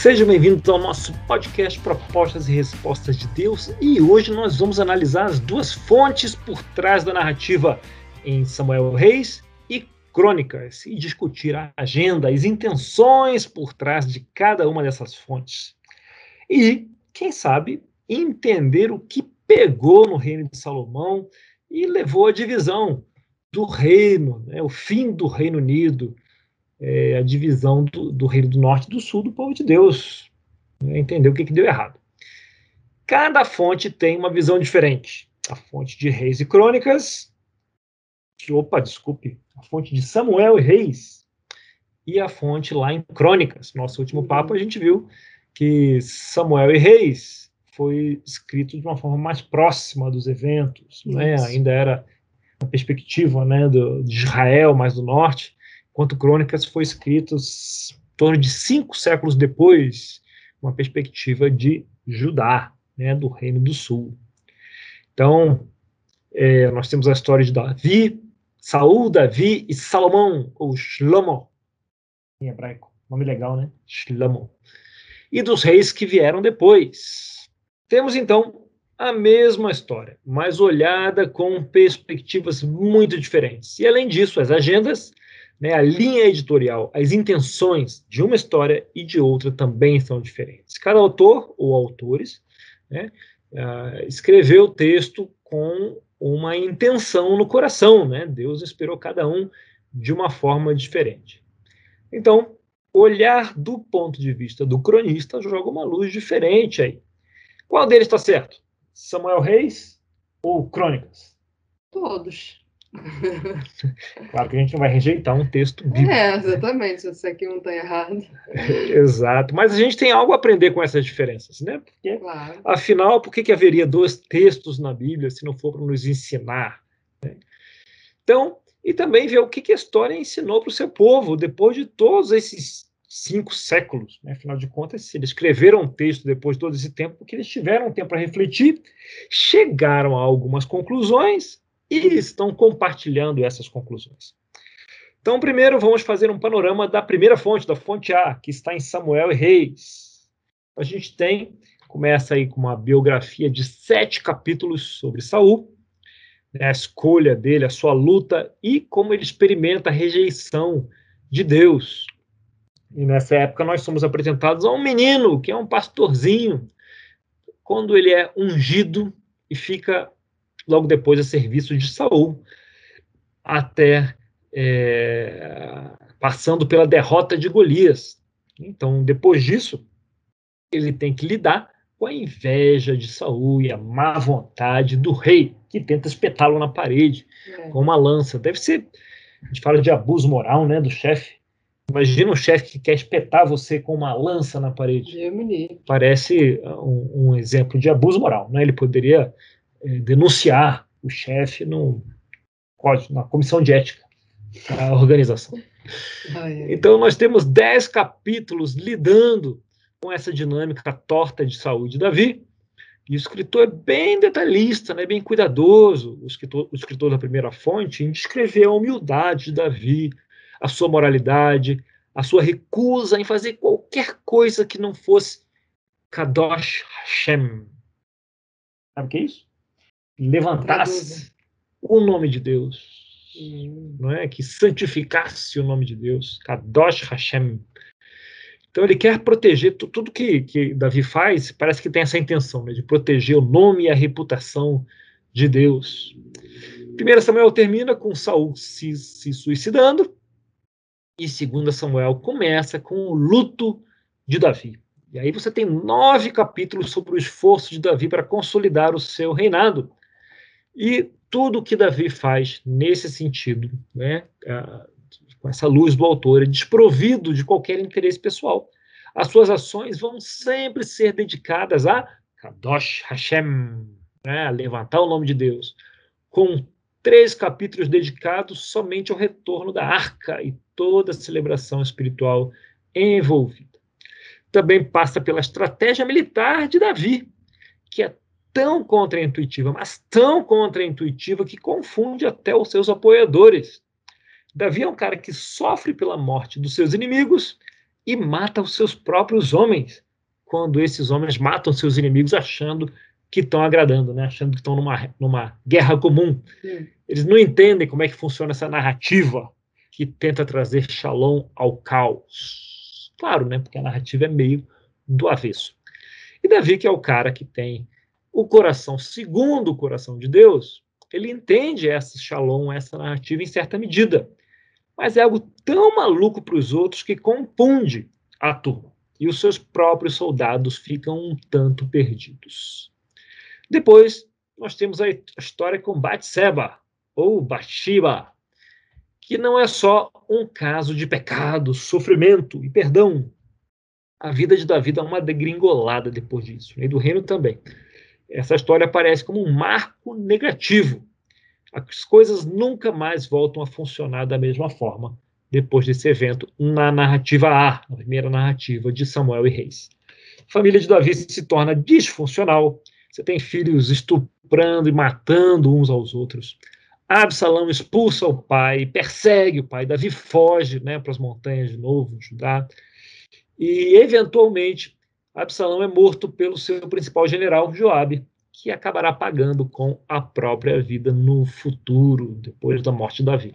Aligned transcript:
Seja 0.00 0.24
bem-vindo 0.24 0.70
ao 0.70 0.78
nosso 0.78 1.12
podcast 1.26 1.76
Propostas 1.80 2.48
e 2.48 2.52
Respostas 2.52 3.16
de 3.16 3.26
Deus 3.34 3.74
e 3.80 4.00
hoje 4.00 4.30
nós 4.30 4.56
vamos 4.56 4.78
analisar 4.78 5.24
as 5.24 5.40
duas 5.40 5.72
fontes 5.72 6.36
por 6.36 6.62
trás 6.72 7.02
da 7.02 7.12
narrativa 7.12 7.80
em 8.24 8.44
Samuel 8.44 8.92
Reis 8.92 9.42
e 9.68 9.84
Crônicas 10.12 10.86
e 10.86 10.94
discutir 10.94 11.56
a 11.56 11.72
agenda, 11.76 12.30
as 12.30 12.44
intenções 12.44 13.44
por 13.44 13.74
trás 13.74 14.06
de 14.06 14.20
cada 14.32 14.68
uma 14.68 14.84
dessas 14.84 15.16
fontes. 15.16 15.74
E, 16.48 16.88
quem 17.12 17.32
sabe, 17.32 17.82
entender 18.08 18.92
o 18.92 19.00
que 19.00 19.28
pegou 19.48 20.06
no 20.06 20.16
reino 20.16 20.48
de 20.48 20.56
Salomão 20.56 21.28
e 21.68 21.88
levou 21.88 22.28
à 22.28 22.32
divisão 22.32 23.02
do 23.52 23.64
reino, 23.64 24.44
né, 24.46 24.62
o 24.62 24.68
fim 24.68 25.10
do 25.10 25.26
Reino 25.26 25.58
Unido, 25.58 26.14
é, 26.80 27.16
a 27.16 27.22
divisão 27.22 27.84
do, 27.84 28.12
do, 28.12 28.26
Reino 28.26 28.48
do 28.48 28.60
Norte 28.60 28.86
e 28.86 28.90
do 28.90 29.00
Sul 29.00 29.22
do 29.22 29.32
povo 29.32 29.54
de 29.54 29.64
Deus. 29.64 30.30
Né, 30.80 30.98
entender 30.98 31.28
o 31.28 31.34
que, 31.34 31.44
que 31.44 31.52
deu 31.52 31.64
errado. 31.64 31.98
Cada 33.06 33.44
fonte 33.44 33.90
tem 33.90 34.16
uma 34.16 34.30
visão 34.30 34.58
diferente. 34.58 35.28
A 35.50 35.56
fonte 35.56 35.98
de 35.98 36.10
Reis 36.10 36.40
e 36.40 36.44
Crônicas, 36.44 37.32
que, 38.36 38.52
opa, 38.52 38.80
desculpe, 38.80 39.38
a 39.56 39.62
fonte 39.62 39.94
de 39.94 40.02
Samuel 40.02 40.58
e 40.58 40.62
Reis, 40.62 41.26
e 42.06 42.20
a 42.20 42.28
fonte 42.28 42.72
lá 42.74 42.92
em 42.92 43.02
Crônicas. 43.02 43.74
Nosso 43.74 44.00
último 44.00 44.24
papo 44.24 44.54
a 44.54 44.58
gente 44.58 44.78
viu 44.78 45.08
que 45.54 46.00
Samuel 46.00 46.70
e 46.70 46.78
Reis 46.78 47.50
foi 47.72 48.22
escrito 48.24 48.78
de 48.78 48.86
uma 48.86 48.96
forma 48.96 49.16
mais 49.16 49.40
próxima 49.40 50.10
dos 50.10 50.26
eventos, 50.26 51.02
né? 51.06 51.36
ainda 51.40 51.70
era 51.70 52.04
uma 52.60 52.68
perspectiva 52.68 53.44
né, 53.44 53.68
do, 53.68 54.02
de 54.02 54.16
Israel, 54.16 54.74
mais 54.74 54.94
do 54.94 55.02
norte, 55.02 55.56
enquanto 55.98 56.16
Crônicas 56.16 56.64
foi 56.64 56.84
escrito 56.84 57.34
em 57.34 58.16
torno 58.16 58.38
de 58.38 58.48
cinco 58.48 58.96
séculos 58.96 59.34
depois, 59.34 60.22
uma 60.62 60.72
perspectiva 60.72 61.50
de 61.50 61.84
Judá, 62.06 62.72
né, 62.96 63.16
do 63.16 63.26
Reino 63.26 63.58
do 63.58 63.74
Sul. 63.74 64.16
Então, 65.12 65.66
é, 66.32 66.70
nós 66.70 66.88
temos 66.88 67.08
a 67.08 67.12
história 67.12 67.44
de 67.44 67.52
Davi, 67.52 68.22
Saul, 68.60 69.10
Davi 69.10 69.66
e 69.68 69.74
Salomão, 69.74 70.52
ou 70.54 70.76
Shlomo, 70.76 71.50
em 72.40 72.46
hebraico. 72.46 72.92
Nome 73.10 73.24
legal, 73.24 73.56
né? 73.56 73.68
Shlomo 73.84 74.52
e 75.32 75.42
dos 75.42 75.64
reis 75.64 75.90
que 75.90 76.06
vieram 76.06 76.40
depois. 76.40 77.50
Temos 77.88 78.14
então 78.14 78.62
a 78.96 79.12
mesma 79.12 79.72
história, 79.72 80.16
mas 80.24 80.60
olhada 80.60 81.28
com 81.28 81.60
perspectivas 81.62 82.62
muito 82.62 83.18
diferentes. 83.18 83.80
E 83.80 83.86
além 83.86 84.06
disso, 84.06 84.40
as 84.40 84.50
agendas, 84.50 85.12
né, 85.60 85.74
a 85.74 85.82
linha 85.82 86.24
editorial, 86.24 86.90
as 86.94 87.12
intenções 87.12 88.04
de 88.08 88.22
uma 88.22 88.36
história 88.36 88.86
e 88.94 89.04
de 89.04 89.20
outra 89.20 89.50
também 89.50 89.98
são 89.98 90.20
diferentes. 90.20 90.78
Cada 90.78 90.98
autor 90.98 91.54
ou 91.58 91.74
autores 91.74 92.42
né, 92.88 93.10
uh, 93.52 94.06
escreveu 94.06 94.64
o 94.64 94.74
texto 94.74 95.28
com 95.42 96.00
uma 96.20 96.56
intenção 96.56 97.36
no 97.36 97.46
coração, 97.46 98.06
né? 98.08 98.26
Deus 98.26 98.62
inspirou 98.62 98.98
cada 98.98 99.26
um 99.26 99.48
de 99.92 100.12
uma 100.12 100.30
forma 100.30 100.74
diferente. 100.74 101.42
Então, 102.12 102.56
olhar 102.92 103.56
do 103.56 103.78
ponto 103.78 104.20
de 104.20 104.32
vista 104.32 104.66
do 104.66 104.80
cronista 104.80 105.40
joga 105.40 105.70
uma 105.70 105.84
luz 105.84 106.12
diferente 106.12 106.82
aí. 106.82 107.00
Qual 107.68 107.86
deles 107.86 108.06
está 108.06 108.18
certo? 108.18 108.60
Samuel 108.92 109.40
Reis 109.40 110.00
ou 110.42 110.68
Crônicas? 110.68 111.36
Todos. 111.90 112.64
Claro 114.30 114.48
que 114.48 114.56
a 114.56 114.60
gente 114.60 114.72
não 114.72 114.80
vai 114.80 114.88
rejeitar 114.88 115.34
um 115.34 115.46
texto 115.46 115.84
bíblico. 115.84 116.10
É, 116.10 116.36
exatamente. 116.36 117.02
Se 117.02 117.10
isso 117.10 117.26
aqui 117.26 117.46
não 117.46 117.58
está 117.58 117.74
errado. 117.74 118.24
Exato. 118.90 119.54
Mas 119.54 119.72
a 119.72 119.76
gente 119.76 119.96
tem 119.96 120.10
algo 120.10 120.32
a 120.32 120.36
aprender 120.36 120.72
com 120.72 120.82
essas 120.82 121.04
diferenças, 121.04 121.60
né? 121.60 121.80
Porque, 121.84 122.16
claro. 122.16 122.60
afinal, 122.64 123.20
por 123.20 123.32
que, 123.32 123.42
que 123.42 123.52
haveria 123.52 123.86
dois 123.86 124.16
textos 124.16 124.78
na 124.78 124.92
Bíblia 124.92 125.30
se 125.30 125.44
não 125.44 125.56
for 125.56 125.72
para 125.72 125.82
nos 125.82 126.06
ensinar? 126.06 126.80
Né? 127.22 127.36
Então, 128.24 128.58
e 128.84 128.94
também 128.94 129.26
ver 129.26 129.38
o 129.38 129.48
que, 129.48 129.60
que 129.60 129.72
a 129.72 129.76
história 129.76 130.14
ensinou 130.14 130.60
para 130.60 130.70
o 130.70 130.72
seu 130.72 130.88
povo 130.88 131.36
depois 131.36 131.76
de 131.76 131.84
todos 131.84 132.32
esses 132.32 132.88
cinco 133.08 133.54
séculos. 133.54 134.18
Né? 134.22 134.32
Afinal 134.32 134.56
de 134.56 134.66
contas, 134.66 135.04
se 135.04 135.16
eles 135.16 135.30
escreveram 135.30 135.82
um 135.82 135.88
texto 135.88 136.24
depois 136.24 136.56
de 136.56 136.60
todo 136.60 136.74
esse 136.74 136.90
tempo, 136.90 137.16
porque 137.16 137.34
eles 137.34 137.48
tiveram 137.48 137.92
tempo 137.92 138.08
para 138.08 138.20
refletir, 138.20 138.82
chegaram 139.30 140.16
a 140.16 140.20
algumas 140.20 140.64
conclusões 140.64 141.60
e 141.90 141.96
estão 142.14 142.54
compartilhando 142.54 143.44
essas 143.44 143.68
conclusões. 143.68 144.34
Então, 145.20 145.40
primeiro, 145.40 145.78
vamos 145.78 146.02
fazer 146.02 146.30
um 146.30 146.38
panorama 146.38 146.86
da 146.88 147.02
primeira 147.02 147.36
fonte, 147.36 147.66
da 147.66 147.76
fonte 147.76 148.12
A, 148.12 148.34
que 148.34 148.50
está 148.50 148.74
em 148.74 148.80
Samuel 148.80 149.30
e 149.32 149.34
Reis. 149.34 150.28
A 150.76 150.82
gente 150.82 151.16
tem, 151.16 151.58
começa 151.88 152.34
aí 152.34 152.46
com 152.46 152.60
uma 152.60 152.76
biografia 152.76 153.50
de 153.50 153.64
sete 153.64 154.22
capítulos 154.22 154.98
sobre 154.98 155.20
Saul, 155.20 155.74
né, 156.52 156.66
a 156.68 156.70
escolha 156.70 157.34
dele, 157.34 157.64
a 157.64 157.70
sua 157.70 157.92
luta 157.92 158.54
e 158.62 158.80
como 158.80 159.12
ele 159.12 159.22
experimenta 159.22 159.90
a 159.90 159.92
rejeição 159.92 160.88
de 161.30 161.44
Deus. 161.44 162.06
E 162.94 163.04
nessa 163.04 163.36
época 163.36 163.64
nós 163.64 163.82
somos 163.82 164.02
apresentados 164.02 164.64
a 164.64 164.70
um 164.70 164.82
menino 164.82 165.40
que 165.40 165.50
é 165.50 165.56
um 165.56 165.66
pastorzinho, 165.66 166.70
quando 167.62 167.98
ele 167.98 168.14
é 168.14 168.32
ungido 168.34 169.12
e 169.50 169.54
fica 169.54 170.10
logo 170.68 170.86
depois 170.86 171.18
a 171.18 171.24
serviço 171.24 171.76
de 171.76 171.88
Saul, 171.88 172.42
até 173.42 174.14
é, 174.52 175.90
passando 176.20 176.66
pela 176.66 176.86
derrota 176.86 177.36
de 177.36 177.48
Golias. 177.48 178.20
Então, 178.60 179.02
depois 179.02 179.42
disso, 179.42 179.84
ele 180.70 180.92
tem 180.92 181.14
que 181.14 181.26
lidar 181.26 181.70
com 181.98 182.06
a 182.06 182.12
inveja 182.12 182.96
de 182.96 183.08
Saul 183.08 183.62
e 183.62 183.72
a 183.72 183.76
má 183.76 184.18
vontade 184.18 184.96
do 184.96 185.12
rei, 185.12 185.56
que 185.68 185.80
tenta 185.80 186.06
espetá-lo 186.06 186.58
na 186.58 186.68
parede 186.68 187.26
é. 187.48 187.68
com 187.70 187.80
uma 187.80 187.96
lança. 187.96 188.38
Deve 188.38 188.60
ser, 188.60 188.86
a 189.42 189.46
gente 189.46 189.60
fala 189.60 189.80
de 189.80 189.90
abuso 189.90 190.28
moral, 190.28 190.66
né, 190.66 190.80
do 190.80 190.90
chefe. 190.90 191.38
Imagina 191.90 192.30
um 192.30 192.36
chefe 192.36 192.72
que 192.72 192.78
quer 192.78 192.94
espetar 192.94 193.46
você 193.46 193.80
com 193.80 193.94
uma 193.94 194.12
lança 194.12 194.60
na 194.60 194.70
parede. 194.70 195.18
Parece 195.86 196.60
um, 196.62 197.30
um, 197.30 197.36
exemplo 197.36 197.80
de 197.80 197.88
abuso 197.88 198.20
moral, 198.20 198.50
né? 198.50 198.60
Ele 198.60 198.74
poderia 198.74 199.32
é, 199.82 199.98
denunciar 199.98 200.88
o 201.02 201.08
chefe 201.08 201.64
no 201.64 202.02
código, 202.76 203.14
na 203.14 203.24
comissão 203.24 203.62
de 203.62 203.72
ética 203.72 204.04
da 204.68 204.92
organização. 204.92 205.58
Então 206.68 206.98
nós 206.98 207.16
temos 207.16 207.44
dez 207.44 207.88
capítulos 207.88 208.74
lidando 208.74 209.62
com 210.00 210.12
essa 210.12 210.32
dinâmica 210.32 210.92
torta 210.92 211.44
de 211.44 211.56
saúde 211.56 211.92
de 211.92 211.98
Davi. 211.98 212.46
E 213.08 213.14
o 213.14 213.16
escritor 213.16 213.64
é 213.64 213.70
bem 213.70 214.20
detalhista, 214.20 214.92
né, 214.92 215.06
bem 215.06 215.20
cuidadoso, 215.20 216.18
o 216.22 216.26
escritor, 216.26 216.68
o 216.70 216.76
escritor 216.76 217.10
da 217.10 217.18
primeira 217.18 217.50
fonte, 217.50 218.04
em 218.04 218.12
descrever 218.12 218.64
a 218.64 218.70
humildade 218.70 219.46
de 219.46 219.52
Davi, 219.52 220.10
a 220.60 220.68
sua 220.68 220.88
moralidade, 220.88 221.82
a 222.14 222.22
sua 222.22 222.42
recusa 222.42 223.18
em 223.18 223.24
fazer 223.24 223.54
qualquer 223.54 224.18
coisa 224.26 224.66
que 224.66 224.78
não 224.78 224.92
fosse 224.94 225.40
Kadosh 226.10 226.84
Hashem. 227.00 227.66
Sabe 228.94 229.06
o 229.06 229.08
que 229.08 229.18
é 229.18 229.22
isso? 229.22 229.47
Levantasse 230.18 231.30
o 231.80 232.00
nome 232.00 232.28
de 232.28 232.40
Deus, 232.40 232.82
não 233.98 234.10
é? 234.10 234.26
Que 234.26 234.42
santificasse 234.42 235.60
o 235.60 235.62
nome 235.62 235.84
de 235.84 235.94
Deus, 235.94 236.38
Kadosh 236.44 237.02
Hashem. 237.02 237.60
Então 238.70 238.84
ele 238.84 238.96
quer 238.96 239.20
proteger 239.20 239.76
tudo 239.76 240.12
que, 240.12 240.42
que 240.42 240.74
Davi 240.74 241.02
faz, 241.02 241.52
parece 241.52 241.80
que 241.80 241.90
tem 241.90 242.02
essa 242.02 242.18
intenção 242.18 242.64
né, 242.64 242.72
de 242.72 242.82
proteger 242.82 243.36
o 243.36 243.40
nome 243.40 243.84
e 243.84 243.90
a 243.90 243.94
reputação 243.94 244.84
de 245.32 245.48
Deus. 245.48 246.16
1 247.00 247.20
Samuel 247.20 247.50
termina 247.52 247.94
com 247.94 248.14
Saul 248.14 248.56
se, 248.56 248.94
se 248.96 249.32
suicidando, 249.32 250.14
e 251.18 251.26
2 251.26 251.74
Samuel 251.74 252.16
começa 252.16 252.78
com 252.78 252.94
o 253.08 253.14
luto 253.14 253.82
de 254.26 254.38
Davi. 254.38 254.78
E 255.12 255.18
aí 255.18 255.32
você 255.32 255.50
tem 255.50 255.64
nove 255.64 256.30
capítulos 256.30 256.90
sobre 256.90 257.12
o 257.12 257.16
esforço 257.16 257.70
de 257.70 257.80
Davi 257.80 258.08
para 258.08 258.22
consolidar 258.22 258.94
o 258.94 259.00
seu 259.00 259.32
reinado. 259.32 259.90
E 260.80 261.10
tudo 261.28 261.60
que 261.60 261.74
Davi 261.74 262.08
faz 262.08 262.62
nesse 262.64 263.10
sentido, 263.10 263.68
né, 263.92 264.22
com 265.40 265.48
essa 265.48 265.66
luz 265.66 265.96
do 265.96 266.04
autor, 266.04 266.44
é 266.44 266.46
desprovido 266.46 267.34
de 267.34 267.44
qualquer 267.44 267.80
interesse 267.80 268.18
pessoal. 268.18 268.70
As 269.12 269.26
suas 269.26 269.50
ações 269.50 269.98
vão 269.98 270.20
sempre 270.20 270.84
ser 270.84 271.12
dedicadas 271.12 271.84
a 271.84 272.08
Kadosh 272.36 273.02
Hashem, 273.08 273.88
né, 274.24 274.48
levantar 274.52 275.00
o 275.00 275.08
nome 275.08 275.26
de 275.26 275.34
Deus, 275.34 275.74
com 276.30 276.64
três 277.02 277.34
capítulos 277.34 277.88
dedicados 277.88 278.70
somente 278.70 279.10
ao 279.10 279.18
retorno 279.18 279.72
da 279.72 279.84
arca 279.84 280.40
e 280.40 280.54
toda 280.76 281.10
a 281.10 281.14
celebração 281.14 281.82
espiritual 281.82 282.52
envolvida. 282.94 283.80
Também 284.52 284.84
passa 284.84 285.20
pela 285.20 285.40
estratégia 285.40 286.04
militar 286.04 286.68
de 286.68 286.78
Davi, 286.78 287.28
que 287.90 288.04
é 288.04 288.14
tão 288.58 288.82
contraintuitiva, 288.82 289.72
mas 289.72 290.04
tão 290.10 290.42
contraintuitiva 290.42 291.44
que 291.44 291.56
confunde 291.56 292.26
até 292.26 292.56
os 292.56 292.68
seus 292.68 292.88
apoiadores. 292.88 293.80
Davi 294.52 294.82
é 294.82 294.88
um 294.88 294.96
cara 294.96 295.16
que 295.16 295.32
sofre 295.32 295.94
pela 295.94 296.16
morte 296.16 296.58
dos 296.58 296.74
seus 296.74 296.92
inimigos 296.92 297.56
e 298.04 298.16
mata 298.16 298.60
os 298.60 298.74
seus 298.74 298.96
próprios 298.96 299.54
homens, 299.54 300.02
quando 300.44 300.80
esses 300.80 301.12
homens 301.12 301.38
matam 301.38 301.72
seus 301.72 301.98
inimigos 301.98 302.34
achando 302.34 302.92
que 303.30 303.40
estão 303.40 303.62
agradando, 303.62 304.12
né? 304.12 304.24
achando 304.24 304.50
que 304.50 304.56
estão 304.56 304.74
numa, 304.74 305.14
numa 305.20 305.56
guerra 305.64 305.96
comum. 305.96 306.42
Hum. 306.64 306.86
Eles 307.06 307.24
não 307.24 307.38
entendem 307.38 307.86
como 307.86 308.02
é 308.02 308.08
que 308.08 308.14
funciona 308.14 308.50
essa 308.50 308.68
narrativa 308.68 309.48
que 309.92 310.04
tenta 310.04 310.44
trazer 310.44 310.90
shalom 310.90 311.44
ao 311.54 311.76
caos. 311.76 313.12
Claro, 313.20 313.46
né? 313.46 313.60
porque 313.60 313.78
a 313.78 313.82
narrativa 313.82 314.24
é 314.24 314.28
meio 314.28 314.66
do 315.06 315.28
avesso. 315.28 315.76
E 316.42 316.48
Davi, 316.48 316.76
que 316.76 316.88
é 316.88 316.90
o 316.90 316.98
cara 316.98 317.30
que 317.30 317.44
tem 317.44 317.86
o 318.40 318.46
coração 318.46 318.96
segundo 318.96 319.72
o 319.72 319.76
coração 319.76 320.16
de 320.16 320.28
Deus, 320.28 320.84
ele 321.12 321.28
entende 321.28 321.88
essa 321.88 322.16
shalom, 322.16 322.72
essa 322.72 322.96
narrativa 322.96 323.42
em 323.42 323.46
certa 323.46 323.76
medida. 323.76 324.30
Mas 324.96 325.16
é 325.16 325.22
algo 325.22 325.40
tão 325.64 325.96
maluco 325.96 326.40
para 326.40 326.54
os 326.54 326.72
outros 326.72 327.02
que 327.02 327.16
confunde 327.16 328.08
a 328.38 328.54
turma. 328.54 328.92
E 329.18 329.26
os 329.26 329.40
seus 329.40 329.58
próprios 329.58 330.14
soldados 330.14 330.76
ficam 330.76 331.18
um 331.18 331.36
tanto 331.50 331.88
perdidos. 331.88 332.92
Depois, 333.68 334.24
nós 334.56 334.76
temos 334.76 335.00
a 335.00 335.08
história 335.36 335.80
com 335.80 336.00
Batseba, 336.00 336.78
ou 337.16 337.40
Bathsheba, 337.40 338.28
que 339.20 339.36
não 339.36 339.58
é 339.58 339.66
só 339.66 340.12
um 340.30 340.46
caso 340.46 340.94
de 340.94 341.08
pecado, 341.08 341.74
sofrimento 341.74 342.64
e 342.64 342.70
perdão. 342.70 343.32
A 344.20 344.30
vida 344.30 344.56
de 344.56 344.64
Davi 344.64 344.92
dá 344.92 345.02
uma 345.02 345.20
degringolada 345.20 346.08
depois 346.08 346.44
disso, 346.44 346.74
e 346.76 346.86
do 346.86 346.98
reino 346.98 347.20
também. 347.20 347.58
Essa 348.30 348.54
história 348.54 348.86
aparece 348.86 349.24
como 349.24 349.42
um 349.42 349.52
marco 349.52 350.14
negativo. 350.14 351.02
As 351.72 352.04
coisas 352.04 352.44
nunca 352.44 352.92
mais 352.92 353.26
voltam 353.26 353.62
a 353.62 353.66
funcionar 353.66 354.26
da 354.26 354.38
mesma 354.38 354.68
forma 354.68 355.18
depois 355.50 355.86
desse 355.86 356.08
evento 356.08 356.46
na 356.58 356.92
narrativa 356.92 357.48
A, 357.48 357.82
na 357.88 357.96
primeira 357.96 358.28
narrativa 358.28 358.92
de 358.92 359.06
Samuel 359.06 359.46
e 359.46 359.50
Reis. 359.50 359.88
A 360.46 360.52
família 360.52 360.78
de 360.78 360.86
Davi 360.86 361.14
se 361.14 361.46
torna 361.46 361.74
disfuncional, 361.74 362.82
você 363.10 363.22
tem 363.22 363.38
filhos 363.38 363.90
estuprando 363.90 364.88
e 364.88 364.92
matando 364.92 365.74
uns 365.74 365.88
aos 365.88 366.14
outros. 366.14 366.58
Absalão 367.08 367.70
expulsa 367.70 368.26
o 368.26 368.36
pai, 368.36 368.84
persegue 368.84 369.60
o 369.60 369.64
pai, 369.64 369.86
Davi 369.86 370.10
foge 370.10 370.80
né, 370.80 370.98
para 370.98 371.10
as 371.10 371.18
montanhas 371.18 371.70
de 371.70 371.78
novo, 371.78 372.18
Judá. 372.20 372.68
E, 373.58 373.96
eventualmente, 373.96 374.97
Absalão 375.38 375.84
é 375.84 375.86
morto 375.86 376.28
pelo 376.28 376.58
seu 376.58 376.88
principal 376.88 377.28
general, 377.28 377.72
Joabe, 377.72 378.26
que 378.52 378.72
acabará 378.72 379.12
pagando 379.12 379.64
com 379.64 380.00
a 380.08 380.20
própria 380.20 380.82
vida 380.82 381.12
no 381.12 381.46
futuro, 381.46 382.34
depois 382.40 382.82
da 382.82 382.90
morte 382.90 383.18
de 383.18 383.26
Davi. 383.26 383.54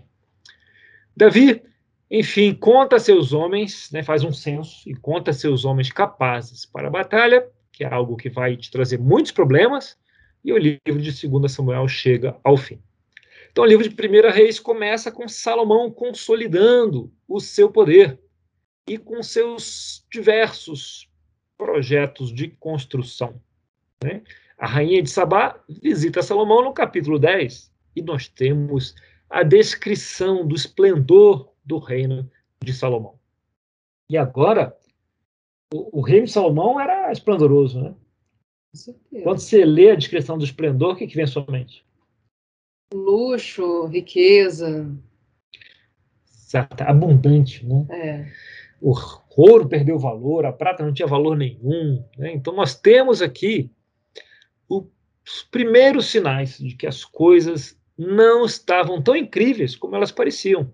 Davi, 1.15 1.61
enfim, 2.09 2.53
conta 2.53 2.97
seus 2.99 3.33
homens, 3.33 3.91
né, 3.91 4.01
faz 4.01 4.23
um 4.23 4.31
censo 4.31 4.89
e 4.89 4.95
conta 4.95 5.33
seus 5.33 5.65
homens 5.65 5.91
capazes 5.91 6.65
para 6.65 6.87
a 6.87 6.91
batalha, 6.91 7.45
que 7.69 7.83
é 7.83 7.93
algo 7.93 8.15
que 8.15 8.29
vai 8.29 8.55
te 8.55 8.71
trazer 8.71 8.97
muitos 8.97 9.33
problemas, 9.33 9.97
e 10.41 10.53
o 10.53 10.57
livro 10.57 11.01
de 11.01 11.27
2 11.27 11.51
Samuel 11.51 11.85
chega 11.89 12.37
ao 12.45 12.55
fim. 12.55 12.79
Então, 13.51 13.65
o 13.65 13.67
livro 13.67 13.87
de 13.87 13.93
1 13.93 14.31
Reis 14.31 14.57
começa 14.57 15.11
com 15.11 15.27
Salomão 15.27 15.91
consolidando 15.91 17.11
o 17.27 17.41
seu 17.41 17.69
poder 17.69 18.17
e 18.87 18.97
com 18.97 19.21
seus 19.21 20.05
diversos 20.09 21.11
projetos 21.57 22.33
de 22.33 22.49
construção. 22.49 23.41
Né? 24.03 24.21
A 24.57 24.67
rainha 24.67 25.01
de 25.01 25.09
Sabá 25.09 25.61
visita 25.81 26.21
Salomão 26.21 26.63
no 26.63 26.73
capítulo 26.73 27.19
10 27.19 27.71
e 27.95 28.01
nós 28.01 28.27
temos 28.27 28.95
a 29.29 29.43
descrição 29.43 30.45
do 30.47 30.55
esplendor 30.55 31.51
do 31.63 31.79
reino 31.79 32.29
de 32.61 32.73
Salomão. 32.73 33.19
E 34.09 34.17
agora, 34.17 34.77
o, 35.73 35.99
o 35.99 36.01
reino 36.01 36.25
de 36.25 36.31
Salomão 36.31 36.79
era 36.79 37.11
esplendoroso, 37.11 37.81
né? 37.81 37.95
Quando 39.23 39.39
você 39.39 39.63
lê 39.63 39.91
a 39.91 39.95
descrição 39.95 40.37
do 40.37 40.43
esplendor, 40.43 40.93
o 40.93 40.95
que, 40.95 41.05
que 41.05 41.15
vem 41.15 41.25
à 41.25 41.27
sua 41.27 41.45
mente? 41.47 41.85
luxo, 42.93 43.85
riqueza. 43.87 44.95
Certo, 46.25 46.81
abundante, 46.81 47.65
né? 47.65 47.85
É. 47.89 48.31
O 48.79 48.93
ouro 49.35 49.67
perdeu 49.67 49.97
valor, 49.97 50.45
a 50.45 50.53
prata 50.53 50.83
não 50.83 50.93
tinha 50.93 51.07
valor 51.07 51.35
nenhum. 51.37 52.03
Né? 52.17 52.33
Então, 52.33 52.53
nós 52.53 52.75
temos 52.75 53.21
aqui 53.21 53.71
os 54.69 55.43
primeiros 55.49 56.07
sinais 56.07 56.57
de 56.57 56.75
que 56.75 56.85
as 56.85 57.03
coisas 57.03 57.79
não 57.97 58.45
estavam 58.45 59.01
tão 59.01 59.15
incríveis 59.15 59.75
como 59.75 59.95
elas 59.95 60.11
pareciam. 60.11 60.71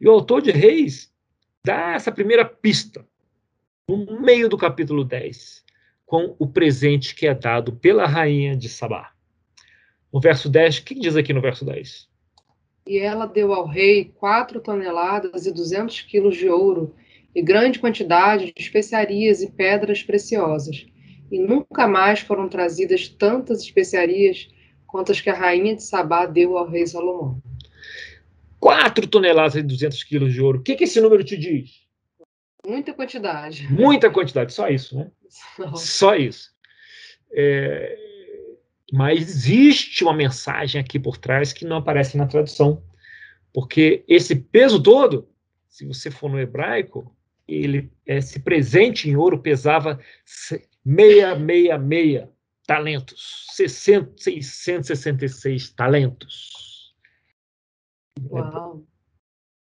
E 0.00 0.08
o 0.08 0.12
autor 0.12 0.42
de 0.42 0.50
Reis 0.50 1.12
dá 1.64 1.94
essa 1.94 2.12
primeira 2.12 2.44
pista, 2.44 3.06
no 3.88 4.20
meio 4.20 4.48
do 4.48 4.56
capítulo 4.56 5.04
10, 5.04 5.64
com 6.04 6.34
o 6.38 6.46
presente 6.46 7.14
que 7.14 7.26
é 7.26 7.34
dado 7.34 7.72
pela 7.72 8.06
rainha 8.06 8.56
de 8.56 8.68
Sabá. 8.68 9.12
No 10.12 10.20
verso 10.20 10.48
10, 10.48 10.78
o 10.78 10.84
que 10.84 10.94
diz 10.94 11.16
aqui 11.16 11.32
no 11.32 11.40
verso 11.40 11.64
10? 11.64 12.08
E 12.86 12.98
ela 12.98 13.26
deu 13.26 13.52
ao 13.52 13.66
rei 13.66 14.12
quatro 14.16 14.60
toneladas 14.60 15.44
e 15.44 15.52
duzentos 15.52 16.00
quilos 16.02 16.36
de 16.36 16.48
ouro 16.48 16.94
e 17.36 17.42
grande 17.42 17.78
quantidade 17.78 18.46
de 18.46 18.54
especiarias 18.56 19.42
e 19.42 19.50
pedras 19.50 20.02
preciosas. 20.02 20.86
E 21.30 21.38
nunca 21.38 21.86
mais 21.86 22.20
foram 22.20 22.48
trazidas 22.48 23.10
tantas 23.10 23.60
especiarias 23.60 24.48
quanto 24.86 25.12
as 25.12 25.20
que 25.20 25.28
a 25.28 25.34
rainha 25.34 25.76
de 25.76 25.82
Sabá 25.82 26.24
deu 26.24 26.56
ao 26.56 26.66
rei 26.66 26.86
Salomão. 26.86 27.42
Quatro 28.58 29.06
toneladas 29.06 29.54
e 29.54 29.62
duzentos 29.62 30.02
quilos 30.02 30.32
de 30.32 30.40
ouro. 30.40 30.60
O 30.60 30.62
que, 30.62 30.76
que 30.76 30.84
esse 30.84 30.98
número 30.98 31.22
te 31.22 31.36
diz? 31.36 31.86
Muita 32.66 32.94
quantidade. 32.94 33.70
Muita 33.70 34.10
quantidade, 34.10 34.54
só 34.54 34.70
isso, 34.70 34.96
né? 34.96 35.10
Só 35.76 36.16
isso. 36.16 36.50
É, 37.30 37.98
mas 38.90 39.20
existe 39.20 40.02
uma 40.04 40.14
mensagem 40.14 40.80
aqui 40.80 40.98
por 40.98 41.18
trás 41.18 41.52
que 41.52 41.66
não 41.66 41.76
aparece 41.76 42.16
na 42.16 42.26
tradução. 42.26 42.82
Porque 43.52 44.04
esse 44.08 44.34
peso 44.34 44.82
todo, 44.82 45.28
se 45.68 45.84
você 45.84 46.10
for 46.10 46.30
no 46.30 46.40
hebraico, 46.40 47.14
ele 47.48 47.92
esse 48.04 48.40
presente 48.40 49.08
em 49.08 49.16
ouro 49.16 49.40
pesava 49.40 50.00
666 50.32 52.28
talentos, 52.66 53.46
60, 53.52 54.12
666 54.16 55.70
talentos. 55.70 56.94
Uau. 58.30 58.84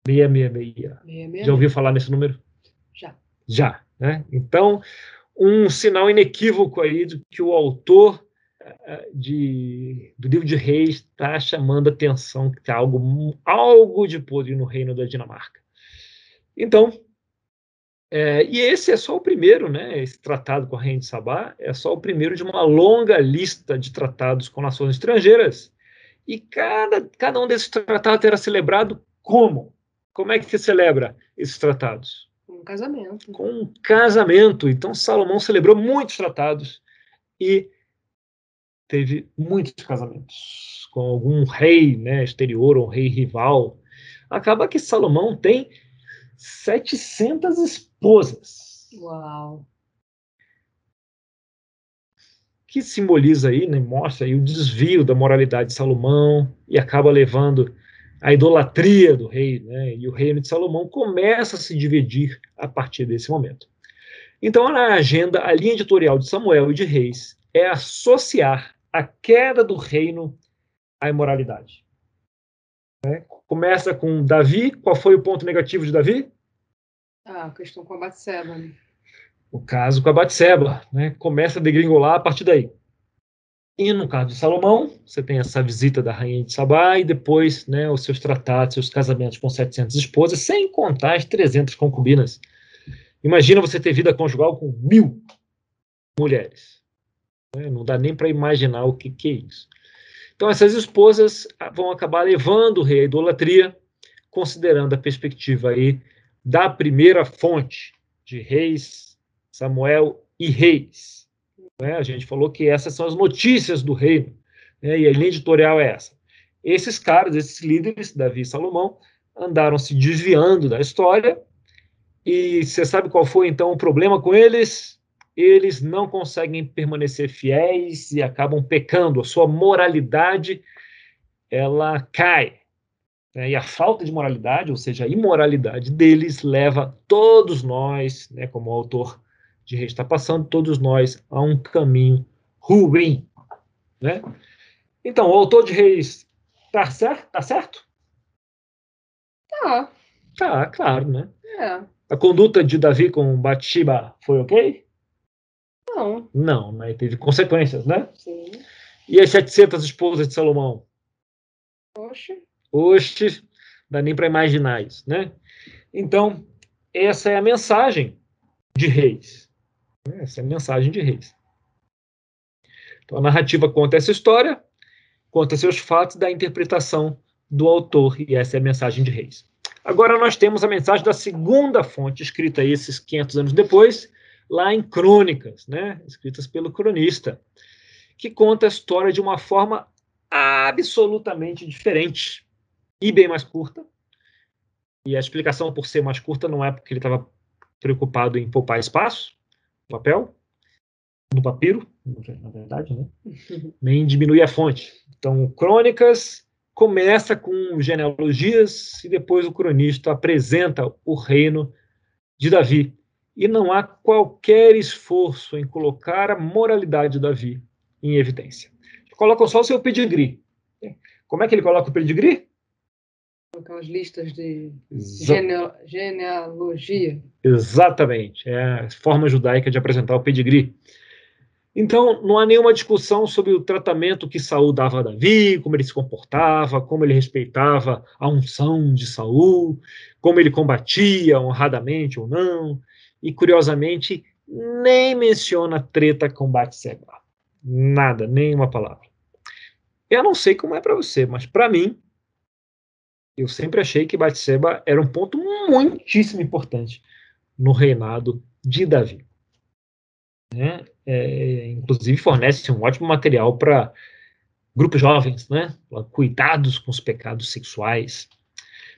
666. 0.07 1.45
Já 1.45 1.51
ouviu 1.51 1.69
falar 1.69 1.91
nesse 1.91 2.09
número? 2.09 2.41
Já. 2.93 3.15
Já, 3.47 3.81
né? 3.99 4.25
Então, 4.31 4.81
um 5.37 5.69
sinal 5.69 6.09
inequívoco 6.09 6.81
aí 6.81 7.05
de 7.05 7.21
que 7.29 7.41
o 7.41 7.51
autor 7.51 8.25
de, 9.13 10.13
do 10.17 10.27
livro 10.27 10.45
de 10.45 10.55
Reis 10.55 10.97
está 10.97 11.39
chamando 11.39 11.89
a 11.89 11.93
atenção 11.93 12.51
que 12.51 12.61
tem 12.61 12.73
algo, 12.73 13.37
algo 13.45 14.07
de 14.07 14.19
podre 14.19 14.55
no 14.55 14.65
reino 14.65 14.95
da 14.95 15.05
Dinamarca. 15.05 15.59
Então, 16.55 16.91
é, 18.09 18.45
e 18.45 18.59
esse 18.59 18.91
é 18.91 18.97
só 18.97 19.17
o 19.17 19.21
primeiro, 19.21 19.69
né? 19.69 20.01
Esse 20.01 20.19
tratado 20.19 20.67
com 20.67 20.77
a 20.77 20.79
Rainha 20.79 20.99
de 20.99 21.05
Sabá 21.05 21.53
é 21.59 21.73
só 21.73 21.93
o 21.93 21.99
primeiro 21.99 22.35
de 22.35 22.43
uma 22.43 22.61
longa 22.61 23.17
lista 23.17 23.77
de 23.77 23.91
tratados 23.91 24.47
com 24.47 24.61
nações 24.61 24.91
estrangeiras. 24.91 25.73
E 26.25 26.39
cada, 26.39 27.01
cada 27.17 27.39
um 27.39 27.47
desses 27.47 27.69
tratados 27.69 28.25
era 28.25 28.37
celebrado 28.37 29.03
como? 29.21 29.73
Como 30.13 30.31
é 30.31 30.39
que 30.39 30.45
se 30.45 30.57
celebra 30.57 31.15
esses 31.37 31.57
tratados? 31.57 32.29
Com 32.45 32.53
um 32.53 32.63
casamento. 32.63 33.31
Com 33.31 33.49
um 33.49 33.73
casamento. 33.83 34.69
Então, 34.69 34.93
Salomão 34.93 35.39
celebrou 35.39 35.75
muitos 35.75 36.15
tratados 36.15 36.81
e 37.39 37.69
teve 38.87 39.29
muitos 39.37 39.85
casamentos 39.85 40.87
com 40.91 41.01
algum 41.01 41.43
rei 41.43 41.97
né, 41.97 42.23
exterior, 42.23 42.77
um 42.77 42.87
rei 42.87 43.09
rival. 43.09 43.77
Acaba 44.29 44.67
que 44.67 44.79
Salomão 44.79 45.35
tem 45.35 45.69
700 46.37 47.57
esposas. 47.57 48.87
Uau! 48.93 49.65
Que 52.67 52.81
simboliza 52.81 53.49
aí, 53.49 53.65
né, 53.67 53.79
mostra 53.79 54.27
aí 54.27 54.35
o 54.35 54.43
desvio 54.43 55.03
da 55.03 55.15
moralidade 55.15 55.69
de 55.69 55.75
Salomão 55.75 56.53
e 56.67 56.77
acaba 56.77 57.09
levando 57.09 57.73
a 58.21 58.33
idolatria 58.33 59.15
do 59.15 59.27
rei, 59.27 59.59
né, 59.59 59.95
e 59.95 60.07
o 60.07 60.11
reino 60.11 60.41
de 60.41 60.47
Salomão 60.47 60.87
começa 60.87 61.55
a 61.55 61.59
se 61.59 61.75
dividir 61.77 62.39
a 62.57 62.67
partir 62.67 63.05
desse 63.05 63.29
momento. 63.29 63.67
Então, 64.41 64.71
na 64.71 64.93
agenda, 64.93 65.43
a 65.43 65.53
linha 65.53 65.73
editorial 65.73 66.19
de 66.19 66.27
Samuel 66.27 66.69
e 66.69 66.73
de 66.73 66.83
Reis 66.83 67.37
é 67.53 67.67
associar 67.67 68.75
a 68.93 69.03
queda 69.03 69.63
do 69.63 69.75
reino 69.75 70.37
à 70.99 71.09
imoralidade. 71.09 71.86
Né? 73.05 73.23
Começa 73.47 73.93
com 73.93 74.25
Davi. 74.25 74.71
Qual 74.71 74.95
foi 74.95 75.15
o 75.15 75.21
ponto 75.21 75.45
negativo 75.45 75.85
de 75.85 75.91
Davi? 75.91 76.31
Ah, 77.25 77.45
a 77.45 77.51
questão 77.51 77.83
com 77.85 77.93
a 77.93 77.99
Batseba. 77.99 78.55
Né? 78.55 78.73
O 79.51 79.59
caso 79.59 80.01
com 80.01 80.09
a 80.09 80.13
Batseba. 80.13 80.81
Né? 80.91 81.15
Começa 81.17 81.59
a 81.59 81.61
degringolar 81.61 82.15
a 82.15 82.19
partir 82.19 82.43
daí. 82.43 82.69
E 83.77 83.93
no 83.93 84.07
caso 84.07 84.29
de 84.29 84.35
Salomão, 84.35 84.91
você 85.05 85.21
tem 85.21 85.37
essa 85.37 85.61
visita 85.61 86.01
da 86.01 86.11
rainha 86.11 86.43
de 86.43 86.51
Sabá 86.51 86.97
e 86.97 87.03
depois 87.03 87.67
né, 87.67 87.87
os 87.89 88.03
seus 88.03 88.19
tratados, 88.19 88.73
seus 88.73 88.89
casamentos 88.89 89.37
com 89.37 89.49
700 89.49 89.95
esposas, 89.95 90.39
sem 90.39 90.71
contar 90.71 91.15
as 91.15 91.25
300 91.25 91.75
concubinas 91.75 92.41
Imagina 93.23 93.61
você 93.61 93.79
ter 93.79 93.93
vida 93.93 94.13
conjugal 94.13 94.57
com 94.57 94.71
mil 94.79 95.21
mulheres. 96.19 96.81
Né? 97.55 97.69
Não 97.69 97.83
dá 97.83 97.97
nem 97.97 98.15
para 98.15 98.29
imaginar 98.29 98.85
o 98.85 98.93
que, 98.93 99.09
que 99.09 99.27
é 99.27 99.31
isso. 99.31 99.67
Então, 100.37 100.51
essas 100.51 100.75
esposas 100.75 101.47
ah, 101.59 101.71
vão 101.71 101.89
acabar 101.89 102.21
levando 102.21 102.77
o 102.77 102.83
rei 102.83 103.01
à 103.01 103.03
idolatria, 103.05 103.75
considerando 104.29 104.93
a 104.93 104.97
perspectiva 104.97 105.71
aí 105.71 105.99
da 106.45 106.69
primeira 106.69 107.25
fonte 107.25 107.91
de 108.23 108.39
reis, 108.39 109.17
Samuel 109.51 110.23
e 110.39 110.47
reis. 110.51 111.27
Né? 111.81 111.97
A 111.97 112.03
gente 112.03 112.27
falou 112.27 112.51
que 112.51 112.69
essas 112.69 112.93
são 112.93 113.07
as 113.07 113.15
notícias 113.15 113.81
do 113.81 113.93
reino, 113.93 114.31
né? 114.79 114.99
e 114.99 115.07
a 115.07 115.11
linha 115.11 115.29
editorial 115.29 115.81
é 115.81 115.93
essa. 115.93 116.15
Esses 116.63 116.99
caras, 116.99 117.35
esses 117.35 117.61
líderes, 117.61 118.15
Davi 118.15 118.41
e 118.41 118.45
Salomão, 118.45 118.99
andaram 119.35 119.79
se 119.79 119.95
desviando 119.95 120.69
da 120.69 120.79
história, 120.79 121.41
e 122.23 122.63
você 122.63 122.85
sabe 122.85 123.09
qual 123.09 123.25
foi 123.25 123.47
então 123.47 123.71
o 123.71 123.77
problema 123.77 124.21
com 124.21 124.35
eles? 124.35 124.96
Eles 125.37 125.81
não 125.81 126.09
conseguem 126.09 126.65
permanecer 126.65 127.29
fiéis 127.29 128.11
e 128.11 128.23
acabam 128.23 128.63
pecando, 128.63 129.21
a 129.21 129.23
sua 129.23 129.47
moralidade 129.47 130.63
ela 131.51 132.01
cai. 132.11 132.59
Né? 133.35 133.51
E 133.51 133.55
a 133.55 133.61
falta 133.61 134.03
de 134.03 134.11
moralidade, 134.11 134.71
ou 134.71 134.77
seja, 134.77 135.05
a 135.05 135.07
imoralidade 135.07 135.91
deles, 135.91 136.41
leva 136.41 136.97
todos 137.07 137.61
nós, 137.61 138.27
né, 138.31 138.47
como 138.47 138.71
o 138.71 138.73
autor 138.73 139.21
de 139.63 139.75
Reis 139.75 139.91
está 139.91 140.03
passando, 140.03 140.47
todos 140.47 140.79
nós 140.79 141.23
a 141.29 141.39
um 141.39 141.55
caminho 141.55 142.25
ruim. 142.59 143.29
Né? 144.01 144.23
Então, 145.05 145.29
o 145.29 145.33
autor 145.33 145.65
de 145.65 145.73
Reis 145.73 146.27
está 146.65 146.89
certo? 146.89 147.29
Tá 147.31 147.41
certo? 147.43 147.85
Tá. 149.49 149.91
Tá, 150.35 150.65
claro, 150.67 151.07
né? 151.07 151.29
É. 151.59 151.81
A 152.09 152.17
conduta 152.17 152.63
de 152.63 152.77
Davi 152.77 153.09
com 153.09 153.39
Bathsheba 153.39 154.15
foi 154.25 154.39
ok? 154.39 154.86
Não. 155.97 156.29
Não, 156.31 156.71
mas 156.71 156.95
teve 156.95 157.17
consequências, 157.17 157.85
né? 157.85 158.07
Sim. 158.13 158.51
E 159.09 159.19
as 159.19 159.31
700 159.31 159.83
esposas 159.83 160.27
de 160.27 160.33
Salomão? 160.35 160.83
Oxe. 161.97 162.43
Oxe, 162.71 163.43
dá 163.89 164.01
nem 164.01 164.15
para 164.15 164.27
imaginar 164.27 164.83
isso, 164.83 165.03
né? 165.07 165.31
Então, 165.91 166.45
essa 166.93 167.31
é 167.31 167.37
a 167.37 167.41
mensagem 167.41 168.15
de 168.77 168.85
Reis. 168.85 169.49
Essa 170.19 170.41
é 170.41 170.43
a 170.43 170.47
mensagem 170.47 170.91
de 170.91 171.01
Reis. 171.01 171.35
Então, 173.03 173.17
a 173.17 173.21
narrativa 173.21 173.71
conta 173.71 173.97
essa 173.97 174.11
história, 174.11 174.61
conta 175.31 175.57
seus 175.57 175.79
fatos 175.79 176.15
da 176.15 176.29
interpretação 176.29 177.17
do 177.49 177.67
autor, 177.67 178.21
e 178.21 178.35
essa 178.35 178.57
é 178.57 178.59
a 178.59 178.63
mensagem 178.63 179.03
de 179.03 179.09
Reis. 179.09 179.49
Agora 179.83 180.19
nós 180.19 180.35
temos 180.35 180.63
a 180.63 180.67
mensagem 180.67 181.03
da 181.03 181.13
segunda 181.13 181.83
fonte, 181.83 182.21
escrita 182.21 182.63
esses 182.63 182.99
500 182.99 183.37
anos 183.37 183.53
depois, 183.53 184.11
lá 184.49 184.73
em 184.73 184.81
Crônicas, 184.81 185.67
né, 185.67 186.01
escritas 186.07 186.47
pelo 186.47 186.71
cronista, 186.71 187.41
que 188.17 188.29
conta 188.29 188.65
a 188.65 188.69
história 188.69 189.11
de 189.11 189.21
uma 189.21 189.37
forma 189.37 189.87
absolutamente 190.29 191.65
diferente 191.65 192.45
e 193.01 193.11
bem 193.11 193.27
mais 193.27 193.43
curta. 193.43 193.85
E 195.05 195.15
a 195.15 195.19
explicação 195.19 195.73
por 195.73 195.85
ser 195.85 196.01
mais 196.01 196.19
curta 196.19 196.47
não 196.47 196.63
é 196.63 196.71
porque 196.71 196.93
ele 196.93 196.99
estava 196.99 197.29
preocupado 197.79 198.37
em 198.37 198.49
poupar 198.49 198.79
espaço, 198.79 199.33
papel, 199.87 200.35
no 201.33 201.41
papiro, 201.41 201.87
na 202.05 202.49
verdade, 202.49 202.93
né? 202.93 203.05
nem 203.81 204.05
diminuir 204.05 204.41
a 204.41 204.47
fonte. 204.47 204.93
Então, 205.17 205.49
Crônicas 205.51 206.45
começa 206.73 207.35
com 207.35 207.79
genealogias 207.81 209.03
e 209.03 209.09
depois 209.09 209.45
o 209.45 209.51
cronista 209.51 210.11
apresenta 210.11 210.93
o 211.03 211.15
reino 211.15 211.73
de 212.37 212.49
Davi. 212.49 212.96
E 213.37 213.47
não 213.47 213.71
há 213.71 213.83
qualquer 213.83 214.75
esforço 214.75 215.55
em 215.59 215.67
colocar 215.67 216.31
a 216.31 216.39
moralidade 216.39 217.13
de 217.13 217.19
Davi 217.19 217.61
em 218.01 218.15
evidência. 218.15 218.71
Colocam 219.15 219.47
só 219.47 219.59
o 219.59 219.63
seu 219.63 219.79
pedigree. 219.79 220.41
Como 221.27 221.43
é 221.43 221.47
que 221.47 221.53
ele 221.53 221.61
coloca 221.61 221.89
o 221.89 221.93
pedigree? 221.93 222.47
Aquelas 223.55 223.85
listas 223.85 224.33
de 224.33 224.71
Exa 224.91 225.75
genealogia. 225.85 227.21
Exatamente. 227.43 228.49
É 228.49 228.63
a 228.63 228.89
forma 228.89 229.29
judaica 229.29 229.69
de 229.69 229.77
apresentar 229.77 230.15
o 230.15 230.23
pedigree. 230.23 230.75
Então, 231.75 232.23
não 232.23 232.39
há 232.39 232.45
nenhuma 232.45 232.73
discussão 232.73 233.27
sobre 233.27 233.53
o 233.53 233.61
tratamento 233.61 234.27
que 234.27 234.39
Saul 234.39 234.73
dava 234.73 234.99
a 234.99 235.03
Davi, 235.03 235.59
como 235.59 235.75
ele 235.75 235.83
se 235.83 235.93
comportava, 235.93 236.81
como 236.81 237.05
ele 237.05 237.13
respeitava 237.13 238.03
a 238.19 238.27
unção 238.27 238.93
de 238.95 239.05
Saul, 239.05 239.79
como 240.19 240.39
ele 240.39 240.49
combatia 240.49 241.39
honradamente 241.39 242.19
ou 242.19 242.27
não. 242.27 242.81
E, 243.21 243.33
curiosamente, 243.33 244.23
nem 244.47 245.15
menciona 245.15 245.81
treta 245.81 246.29
com 246.29 246.49
Batseba. 246.49 247.21
Nada, 247.63 248.27
nenhuma 248.27 248.69
palavra. 248.69 249.07
Eu 250.09 250.23
não 250.23 250.33
sei 250.33 250.55
como 250.55 250.75
é 250.75 250.81
para 250.81 250.95
você, 250.95 251.25
mas 251.25 251.45
para 251.45 251.67
mim, 251.67 251.99
eu 253.35 253.47
sempre 253.47 253.81
achei 253.81 254.05
que 254.05 254.17
Batseba 254.17 254.81
era 254.85 255.01
um 255.01 255.07
ponto 255.07 255.37
muitíssimo 255.69 256.41
importante 256.41 257.03
no 257.57 257.71
reinado 257.71 258.41
de 258.63 258.85
Davi 258.85 259.27
né? 260.53 260.85
É, 261.05 261.69
inclusive 261.71 262.17
fornece 262.17 262.71
um 262.71 262.81
ótimo 262.81 263.07
material 263.07 263.57
para 263.57 263.93
grupos 264.75 265.01
jovens, 265.01 265.49
né? 265.49 265.75
Cuidados 266.11 266.79
com 266.79 266.91
os 266.91 266.99
pecados 266.99 267.51
sexuais. 267.51 268.29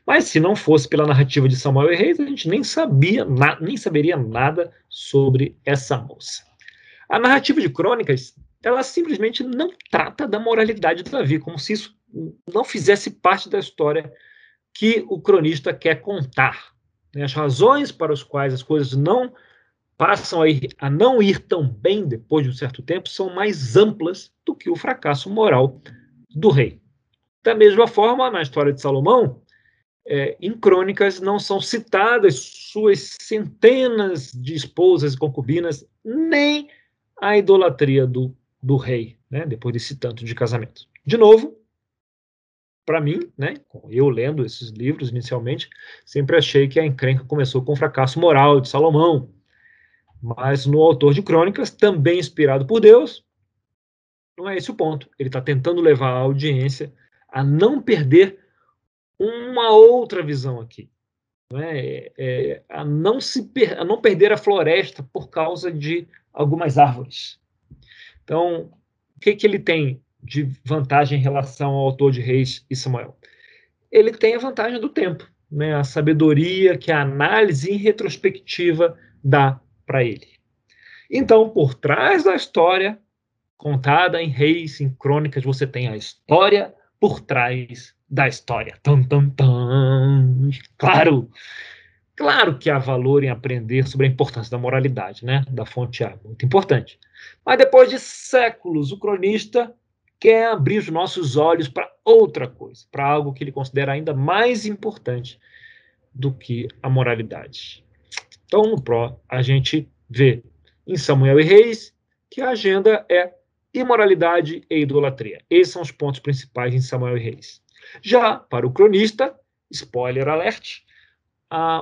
Mas 0.06 0.26
se 0.26 0.40
não 0.40 0.56
fosse 0.56 0.88
pela 0.88 1.06
narrativa 1.06 1.48
de 1.48 1.56
Samuel 1.56 1.94
e 1.94 1.96
Reis, 1.96 2.20
a 2.20 2.26
gente 2.26 2.48
nem 2.50 2.64
sabia, 2.64 3.26
nem 3.60 3.78
saberia 3.78 4.18
nada 4.18 4.72
sobre 4.88 5.58
essa 5.66 5.98
moça. 5.98 6.44
A 7.08 7.20
narrativa 7.20 7.62
de 7.62 7.70
Crônicas, 7.70 8.36
ela 8.64 8.84
simplesmente 8.84 9.44
não 9.44 9.72
trata 9.92 10.28
da 10.28 10.40
moralidade 10.40 11.04
de 11.04 11.12
Davi, 11.12 11.40
como 11.40 11.58
se 11.58 11.74
isso 11.74 11.96
não 12.52 12.64
fizesse 12.64 13.12
parte 13.12 13.50
da 13.50 13.60
história 13.60 14.12
que 14.74 15.06
o 15.10 15.20
cronista 15.20 15.74
quer 15.74 16.02
contar. 16.02 16.74
Né? 17.14 17.24
As 17.24 17.34
razões 17.34 17.92
para 17.92 18.14
as 18.14 18.24
quais 18.24 18.54
as 18.54 18.64
coisas 18.64 18.94
não 18.94 19.34
passam 19.98 20.42
a, 20.42 20.50
ir, 20.50 20.70
a 20.78 20.90
não 20.90 21.22
ir 21.22 21.40
tão 21.40 21.68
bem 21.68 22.08
depois 22.08 22.46
de 22.46 22.52
um 22.52 22.56
certo 22.56 22.82
tempo 22.82 23.10
são 23.10 23.34
mais 23.34 23.76
amplas 23.76 24.32
do 24.46 24.56
que 24.56 24.70
o 24.70 24.76
fracasso 24.76 25.30
moral 25.30 25.82
do 26.30 26.50
rei. 26.50 26.82
Da 27.44 27.54
mesma 27.54 27.88
forma, 27.88 28.30
na 28.30 28.42
história 28.42 28.72
de 28.72 28.82
Salomão, 28.82 29.42
é, 30.10 30.36
em 30.42 30.58
crônicas 30.58 31.22
não 31.22 31.38
são 31.38 31.62
citadas 31.62 32.40
suas 32.40 33.16
centenas 33.22 34.32
de 34.32 34.56
esposas 34.56 35.14
e 35.14 35.18
concubinas, 35.18 35.86
nem 36.04 36.68
a 37.22 37.38
idolatria 37.38 38.08
do, 38.08 38.36
do 38.62 38.76
rei, 38.76 39.20
né, 39.30 39.46
depois 39.46 39.72
desse 39.72 39.96
tanto 39.96 40.26
de 40.26 40.34
casamento. 40.34 40.88
De 41.06 41.16
novo, 41.16 41.56
para 42.88 43.00
mim, 43.00 43.20
né, 43.38 43.54
eu 43.92 44.10
lendo 44.10 44.44
esses 44.44 44.70
livros 44.72 45.12
inicialmente, 45.12 45.70
sempre 46.04 46.36
achei 46.38 46.68
que 46.68 46.80
a 46.80 46.86
encrenca 46.86 47.24
começou 47.26 47.64
com 47.64 47.74
o 47.74 47.78
fracasso 47.78 48.20
moral 48.20 48.60
de 48.60 48.68
Salomão, 48.68 49.30
mas 50.20 50.66
no 50.66 50.82
autor 50.82 51.14
de 51.14 51.22
crônicas, 51.22 51.70
também 51.70 52.18
inspirado 52.18 52.66
por 52.66 52.80
Deus, 52.80 53.24
não 54.36 54.50
é 54.50 54.58
esse 54.58 54.72
o 54.72 54.76
ponto. 54.76 55.08
Ele 55.20 55.30
está 55.30 55.40
tentando 55.40 55.82
levar 55.82 56.10
a 56.10 56.20
audiência 56.20 56.92
a 57.28 57.44
não 57.44 57.80
perder 57.80 58.39
uma 59.20 59.72
outra 59.72 60.24
visão 60.24 60.62
aqui. 60.62 60.90
Não 61.52 61.60
é? 61.60 62.12
É, 62.18 62.64
a, 62.70 62.86
não 62.86 63.20
se 63.20 63.44
per, 63.50 63.80
a 63.80 63.84
não 63.84 64.00
perder 64.00 64.32
a 64.32 64.38
floresta 64.38 65.04
por 65.12 65.30
causa 65.30 65.72
de 65.72 66.08
algumas 66.32 66.78
árvores. 66.78 67.40
Então, 68.24 68.72
o 69.16 69.20
que, 69.20 69.36
que 69.36 69.46
ele 69.46 69.60
tem 69.60 70.02
de 70.24 70.44
vantagem 70.64 71.20
em 71.20 71.24
relação 71.24 71.72
ao 71.72 71.86
autor 71.86 72.12
de 72.12 72.22
Reis 72.22 72.66
e 72.70 72.76
Samuel? 72.76 73.18
Ele 73.92 74.12
tem 74.12 74.36
a 74.36 74.40
vantagem 74.40 74.80
do 74.80 74.90
tempo, 74.90 75.28
né? 75.52 75.74
a 75.74 75.84
sabedoria 75.84 76.78
que 76.78 76.92
a 76.92 77.02
análise 77.02 77.72
em 77.72 77.78
retrospectiva 77.78 78.98
dá 79.24 79.60
para 79.86 80.04
ele. 80.04 80.28
Então, 81.10 81.50
por 81.50 81.74
trás 81.74 82.24
da 82.24 82.36
história, 82.36 83.00
contada 83.58 84.22
em 84.22 84.30
reis, 84.30 84.80
em 84.80 84.90
crônicas, 84.92 85.44
você 85.44 85.66
tem 85.66 85.88
a 85.88 85.98
história 85.98 86.74
por 87.00 87.20
trás 87.20 87.96
da 88.10 88.28
história. 88.28 88.78
Tum, 88.82 89.04
tum, 89.04 89.30
tum. 89.30 90.50
Claro! 90.78 91.30
Claro 92.16 92.58
que 92.58 92.70
há 92.70 92.78
valor 92.78 93.24
em 93.24 93.30
aprender 93.30 93.88
sobre 93.88 94.06
a 94.06 94.10
importância 94.10 94.52
da 94.52 94.58
moralidade, 94.58 95.24
né? 95.24 95.46
Da 95.50 95.66
fonte 95.66 96.04
A, 96.04 96.18
muito 96.24 96.46
importante. 96.46 97.00
Mas 97.46 97.58
depois 97.58 97.90
de 97.90 97.98
séculos, 97.98 98.92
o 98.92 99.00
cronista 99.00 99.74
quer 100.20 100.48
abrir 100.48 100.80
os 100.80 100.90
nossos 100.90 101.38
olhos 101.38 101.70
para 101.70 101.90
outra 102.04 102.46
coisa, 102.46 102.86
para 102.92 103.06
algo 103.06 103.32
que 103.32 103.42
ele 103.42 103.54
considera 103.54 103.94
ainda 103.94 104.14
mais 104.14 104.66
importante 104.66 105.40
do 106.14 106.34
que 106.34 106.68
a 106.84 106.90
moralidade. 106.90 107.86
Então, 108.46 108.64
no 108.64 108.82
PRO, 108.82 109.18
a 109.30 109.42
gente 109.42 109.88
vê 110.10 110.44
em 110.86 110.98
Samuel 110.98 111.40
e 111.40 111.44
Reis 111.44 111.96
que 112.30 112.42
a 112.42 112.50
agenda 112.50 113.06
é 113.10 113.34
imoralidade 113.74 114.64
e 114.70 114.80
idolatria. 114.82 115.42
Esses 115.50 115.72
são 115.72 115.82
os 115.82 115.92
pontos 115.92 116.20
principais 116.20 116.74
em 116.74 116.82
Samuel 116.82 117.18
e 117.18 117.22
Reis. 117.22 117.62
Já 118.02 118.36
para 118.36 118.66
o 118.68 118.72
cronista, 118.72 119.36
spoiler 119.72 120.28
alert, 120.28 120.82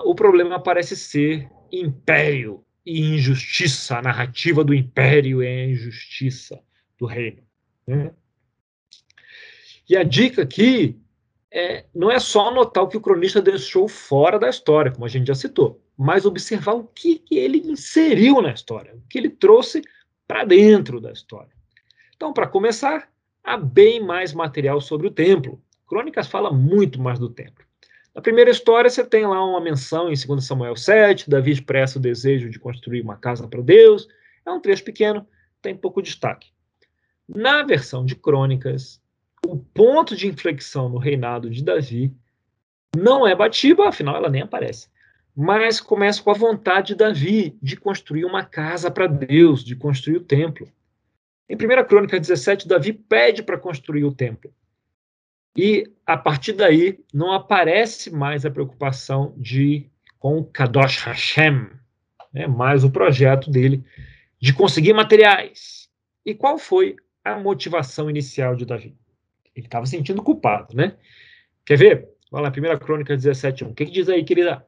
o 0.06 0.16
problema 0.16 0.60
parece 0.60 0.96
ser 0.96 1.50
império 1.72 2.64
e 2.86 3.16
injustiça. 3.16 3.98
A 3.98 4.02
narrativa 4.02 4.64
do 4.64 4.74
império 4.74 5.42
é 5.42 5.64
a 5.64 5.70
injustiça 5.70 6.60
do 6.98 7.06
reino. 7.06 7.44
Né? 7.86 8.12
E 9.90 9.96
a 9.96 10.04
dica 10.04 10.42
aqui 10.42 11.00
é, 11.52 11.86
não 11.94 12.12
é 12.12 12.20
só 12.20 12.50
anotar 12.50 12.84
o 12.84 12.88
que 12.88 12.98
o 12.98 13.02
cronista 13.02 13.42
deixou 13.42 13.88
fora 13.88 14.38
da 14.38 14.50
história, 14.50 14.92
como 14.92 15.06
a 15.06 15.10
gente 15.10 15.28
já 15.28 15.36
citou, 15.36 15.82
mas 15.98 16.26
observar 16.26 16.74
o 16.74 16.84
que, 16.84 17.20
que 17.20 17.38
ele 17.38 17.60
inseriu 17.60 18.42
na 18.42 18.52
história, 18.52 18.94
o 18.96 19.02
que 19.10 19.18
ele 19.18 19.30
trouxe 19.30 19.82
para 20.28 20.44
dentro 20.44 21.00
da 21.00 21.12
história. 21.12 21.52
Então, 22.16 22.34
para 22.34 22.48
começar, 22.48 23.10
há 23.44 23.56
bem 23.56 24.04
mais 24.04 24.34
material 24.34 24.82
sobre 24.82 25.08
o 25.08 25.12
templo. 25.12 25.62
Crônicas 25.88 26.28
fala 26.28 26.52
muito 26.52 27.02
mais 27.02 27.18
do 27.18 27.30
templo. 27.30 27.66
Na 28.14 28.22
primeira 28.22 28.50
história, 28.52 28.90
você 28.90 29.06
tem 29.06 29.26
lá 29.26 29.44
uma 29.46 29.62
menção 29.62 30.12
em 30.12 30.16
2 30.16 30.44
Samuel 30.44 30.76
7, 30.76 31.30
Davi 31.30 31.52
expressa 31.52 31.98
o 31.98 32.02
desejo 32.02 32.50
de 32.50 32.60
construir 32.60 33.02
uma 33.02 33.16
casa 33.16 33.48
para 33.48 33.62
Deus. 33.62 34.08
É 34.46 34.52
um 34.52 34.60
trecho 34.60 34.84
pequeno, 34.84 35.26
tem 35.62 35.76
pouco 35.76 36.02
destaque. 36.02 36.52
Na 37.28 37.64
versão 37.64 38.06
de 38.06 38.16
Crônicas, 38.16 39.02
o 39.46 39.58
ponto 39.58 40.16
de 40.16 40.28
inflexão 40.28 40.90
no 40.90 40.98
reinado 40.98 41.50
de 41.50 41.64
Davi 41.64 42.14
não 42.96 43.28
é 43.28 43.36
Batiba, 43.36 43.88
afinal 43.88 44.16
ela 44.16 44.30
nem 44.30 44.42
aparece, 44.42 44.90
mas 45.36 45.80
começa 45.80 46.24
com 46.24 46.32
a 46.32 46.34
vontade 46.34 46.88
de 46.88 46.96
Davi 46.96 47.58
de 47.62 47.78
construir 47.78 48.26
uma 48.26 48.44
casa 48.44 48.90
para 48.90 49.08
Deus, 49.08 49.64
de 49.64 49.76
construir 49.76 50.18
o 50.18 50.24
templo. 50.24 50.68
Em 51.48 51.56
1 51.56 51.88
Crônica 51.88 52.20
17, 52.20 52.68
Davi 52.68 52.92
pede 52.92 53.44
para 53.44 53.58
construir 53.58 54.04
o 54.04 54.12
templo. 54.12 54.52
E 55.58 55.92
a 56.06 56.16
partir 56.16 56.54
daí 56.54 57.00
não 57.12 57.32
aparece 57.32 58.12
mais 58.12 58.46
a 58.46 58.52
preocupação 58.52 59.34
de 59.36 59.90
com 60.20 60.44
Kadosh 60.44 61.04
Hashem, 61.04 61.68
né, 62.32 62.46
mais 62.46 62.84
o 62.84 62.92
projeto 62.92 63.50
dele 63.50 63.84
de 64.40 64.54
conseguir 64.54 64.94
materiais. 64.94 65.90
E 66.24 66.36
qual 66.36 66.60
foi 66.60 66.96
a 67.24 67.40
motivação 67.40 68.08
inicial 68.08 68.56
de 68.56 68.66
Davi? 68.66 68.96
Ele 69.56 69.66
estava 69.66 69.88
sentindo 69.88 70.22
culpado, 70.22 70.76
né? 70.76 70.96
Quer 71.66 71.78
ver? 71.78 72.10
Vai 72.32 72.44
lá, 72.44 72.50
1 72.50 72.78
Crônica 72.78 73.16
17, 73.16 73.66
1. 73.66 73.70
O 73.70 73.74
que, 73.74 73.86
que 73.86 73.92
diz 73.92 74.08
aí, 74.10 74.24
querida? 74.24 74.64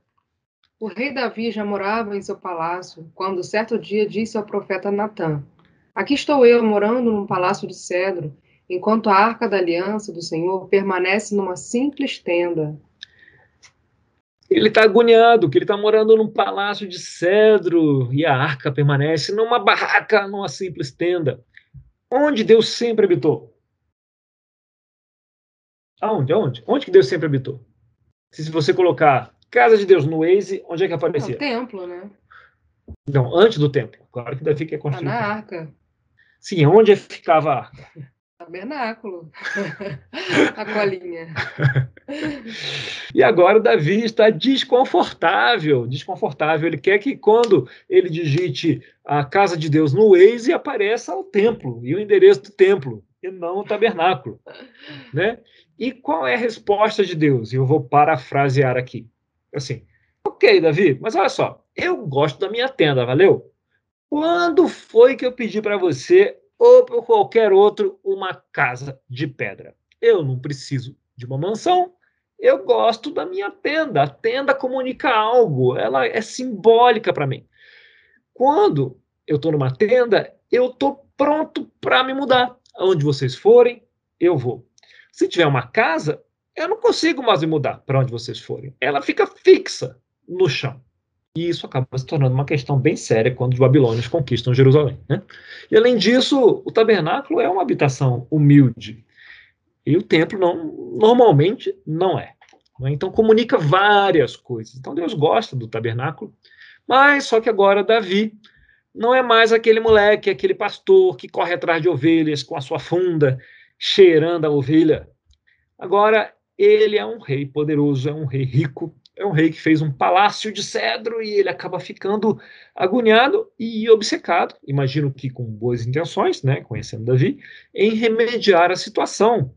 O 0.79 0.87
rei 0.87 1.13
Davi 1.13 1.51
já 1.51 1.63
morava 1.63 2.17
em 2.17 2.21
seu 2.21 2.37
palácio 2.37 3.11
quando 3.13 3.43
certo 3.43 3.77
dia 3.77 4.07
disse 4.07 4.37
ao 4.37 4.45
profeta 4.45 4.89
Natã: 4.89 5.43
Aqui 5.93 6.15
estou 6.15 6.45
eu 6.45 6.63
morando 6.63 7.11
num 7.11 7.27
palácio 7.27 7.67
de 7.67 7.75
cedro, 7.75 8.35
enquanto 8.69 9.09
a 9.09 9.15
arca 9.15 9.47
da 9.47 9.57
aliança 9.57 10.13
do 10.13 10.21
Senhor 10.21 10.67
permanece 10.67 11.35
numa 11.35 11.55
simples 11.55 12.19
tenda. 12.19 12.79
Ele 14.49 14.67
está 14.67 14.83
agoniado, 14.83 15.49
que 15.49 15.57
ele 15.57 15.65
está 15.65 15.77
morando 15.77 16.15
num 16.15 16.31
palácio 16.31 16.87
de 16.87 16.97
cedro 16.99 18.11
e 18.11 18.25
a 18.25 18.35
arca 18.35 18.71
permanece 18.71 19.33
numa 19.33 19.59
barraca, 19.59 20.27
numa 20.27 20.47
simples 20.47 20.91
tenda. 20.91 21.43
Onde 22.11 22.43
Deus 22.43 22.69
sempre 22.69 23.05
habitou? 23.05 23.55
Aonde? 26.01 26.33
Aonde? 26.33 26.63
Onde 26.65 26.85
que 26.85 26.91
Deus 26.91 27.07
sempre 27.07 27.27
habitou? 27.27 27.63
Se 28.31 28.49
você 28.49 28.73
colocar 28.73 29.35
Casa 29.49 29.77
de 29.77 29.85
Deus 29.85 30.05
no 30.05 30.19
Waze, 30.19 30.63
onde 30.69 30.83
é 30.83 30.87
que 30.87 30.93
aparecia? 30.93 31.33
No 31.33 31.39
templo, 31.39 31.87
né? 31.87 32.09
Não, 33.07 33.35
antes 33.35 33.57
do 33.57 33.71
templo. 33.71 33.99
Claro 34.11 34.37
que 34.37 34.43
Davi 34.43 34.65
quer 34.65 34.77
tá 34.77 34.81
construir. 34.83 35.07
Ah, 35.07 35.11
na 35.11 35.27
arca. 35.27 35.73
Sim, 36.39 36.65
onde 36.65 36.95
ficava 36.95 37.51
a 37.51 37.57
arca? 37.59 38.11
Tabernáculo. 38.39 39.29
a 40.55 40.65
colinha. 40.65 41.27
e 43.13 43.21
agora 43.21 43.59
Davi 43.59 44.05
está 44.05 44.29
desconfortável, 44.29 45.85
desconfortável. 45.85 46.65
Ele 46.65 46.77
quer 46.77 46.99
que 46.99 47.17
quando 47.17 47.67
ele 47.89 48.09
digite 48.09 48.81
a 49.03 49.25
casa 49.25 49.57
de 49.57 49.69
Deus 49.69 49.93
no 49.93 50.11
Waze 50.11 50.53
apareça 50.53 51.13
o 51.13 51.23
templo 51.25 51.81
e 51.83 51.93
o 51.93 51.99
endereço 51.99 52.43
do 52.43 52.51
templo 52.51 53.03
e 53.21 53.29
não 53.29 53.57
o 53.57 53.65
tabernáculo, 53.65 54.39
né? 55.13 55.39
E 55.77 55.91
qual 55.91 56.25
é 56.25 56.35
a 56.35 56.37
resposta 56.37 57.03
de 57.03 57.15
Deus? 57.15 57.51
Eu 57.51 57.65
vou 57.65 57.83
parafrasear 57.83 58.77
aqui. 58.77 59.05
Assim, 59.53 59.85
ok, 60.23 60.61
Davi, 60.61 60.97
mas 61.01 61.13
olha 61.13 61.27
só, 61.27 61.61
eu 61.75 62.07
gosto 62.07 62.39
da 62.39 62.49
minha 62.49 62.69
tenda, 62.69 63.05
valeu? 63.05 63.51
Quando 64.09 64.69
foi 64.69 65.17
que 65.17 65.25
eu 65.25 65.33
pedi 65.33 65.61
para 65.61 65.77
você 65.77 66.39
ou 66.59 66.83
para 66.83 67.01
qualquer 67.01 67.53
outro 67.53 67.97
uma 68.03 68.35
casa 68.51 69.01
de 69.09 69.25
pedra? 69.25 69.73
Eu 70.01 70.21
não 70.23 70.37
preciso 70.37 70.95
de 71.15 71.25
uma 71.25 71.37
mansão, 71.37 71.93
eu 72.37 72.63
gosto 72.63 73.11
da 73.11 73.25
minha 73.25 73.49
tenda. 73.49 74.03
A 74.03 74.07
tenda 74.07 74.53
comunica 74.53 75.09
algo, 75.09 75.77
ela 75.77 76.05
é 76.05 76.21
simbólica 76.21 77.13
para 77.13 77.27
mim. 77.27 77.47
Quando 78.33 78.99
eu 79.25 79.37
estou 79.37 79.51
numa 79.51 79.73
tenda, 79.73 80.33
eu 80.51 80.67
estou 80.67 81.05
pronto 81.17 81.69
para 81.81 82.03
me 82.03 82.13
mudar. 82.13 82.55
Aonde 82.75 83.03
vocês 83.03 83.35
forem, 83.35 83.83
eu 84.19 84.37
vou. 84.37 84.65
Se 85.11 85.27
tiver 85.27 85.45
uma 85.45 85.67
casa, 85.67 86.23
eu 86.55 86.67
não 86.67 86.77
consigo 86.77 87.21
mais 87.21 87.41
me 87.41 87.47
mudar 87.47 87.79
para 87.85 87.99
onde 87.99 88.11
vocês 88.11 88.39
forem. 88.39 88.73
Ela 88.79 89.01
fica 89.01 89.27
fixa 89.27 89.99
no 90.27 90.47
chão. 90.47 90.81
E 91.39 91.47
isso 91.47 91.65
acaba 91.65 91.97
se 91.97 92.05
tornando 92.05 92.33
uma 92.35 92.43
questão 92.43 92.77
bem 92.77 92.97
séria 92.97 93.33
quando 93.33 93.53
os 93.53 93.59
babilônios 93.59 94.09
conquistam 94.09 94.53
Jerusalém. 94.53 94.99
Né? 95.07 95.21
E 95.71 95.77
além 95.77 95.95
disso, 95.95 96.61
o 96.65 96.69
tabernáculo 96.69 97.39
é 97.39 97.47
uma 97.47 97.61
habitação 97.61 98.27
humilde. 98.29 99.05
E 99.85 99.95
o 99.95 100.03
templo 100.03 100.37
não, 100.37 100.65
normalmente 100.97 101.73
não 101.87 102.19
é. 102.19 102.33
Né? 102.77 102.91
Então 102.91 103.09
comunica 103.09 103.57
várias 103.57 104.35
coisas. 104.35 104.75
Então 104.75 104.93
Deus 104.93 105.13
gosta 105.13 105.55
do 105.55 105.65
tabernáculo, 105.65 106.33
mas 106.85 107.23
só 107.23 107.39
que 107.39 107.47
agora 107.47 107.85
Davi 107.85 108.33
não 108.93 109.15
é 109.15 109.21
mais 109.21 109.53
aquele 109.53 109.79
moleque, 109.79 110.29
aquele 110.29 110.53
pastor 110.53 111.15
que 111.15 111.29
corre 111.29 111.53
atrás 111.53 111.81
de 111.81 111.87
ovelhas 111.87 112.43
com 112.43 112.57
a 112.57 112.61
sua 112.61 112.79
funda 112.79 113.39
cheirando 113.77 114.43
a 114.43 114.49
ovelha. 114.49 115.07
Agora, 115.77 116.33
ele 116.57 116.97
é 116.97 117.05
um 117.05 117.17
rei 117.17 117.45
poderoso, 117.45 118.09
é 118.09 118.13
um 118.13 118.25
rei 118.25 118.43
rico, 118.43 118.93
é 119.19 119.25
um 119.25 119.31
rei 119.31 119.51
que 119.51 119.59
fez 119.59 119.81
um 119.81 119.91
palácio 119.91 120.51
de 120.51 120.63
cedro 120.63 121.21
e 121.21 121.29
ele 121.31 121.49
acaba 121.49 121.77
ficando 121.79 122.39
agoniado 122.73 123.51
e 123.59 123.89
obcecado, 123.89 124.55
imagino 124.65 125.13
que 125.13 125.29
com 125.29 125.43
boas 125.43 125.85
intenções, 125.85 126.41
né, 126.41 126.61
conhecendo 126.61 127.03
Davi, 127.03 127.37
em 127.75 127.93
remediar 127.95 128.71
a 128.71 128.77
situação. 128.77 129.53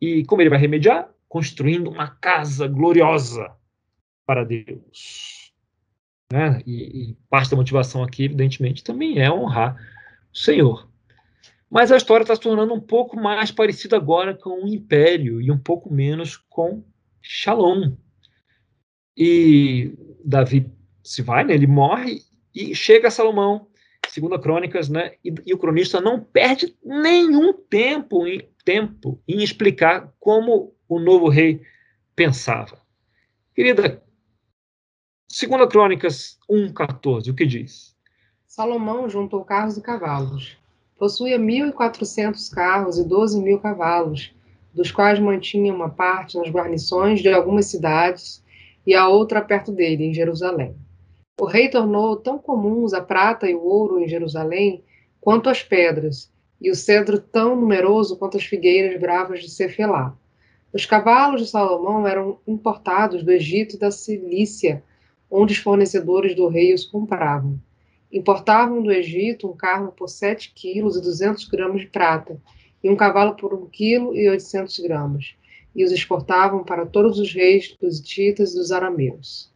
E 0.00 0.24
como 0.24 0.40
ele 0.40 0.48
vai 0.48 0.58
remediar? 0.58 1.10
Construindo 1.28 1.90
uma 1.90 2.08
casa 2.08 2.66
gloriosa 2.66 3.52
para 4.24 4.42
Deus. 4.42 5.52
Né? 6.32 6.62
E, 6.66 7.10
e 7.10 7.16
parte 7.28 7.50
da 7.50 7.56
motivação 7.56 8.02
aqui, 8.02 8.24
evidentemente, 8.24 8.82
também 8.82 9.20
é 9.20 9.30
honrar 9.30 9.76
o 10.32 10.36
Senhor. 10.36 10.88
Mas 11.70 11.92
a 11.92 11.96
história 11.96 12.24
está 12.24 12.34
se 12.34 12.40
tornando 12.40 12.72
um 12.72 12.80
pouco 12.80 13.20
mais 13.20 13.50
parecida 13.50 13.96
agora 13.96 14.34
com 14.34 14.64
o 14.64 14.68
Império 14.68 15.42
e 15.42 15.50
um 15.50 15.58
pouco 15.58 15.92
menos 15.92 16.36
com 16.48 16.82
Shalom. 17.20 17.92
E 19.16 19.92
Davi 20.24 20.70
se 21.02 21.22
vai, 21.22 21.44
né, 21.44 21.54
ele 21.54 21.66
morre 21.66 22.22
e 22.54 22.74
chega 22.74 23.08
a 23.08 23.10
Salomão, 23.10 23.68
segunda 24.08 24.38
Crônicas, 24.38 24.88
né, 24.88 25.14
e, 25.24 25.32
e, 25.46 25.54
o 25.54 25.58
cronista 25.58 26.00
não 26.00 26.20
perde 26.20 26.74
nenhum 26.82 27.52
tempo 27.52 28.26
em, 28.26 28.48
tempo 28.64 29.20
em 29.28 29.42
explicar 29.42 30.12
como 30.18 30.74
o 30.88 30.98
novo 30.98 31.28
rei 31.28 31.60
pensava. 32.16 32.80
Querida, 33.54 34.02
segunda 35.28 35.66
Crônicas 35.66 36.38
1:14, 36.50 37.30
o 37.30 37.34
que 37.34 37.46
diz? 37.46 37.94
Salomão 38.46 39.08
juntou 39.08 39.44
carros 39.44 39.76
e 39.76 39.82
cavalos 39.82 40.56
Possuía 40.98 41.38
1.400 41.38 42.54
carros 42.54 42.98
e 42.98 43.04
12 43.04 43.40
mil 43.42 43.58
cavalos, 43.58 44.32
dos 44.72 44.92
quais 44.92 45.18
mantinha 45.18 45.74
uma 45.74 45.90
parte 45.90 46.38
nas 46.38 46.48
guarnições 46.48 47.20
de 47.20 47.28
algumas 47.32 47.66
cidades 47.66 48.42
e 48.86 48.94
a 48.94 49.08
outra 49.08 49.40
perto 49.40 49.72
dele, 49.72 50.04
em 50.04 50.14
Jerusalém. 50.14 50.74
O 51.40 51.46
rei 51.46 51.68
tornou 51.68 52.16
tão 52.16 52.38
comuns 52.38 52.94
a 52.94 53.00
prata 53.00 53.48
e 53.48 53.54
o 53.54 53.62
ouro 53.62 53.98
em 53.98 54.08
Jerusalém 54.08 54.84
quanto 55.20 55.48
as 55.48 55.62
pedras, 55.62 56.30
e 56.60 56.70
o 56.70 56.74
cedro 56.74 57.18
tão 57.18 57.56
numeroso 57.56 58.16
quanto 58.16 58.36
as 58.36 58.44
figueiras 58.44 59.00
bravas 59.00 59.40
de 59.40 59.50
Cefelá. 59.50 60.16
Os 60.72 60.86
cavalos 60.86 61.40
de 61.40 61.48
Salomão 61.48 62.06
eram 62.06 62.38
importados 62.46 63.22
do 63.22 63.30
Egito 63.30 63.76
e 63.76 63.78
da 63.78 63.90
Cilícia, 63.90 64.82
onde 65.30 65.52
os 65.52 65.58
fornecedores 65.58 66.34
do 66.34 66.48
rei 66.48 66.72
os 66.72 66.84
compravam. 66.84 67.58
Importavam 68.12 68.82
do 68.82 68.92
Egito 68.92 69.48
um 69.48 69.56
carro 69.56 69.92
por 69.92 70.08
7 70.08 70.52
quilos 70.54 70.96
e 70.96 71.00
200 71.00 71.48
gramas 71.48 71.80
de 71.80 71.86
prata, 71.88 72.40
e 72.82 72.90
um 72.90 72.96
cavalo 72.96 73.34
por 73.34 73.54
1 73.54 73.66
quilo 73.66 74.14
e 74.14 74.28
800 74.28 74.78
gramas, 74.80 75.34
e 75.74 75.84
os 75.84 75.92
exportavam 75.92 76.64
para 76.64 76.86
todos 76.86 77.18
os 77.18 77.32
reis 77.32 77.76
dos 77.80 77.98
hititas 77.98 78.52
e 78.52 78.56
dos 78.56 78.70
arameus. 78.70 79.52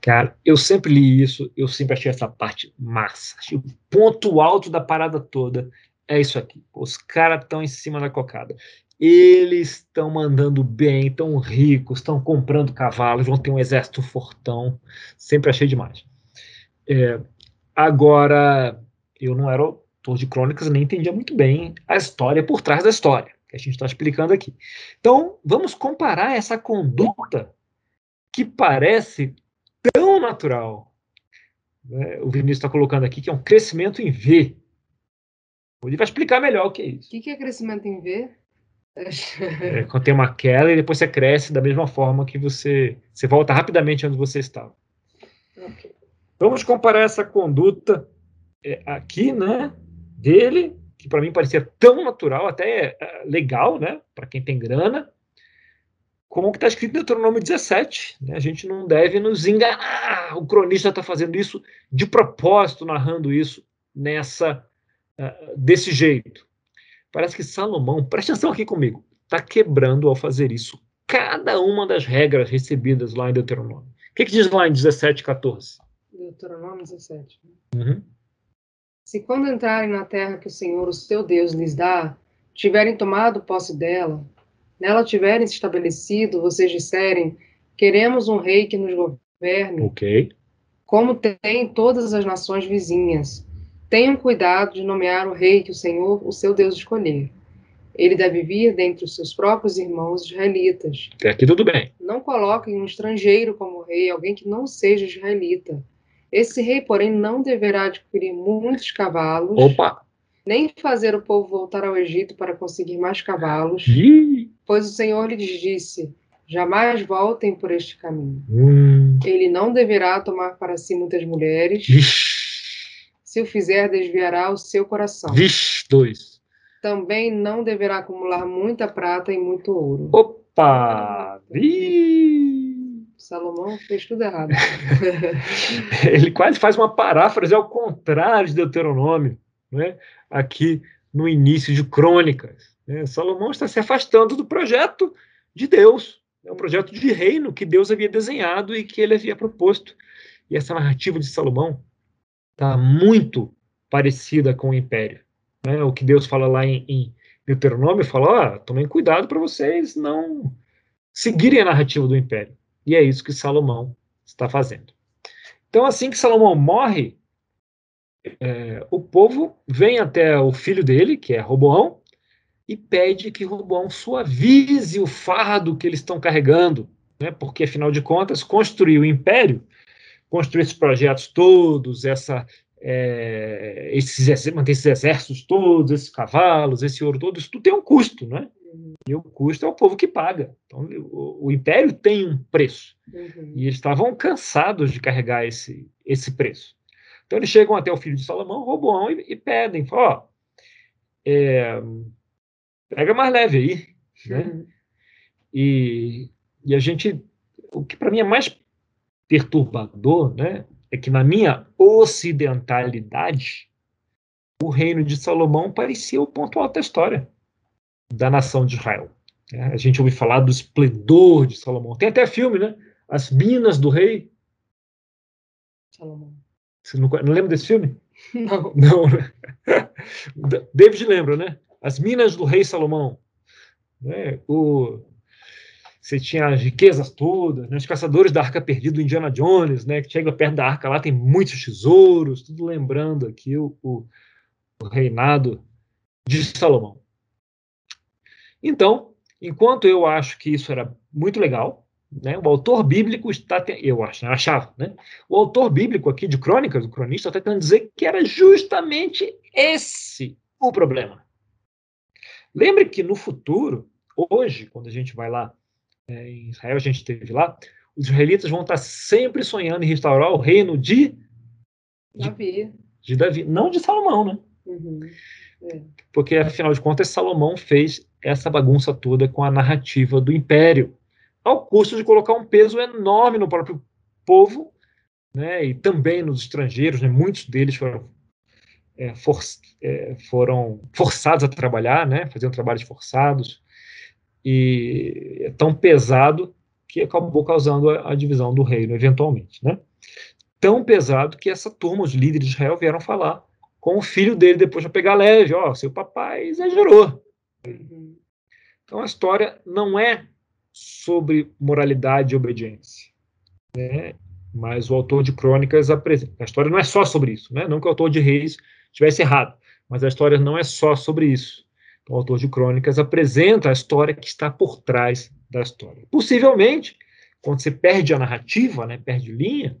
Cara, 0.00 0.36
eu 0.44 0.56
sempre 0.56 0.94
li 0.94 1.22
isso, 1.22 1.50
eu 1.56 1.66
sempre 1.66 1.94
achei 1.94 2.10
essa 2.10 2.28
parte 2.28 2.72
massa. 2.78 3.34
o 3.52 3.62
ponto 3.90 4.40
alto 4.40 4.70
da 4.70 4.80
parada 4.80 5.18
toda 5.18 5.68
é 6.06 6.20
isso 6.20 6.38
aqui. 6.38 6.62
Os 6.72 6.96
caras 6.96 7.42
estão 7.42 7.62
em 7.62 7.66
cima 7.66 7.98
da 7.98 8.08
cocada. 8.08 8.54
Eles 8.98 9.78
estão 9.78 10.08
mandando 10.08 10.62
bem, 10.62 11.08
estão 11.08 11.36
ricos, 11.38 11.98
estão 11.98 12.20
comprando 12.20 12.72
cavalos, 12.72 13.26
vão 13.26 13.36
ter 13.36 13.50
um 13.50 13.58
exército 13.58 14.00
fortão. 14.00 14.80
Sempre 15.18 15.50
achei 15.50 15.66
demais. 15.66 16.04
É, 16.88 17.20
agora, 17.74 18.80
eu 19.20 19.34
não 19.34 19.50
era 19.50 19.62
autor 19.62 20.16
de 20.16 20.26
crônicas, 20.26 20.70
nem 20.70 20.84
entendia 20.84 21.12
muito 21.12 21.34
bem 21.34 21.74
a 21.88 21.96
história 21.96 22.42
por 22.42 22.62
trás 22.62 22.84
da 22.84 22.90
história, 22.90 23.32
que 23.48 23.56
a 23.56 23.58
gente 23.58 23.70
está 23.70 23.86
explicando 23.86 24.32
aqui. 24.32 24.54
Então, 24.98 25.38
vamos 25.44 25.74
comparar 25.74 26.36
essa 26.36 26.58
conduta 26.58 27.54
que 28.32 28.44
parece 28.44 29.34
tão 29.92 30.20
natural. 30.20 30.92
Né? 31.84 32.18
O 32.20 32.30
Vinícius 32.30 32.58
está 32.58 32.68
colocando 32.68 33.04
aqui 33.04 33.20
que 33.20 33.30
é 33.30 33.32
um 33.32 33.42
crescimento 33.42 34.02
em 34.02 34.10
V. 34.10 34.56
Ele 35.84 35.96
vai 35.96 36.04
explicar 36.04 36.40
melhor 36.40 36.66
o 36.66 36.70
que 36.72 36.82
é 36.82 36.86
isso. 36.86 37.08
O 37.08 37.10
que, 37.10 37.20
que 37.20 37.30
é 37.30 37.36
crescimento 37.36 37.86
em 37.86 38.00
V? 38.00 38.30
É, 38.96 39.82
quando 39.84 40.04
tem 40.04 40.14
uma 40.14 40.34
queda 40.34 40.72
e 40.72 40.76
depois 40.76 40.98
você 40.98 41.06
cresce 41.06 41.52
da 41.52 41.60
mesma 41.60 41.86
forma 41.86 42.24
que 42.24 42.38
você. 42.38 42.96
Você 43.12 43.26
volta 43.26 43.52
rapidamente 43.52 44.06
onde 44.06 44.16
você 44.16 44.38
estava. 44.38 44.74
Okay. 45.56 45.94
Vamos 46.38 46.64
comparar 46.64 47.00
essa 47.00 47.22
conduta 47.22 48.08
é, 48.64 48.82
aqui, 48.86 49.32
né? 49.32 49.72
Dele, 50.18 50.74
que 50.96 51.08
para 51.08 51.20
mim 51.20 51.32
parecia 51.32 51.68
tão 51.78 52.04
natural, 52.04 52.46
até 52.46 52.96
é, 53.00 53.22
legal, 53.24 53.78
né? 53.78 54.00
Para 54.14 54.26
quem 54.26 54.42
tem 54.42 54.58
grana, 54.58 55.10
como 56.28 56.50
que 56.50 56.56
está 56.58 56.66
escrito 56.66 56.92
no 56.92 56.98
Deuteronômio 57.00 57.40
17. 57.40 58.16
Né? 58.20 58.36
A 58.36 58.40
gente 58.40 58.66
não 58.66 58.86
deve 58.86 59.20
nos 59.20 59.46
enganar. 59.46 60.36
O 60.36 60.46
cronista 60.46 60.90
está 60.90 61.02
fazendo 61.02 61.36
isso 61.36 61.62
de 61.90 62.06
propósito, 62.06 62.84
narrando 62.84 63.32
isso 63.32 63.64
nessa 63.94 64.64
uh, 65.18 65.56
desse 65.56 65.92
jeito. 65.92 66.46
Parece 67.10 67.34
que 67.34 67.42
Salomão, 67.42 68.04
preste 68.04 68.32
atenção 68.32 68.52
aqui 68.52 68.64
comigo, 68.64 69.04
está 69.24 69.40
quebrando 69.40 70.08
ao 70.08 70.14
fazer 70.14 70.52
isso 70.52 70.78
cada 71.06 71.60
uma 71.60 71.86
das 71.86 72.04
regras 72.04 72.50
recebidas 72.50 73.14
lá 73.14 73.30
em 73.30 73.32
Deuteronômio. 73.32 73.88
O 74.10 74.14
que, 74.14 74.24
que 74.24 74.32
diz 74.32 74.50
lá 74.50 74.66
em 74.66 74.72
17, 74.72 75.22
14? 75.22 75.78
Deuteronômio 76.12 76.84
17. 76.84 77.40
Uhum. 77.74 78.02
Se 79.06 79.20
quando 79.20 79.48
entrarem 79.48 79.88
na 79.88 80.04
terra 80.04 80.36
que 80.36 80.48
o 80.48 80.50
Senhor, 80.50 80.88
o 80.88 80.92
seu 80.92 81.22
Deus, 81.22 81.52
lhes 81.52 81.76
dá, 81.76 82.16
tiverem 82.52 82.96
tomado 82.96 83.40
posse 83.40 83.74
dela, 83.74 84.22
nela 84.80 85.04
tiverem 85.04 85.46
se 85.46 85.54
estabelecido, 85.54 86.42
vocês 86.42 86.70
disserem, 86.72 87.36
queremos 87.76 88.28
um 88.28 88.38
rei 88.38 88.66
que 88.66 88.76
nos 88.76 88.92
governe. 88.92 89.82
Ok. 89.82 90.32
Como 90.84 91.14
tem 91.14 91.68
todas 91.68 92.12
as 92.12 92.24
nações 92.24 92.64
vizinhas, 92.66 93.46
Tenham 93.88 94.16
cuidado 94.16 94.74
de 94.74 94.82
nomear 94.82 95.28
o 95.28 95.32
rei 95.32 95.62
que 95.62 95.70
o 95.70 95.74
Senhor, 95.74 96.20
o 96.26 96.32
seu 96.32 96.52
Deus, 96.52 96.74
escolher. 96.74 97.30
Ele 97.94 98.16
deve 98.16 98.42
vir 98.42 98.74
dentre 98.74 99.04
os 99.04 99.14
seus 99.14 99.32
próprios 99.32 99.78
irmãos 99.78 100.24
israelitas. 100.24 101.08
Até 101.14 101.30
aqui 101.30 101.46
tudo 101.46 101.64
bem. 101.64 101.92
Não 102.00 102.20
coloquem 102.20 102.74
um 102.74 102.84
estrangeiro 102.84 103.54
como 103.54 103.82
rei, 103.82 104.10
alguém 104.10 104.34
que 104.34 104.48
não 104.48 104.66
seja 104.66 105.06
israelita. 105.06 105.80
Esse 106.30 106.60
rei, 106.62 106.80
porém, 106.80 107.10
não 107.10 107.42
deverá 107.42 107.84
adquirir 107.84 108.32
muitos 108.32 108.90
cavalos. 108.90 109.56
Opa! 109.58 110.02
Nem 110.46 110.72
fazer 110.80 111.14
o 111.14 111.22
povo 111.22 111.48
voltar 111.48 111.84
ao 111.84 111.96
Egito 111.96 112.36
para 112.36 112.54
conseguir 112.54 112.98
mais 112.98 113.20
cavalos. 113.20 113.86
Ih. 113.88 114.50
Pois 114.64 114.86
o 114.86 114.92
Senhor 114.92 115.30
lhes 115.32 115.60
disse: 115.60 116.14
jamais 116.46 117.02
voltem 117.02 117.54
por 117.54 117.70
este 117.70 117.98
caminho. 117.98 118.44
Hum. 118.48 119.18
Ele 119.24 119.48
não 119.48 119.72
deverá 119.72 120.20
tomar 120.20 120.56
para 120.56 120.76
si 120.76 120.94
muitas 120.94 121.24
mulheres. 121.24 121.88
Ixi 121.88 122.36
se 123.36 123.42
o 123.42 123.44
fizer, 123.44 123.90
desviará 123.90 124.50
o 124.50 124.56
seu 124.56 124.86
coração. 124.86 125.34
Vixe, 125.34 125.84
dois. 125.90 126.40
Também 126.80 127.30
não 127.30 127.62
deverá 127.62 127.98
acumular 127.98 128.46
muita 128.46 128.88
prata 128.88 129.30
e 129.30 129.36
muito 129.36 129.72
ouro. 129.72 130.08
Opa! 130.10 131.38
Vi! 131.50 132.65
Salomão 133.26 133.76
fez 133.76 134.06
tudo 134.06 134.22
errado. 134.22 134.52
Ele 136.08 136.30
quase 136.30 136.60
faz 136.60 136.76
uma 136.76 136.94
paráfrase 136.94 137.52
ao 137.52 137.68
contrário 137.68 138.48
de 138.48 138.54
Deuteronômio, 138.54 139.36
né? 139.68 139.98
aqui 140.30 140.80
no 141.12 141.28
início 141.28 141.74
de 141.74 141.82
Crônicas. 141.82 142.72
Né? 142.86 143.04
Salomão 143.04 143.50
está 143.50 143.66
se 143.66 143.80
afastando 143.80 144.36
do 144.36 144.44
projeto 144.44 145.12
de 145.52 145.66
Deus, 145.66 146.22
é 146.44 146.52
um 146.52 146.56
projeto 146.56 146.94
de 146.94 147.12
reino 147.12 147.52
que 147.52 147.64
Deus 147.64 147.90
havia 147.90 148.08
desenhado 148.08 148.76
e 148.76 148.84
que 148.84 149.00
ele 149.00 149.16
havia 149.16 149.34
proposto. 149.34 149.96
E 150.48 150.56
essa 150.56 150.72
narrativa 150.72 151.18
de 151.18 151.26
Salomão 151.26 151.82
está 152.52 152.76
muito 152.76 153.52
parecida 153.90 154.54
com 154.54 154.70
o 154.70 154.74
império. 154.74 155.18
Né? 155.66 155.82
O 155.82 155.92
que 155.92 156.04
Deus 156.04 156.26
fala 156.26 156.46
lá 156.46 156.64
em, 156.64 156.84
em 156.88 157.14
Deuteronômio, 157.44 158.04
fala, 158.04 158.54
ah, 158.54 158.58
tomem 158.60 158.86
cuidado 158.86 159.26
para 159.26 159.40
vocês 159.40 159.96
não 159.96 160.54
seguirem 161.12 161.62
a 161.62 161.64
narrativa 161.64 162.06
do 162.06 162.14
império. 162.14 162.56
E 162.86 162.94
é 162.94 163.02
isso 163.02 163.24
que 163.24 163.32
Salomão 163.32 163.94
está 164.24 164.48
fazendo. 164.48 164.94
Então, 165.68 165.84
assim 165.84 166.08
que 166.08 166.16
Salomão 166.16 166.54
morre, 166.54 167.18
é, 168.40 168.86
o 168.90 169.00
povo 169.00 169.56
vem 169.66 169.98
até 169.98 170.38
o 170.38 170.52
filho 170.52 170.84
dele, 170.84 171.16
que 171.16 171.34
é 171.34 171.40
Roboão, 171.40 172.00
e 172.68 172.76
pede 172.76 173.30
que 173.30 173.44
Roboão 173.44 173.90
suavize 173.90 174.98
o 174.98 175.06
fardo 175.06 175.76
que 175.76 175.86
eles 175.86 176.00
estão 176.00 176.18
carregando, 176.18 176.88
né? 177.20 177.30
porque, 177.30 177.64
afinal 177.64 177.90
de 177.90 178.00
contas, 178.00 178.42
construir 178.42 178.98
o 178.98 179.04
império 179.04 179.62
construir 180.28 180.62
esses 180.62 180.74
projetos 180.74 181.28
todos, 181.28 182.04
essa, 182.04 182.46
é, 182.80 183.90
esses, 183.92 184.52
manter 184.52 184.72
esses 184.72 184.86
exércitos 184.86 185.42
todos, 185.42 185.90
esses 185.90 186.10
cavalos, 186.10 186.82
esse 186.82 187.04
ouro 187.04 187.18
todo, 187.18 187.38
isso 187.38 187.50
tudo 187.50 187.62
tem 187.62 187.72
um 187.72 187.82
custo, 187.82 188.26
né? 188.26 188.48
E 189.08 189.14
o 189.14 189.22
custo 189.22 189.64
é 189.64 189.68
o 189.68 189.74
povo 189.74 189.96
que 189.96 190.08
paga. 190.08 190.56
Então, 190.66 190.80
o, 191.10 191.46
o 191.46 191.52
império 191.52 191.92
tem 191.92 192.28
um 192.28 192.38
preço. 192.50 192.96
Uhum. 193.12 193.52
E 193.56 193.62
eles 193.64 193.76
estavam 193.76 194.14
cansados 194.14 194.92
de 194.92 195.00
carregar 195.00 195.46
esse, 195.46 195.90
esse 196.04 196.36
preço. 196.36 196.76
Então, 197.26 197.38
eles 197.38 197.50
chegam 197.50 197.76
até 197.76 197.92
o 197.92 197.96
filho 197.96 198.16
de 198.16 198.24
Salomão, 198.24 198.64
Roboão, 198.64 199.10
e, 199.10 199.24
e 199.28 199.36
pedem: 199.36 199.86
ó, 199.90 200.22
é, 201.24 201.80
pega 202.88 203.14
mais 203.14 203.32
leve 203.32 203.58
aí. 203.58 203.88
Né? 204.28 204.44
Uhum. 204.44 204.66
E, 205.52 206.30
e 206.64 206.74
a 206.74 206.78
gente. 206.78 207.22
O 207.72 207.84
que 207.84 207.96
para 207.96 208.10
mim 208.10 208.20
é 208.20 208.24
mais 208.24 208.58
perturbador, 209.28 210.34
né, 210.34 210.64
é 210.90 210.96
que 210.96 211.10
na 211.10 211.24
minha 211.24 211.66
ocidentalidade, 211.76 213.68
o 214.62 214.70
reino 214.70 215.02
de 215.04 215.16
Salomão 215.16 215.72
parecia 215.72 216.20
o 216.22 216.26
ponto 216.26 216.58
alto 216.58 216.74
da 216.74 216.80
história 216.80 217.28
da 218.12 218.30
nação 218.30 218.64
de 218.64 218.76
Israel. 218.76 219.10
É, 219.52 219.62
a 219.62 219.76
gente 219.76 220.00
ouve 220.00 220.10
falar 220.10 220.40
do 220.40 220.50
esplendor 220.50 221.46
de 221.46 221.56
Salomão. 221.56 221.96
Tem 221.96 222.08
até 222.08 222.26
filme, 222.26 222.58
né? 222.58 222.74
As 223.08 223.30
Minas 223.30 223.78
do 223.78 223.88
Rei. 223.88 224.30
Salomão. 225.90 226.34
Você 226.82 226.98
não, 226.98 227.08
não 227.08 227.32
lembra 227.32 227.48
desse 227.48 227.66
filme? 227.66 227.96
Não. 228.34 228.72
Não. 228.74 229.06
Né? 229.06 229.32
David 230.72 231.04
lembra, 231.04 231.36
né? 231.36 231.58
As 231.82 231.98
Minas 231.98 232.34
do 232.34 232.44
Rei 232.44 232.64
Salomão. 232.64 233.18
Né? 234.00 234.40
O, 234.48 235.00
você 236.00 236.20
tinha 236.20 236.48
as 236.48 236.60
riquezas 236.60 237.10
todas, 237.10 237.68
né? 237.68 237.76
os 237.76 237.86
caçadores 237.86 238.30
da 238.30 238.40
arca 238.40 238.60
perdida 238.60 239.02
Indiana 239.02 239.30
Jones, 239.30 239.84
né? 239.84 240.00
que 240.00 240.10
chega 240.10 240.32
perto 240.32 240.54
da 240.54 240.66
arca 240.66 240.88
lá, 240.88 241.00
tem 241.00 241.12
muitos 241.12 241.64
tesouros, 241.64 242.42
tudo 242.42 242.64
lembrando 242.64 243.26
aqui 243.26 243.56
o, 243.56 243.76
o, 243.82 244.06
o 244.82 244.88
reinado 244.88 245.62
de 246.28 246.44
Salomão. 246.44 247.00
Então, 248.62 249.12
enquanto 249.40 249.86
eu 249.86 250.06
acho 250.06 250.38
que 250.38 250.50
isso 250.50 250.70
era 250.72 250.94
muito 251.12 251.38
legal, 251.40 251.86
né, 252.10 252.38
o 252.38 252.48
autor 252.48 252.82
bíblico 252.82 253.30
está, 253.30 253.64
eu 253.68 254.02
acho, 254.02 254.24
eu 254.24 254.30
achava, 254.30 254.72
né, 254.78 254.94
o 255.28 255.36
autor 255.36 255.70
bíblico 255.70 256.08
aqui 256.08 256.26
de 256.26 256.38
Crônicas, 256.38 256.84
o 256.84 256.88
cronista, 256.88 257.28
está 257.28 257.40
tentando 257.40 257.58
dizer 257.58 257.90
que 257.96 258.06
era 258.06 258.24
justamente 258.24 259.34
esse 259.52 260.38
o 260.58 260.72
problema. 260.72 261.24
Lembre 262.54 262.86
que 262.86 263.02
no 263.02 263.14
futuro, 263.14 263.90
hoje, 264.16 264.66
quando 264.66 264.86
a 264.86 264.90
gente 264.90 265.14
vai 265.14 265.28
lá 265.28 265.52
é, 266.08 266.30
em 266.30 266.48
Israel, 266.48 266.76
a 266.76 266.80
gente 266.80 266.96
esteve 266.96 267.32
lá, 267.32 267.58
os 267.94 268.06
israelitas 268.06 268.50
vão 268.50 268.62
estar 268.62 268.76
sempre 268.78 269.42
sonhando 269.44 269.84
em 269.84 269.88
restaurar 269.88 270.30
o 270.30 270.38
reino 270.38 270.78
de 270.78 271.14
Davi. 272.14 272.64
De, 272.64 272.72
de 273.02 273.16
Davi, 273.16 273.44
não 273.44 273.70
de 273.70 273.80
Salomão, 273.80 274.24
né? 274.24 274.38
Uhum. 274.64 275.00
É. 275.62 275.80
Porque, 276.12 276.36
afinal 276.36 276.72
de 276.72 276.80
contas, 276.80 277.08
Salomão 277.08 277.56
fez 277.56 278.06
essa 278.22 278.50
bagunça 278.50 278.92
toda 278.92 279.28
com 279.28 279.44
a 279.44 279.50
narrativa 279.50 280.20
do 280.20 280.32
império, 280.32 280.96
ao 281.44 281.64
custo 281.64 281.96
de 281.96 282.04
colocar 282.04 282.32
um 282.32 282.44
peso 282.44 282.78
enorme 282.80 283.38
no 283.38 283.48
próprio 283.48 283.80
povo, 284.24 284.72
né, 285.32 285.64
e 285.64 285.74
também 285.74 286.22
nos 286.22 286.40
estrangeiros, 286.40 287.00
né, 287.00 287.08
muitos 287.08 287.46
deles 287.46 287.76
foram, 287.76 288.08
é, 288.98 289.14
for, 289.14 289.38
é, 289.80 290.16
foram 290.28 290.80
forçados 290.92 291.44
a 291.44 291.48
trabalhar, 291.48 292.06
né, 292.06 292.26
faziam 292.26 292.50
trabalhos 292.50 292.82
forçados, 292.82 293.62
e 294.44 295.42
é 295.42 295.50
tão 295.50 295.74
pesado 295.74 296.54
que 296.88 297.02
acabou 297.02 297.44
causando 297.44 297.90
a, 297.90 298.12
a 298.12 298.14
divisão 298.14 298.54
do 298.54 298.62
reino, 298.62 298.94
eventualmente. 298.94 299.64
Né? 299.64 299.78
Tão 300.58 300.82
pesado 300.82 301.36
que 301.36 301.50
essa 301.50 301.70
turma, 301.70 302.04
os 302.04 302.14
líderes 302.14 302.48
de 302.48 302.54
Israel, 302.54 302.76
vieram 302.76 303.00
falar 303.00 303.45
com 303.86 303.98
o 303.98 304.02
filho 304.02 304.34
dele 304.34 304.58
depois 304.58 304.82
para 304.82 304.92
pegar 304.92 305.14
leve: 305.14 305.54
Ó, 305.54 305.70
oh, 305.70 305.74
seu 305.76 305.92
papai 305.92 306.48
exagerou. 306.48 307.22
Então 308.84 309.00
a 309.00 309.04
história 309.04 309.60
não 309.64 309.96
é 309.96 310.26
sobre 310.72 311.52
moralidade 311.60 312.34
e 312.34 312.36
obediência. 312.36 313.12
Né? 313.76 314.14
Mas 314.52 314.90
o 314.90 314.94
autor 314.96 315.22
de 315.22 315.32
Crônicas 315.32 315.88
apresenta. 315.88 316.32
A 316.40 316.44
história 316.44 316.68
não 316.68 316.80
é 316.80 316.82
só 316.82 317.04
sobre 317.04 317.30
isso, 317.30 317.54
né? 317.54 317.68
Não 317.68 317.80
que 317.80 317.86
o 317.86 317.90
autor 317.90 318.10
de 318.10 318.18
Reis 318.18 318.56
tivesse 318.92 319.22
errado, 319.22 319.56
mas 319.88 320.02
a 320.02 320.08
história 320.08 320.36
não 320.36 320.58
é 320.58 320.64
só 320.64 320.96
sobre 320.96 321.26
isso. 321.26 321.64
Então, 322.02 322.16
o 322.16 322.18
autor 322.18 322.38
de 322.38 322.48
Crônicas 322.48 322.98
apresenta 322.98 323.68
a 323.68 323.72
história 323.72 324.14
que 324.14 324.26
está 324.26 324.50
por 324.50 324.80
trás 324.80 325.32
da 325.48 325.62
história. 325.62 326.02
Possivelmente, 326.10 326.96
quando 327.40 327.62
você 327.62 327.70
perde 327.70 328.12
a 328.12 328.18
narrativa, 328.18 328.84
né, 328.84 328.98
perde 328.98 329.30
linha 329.30 329.76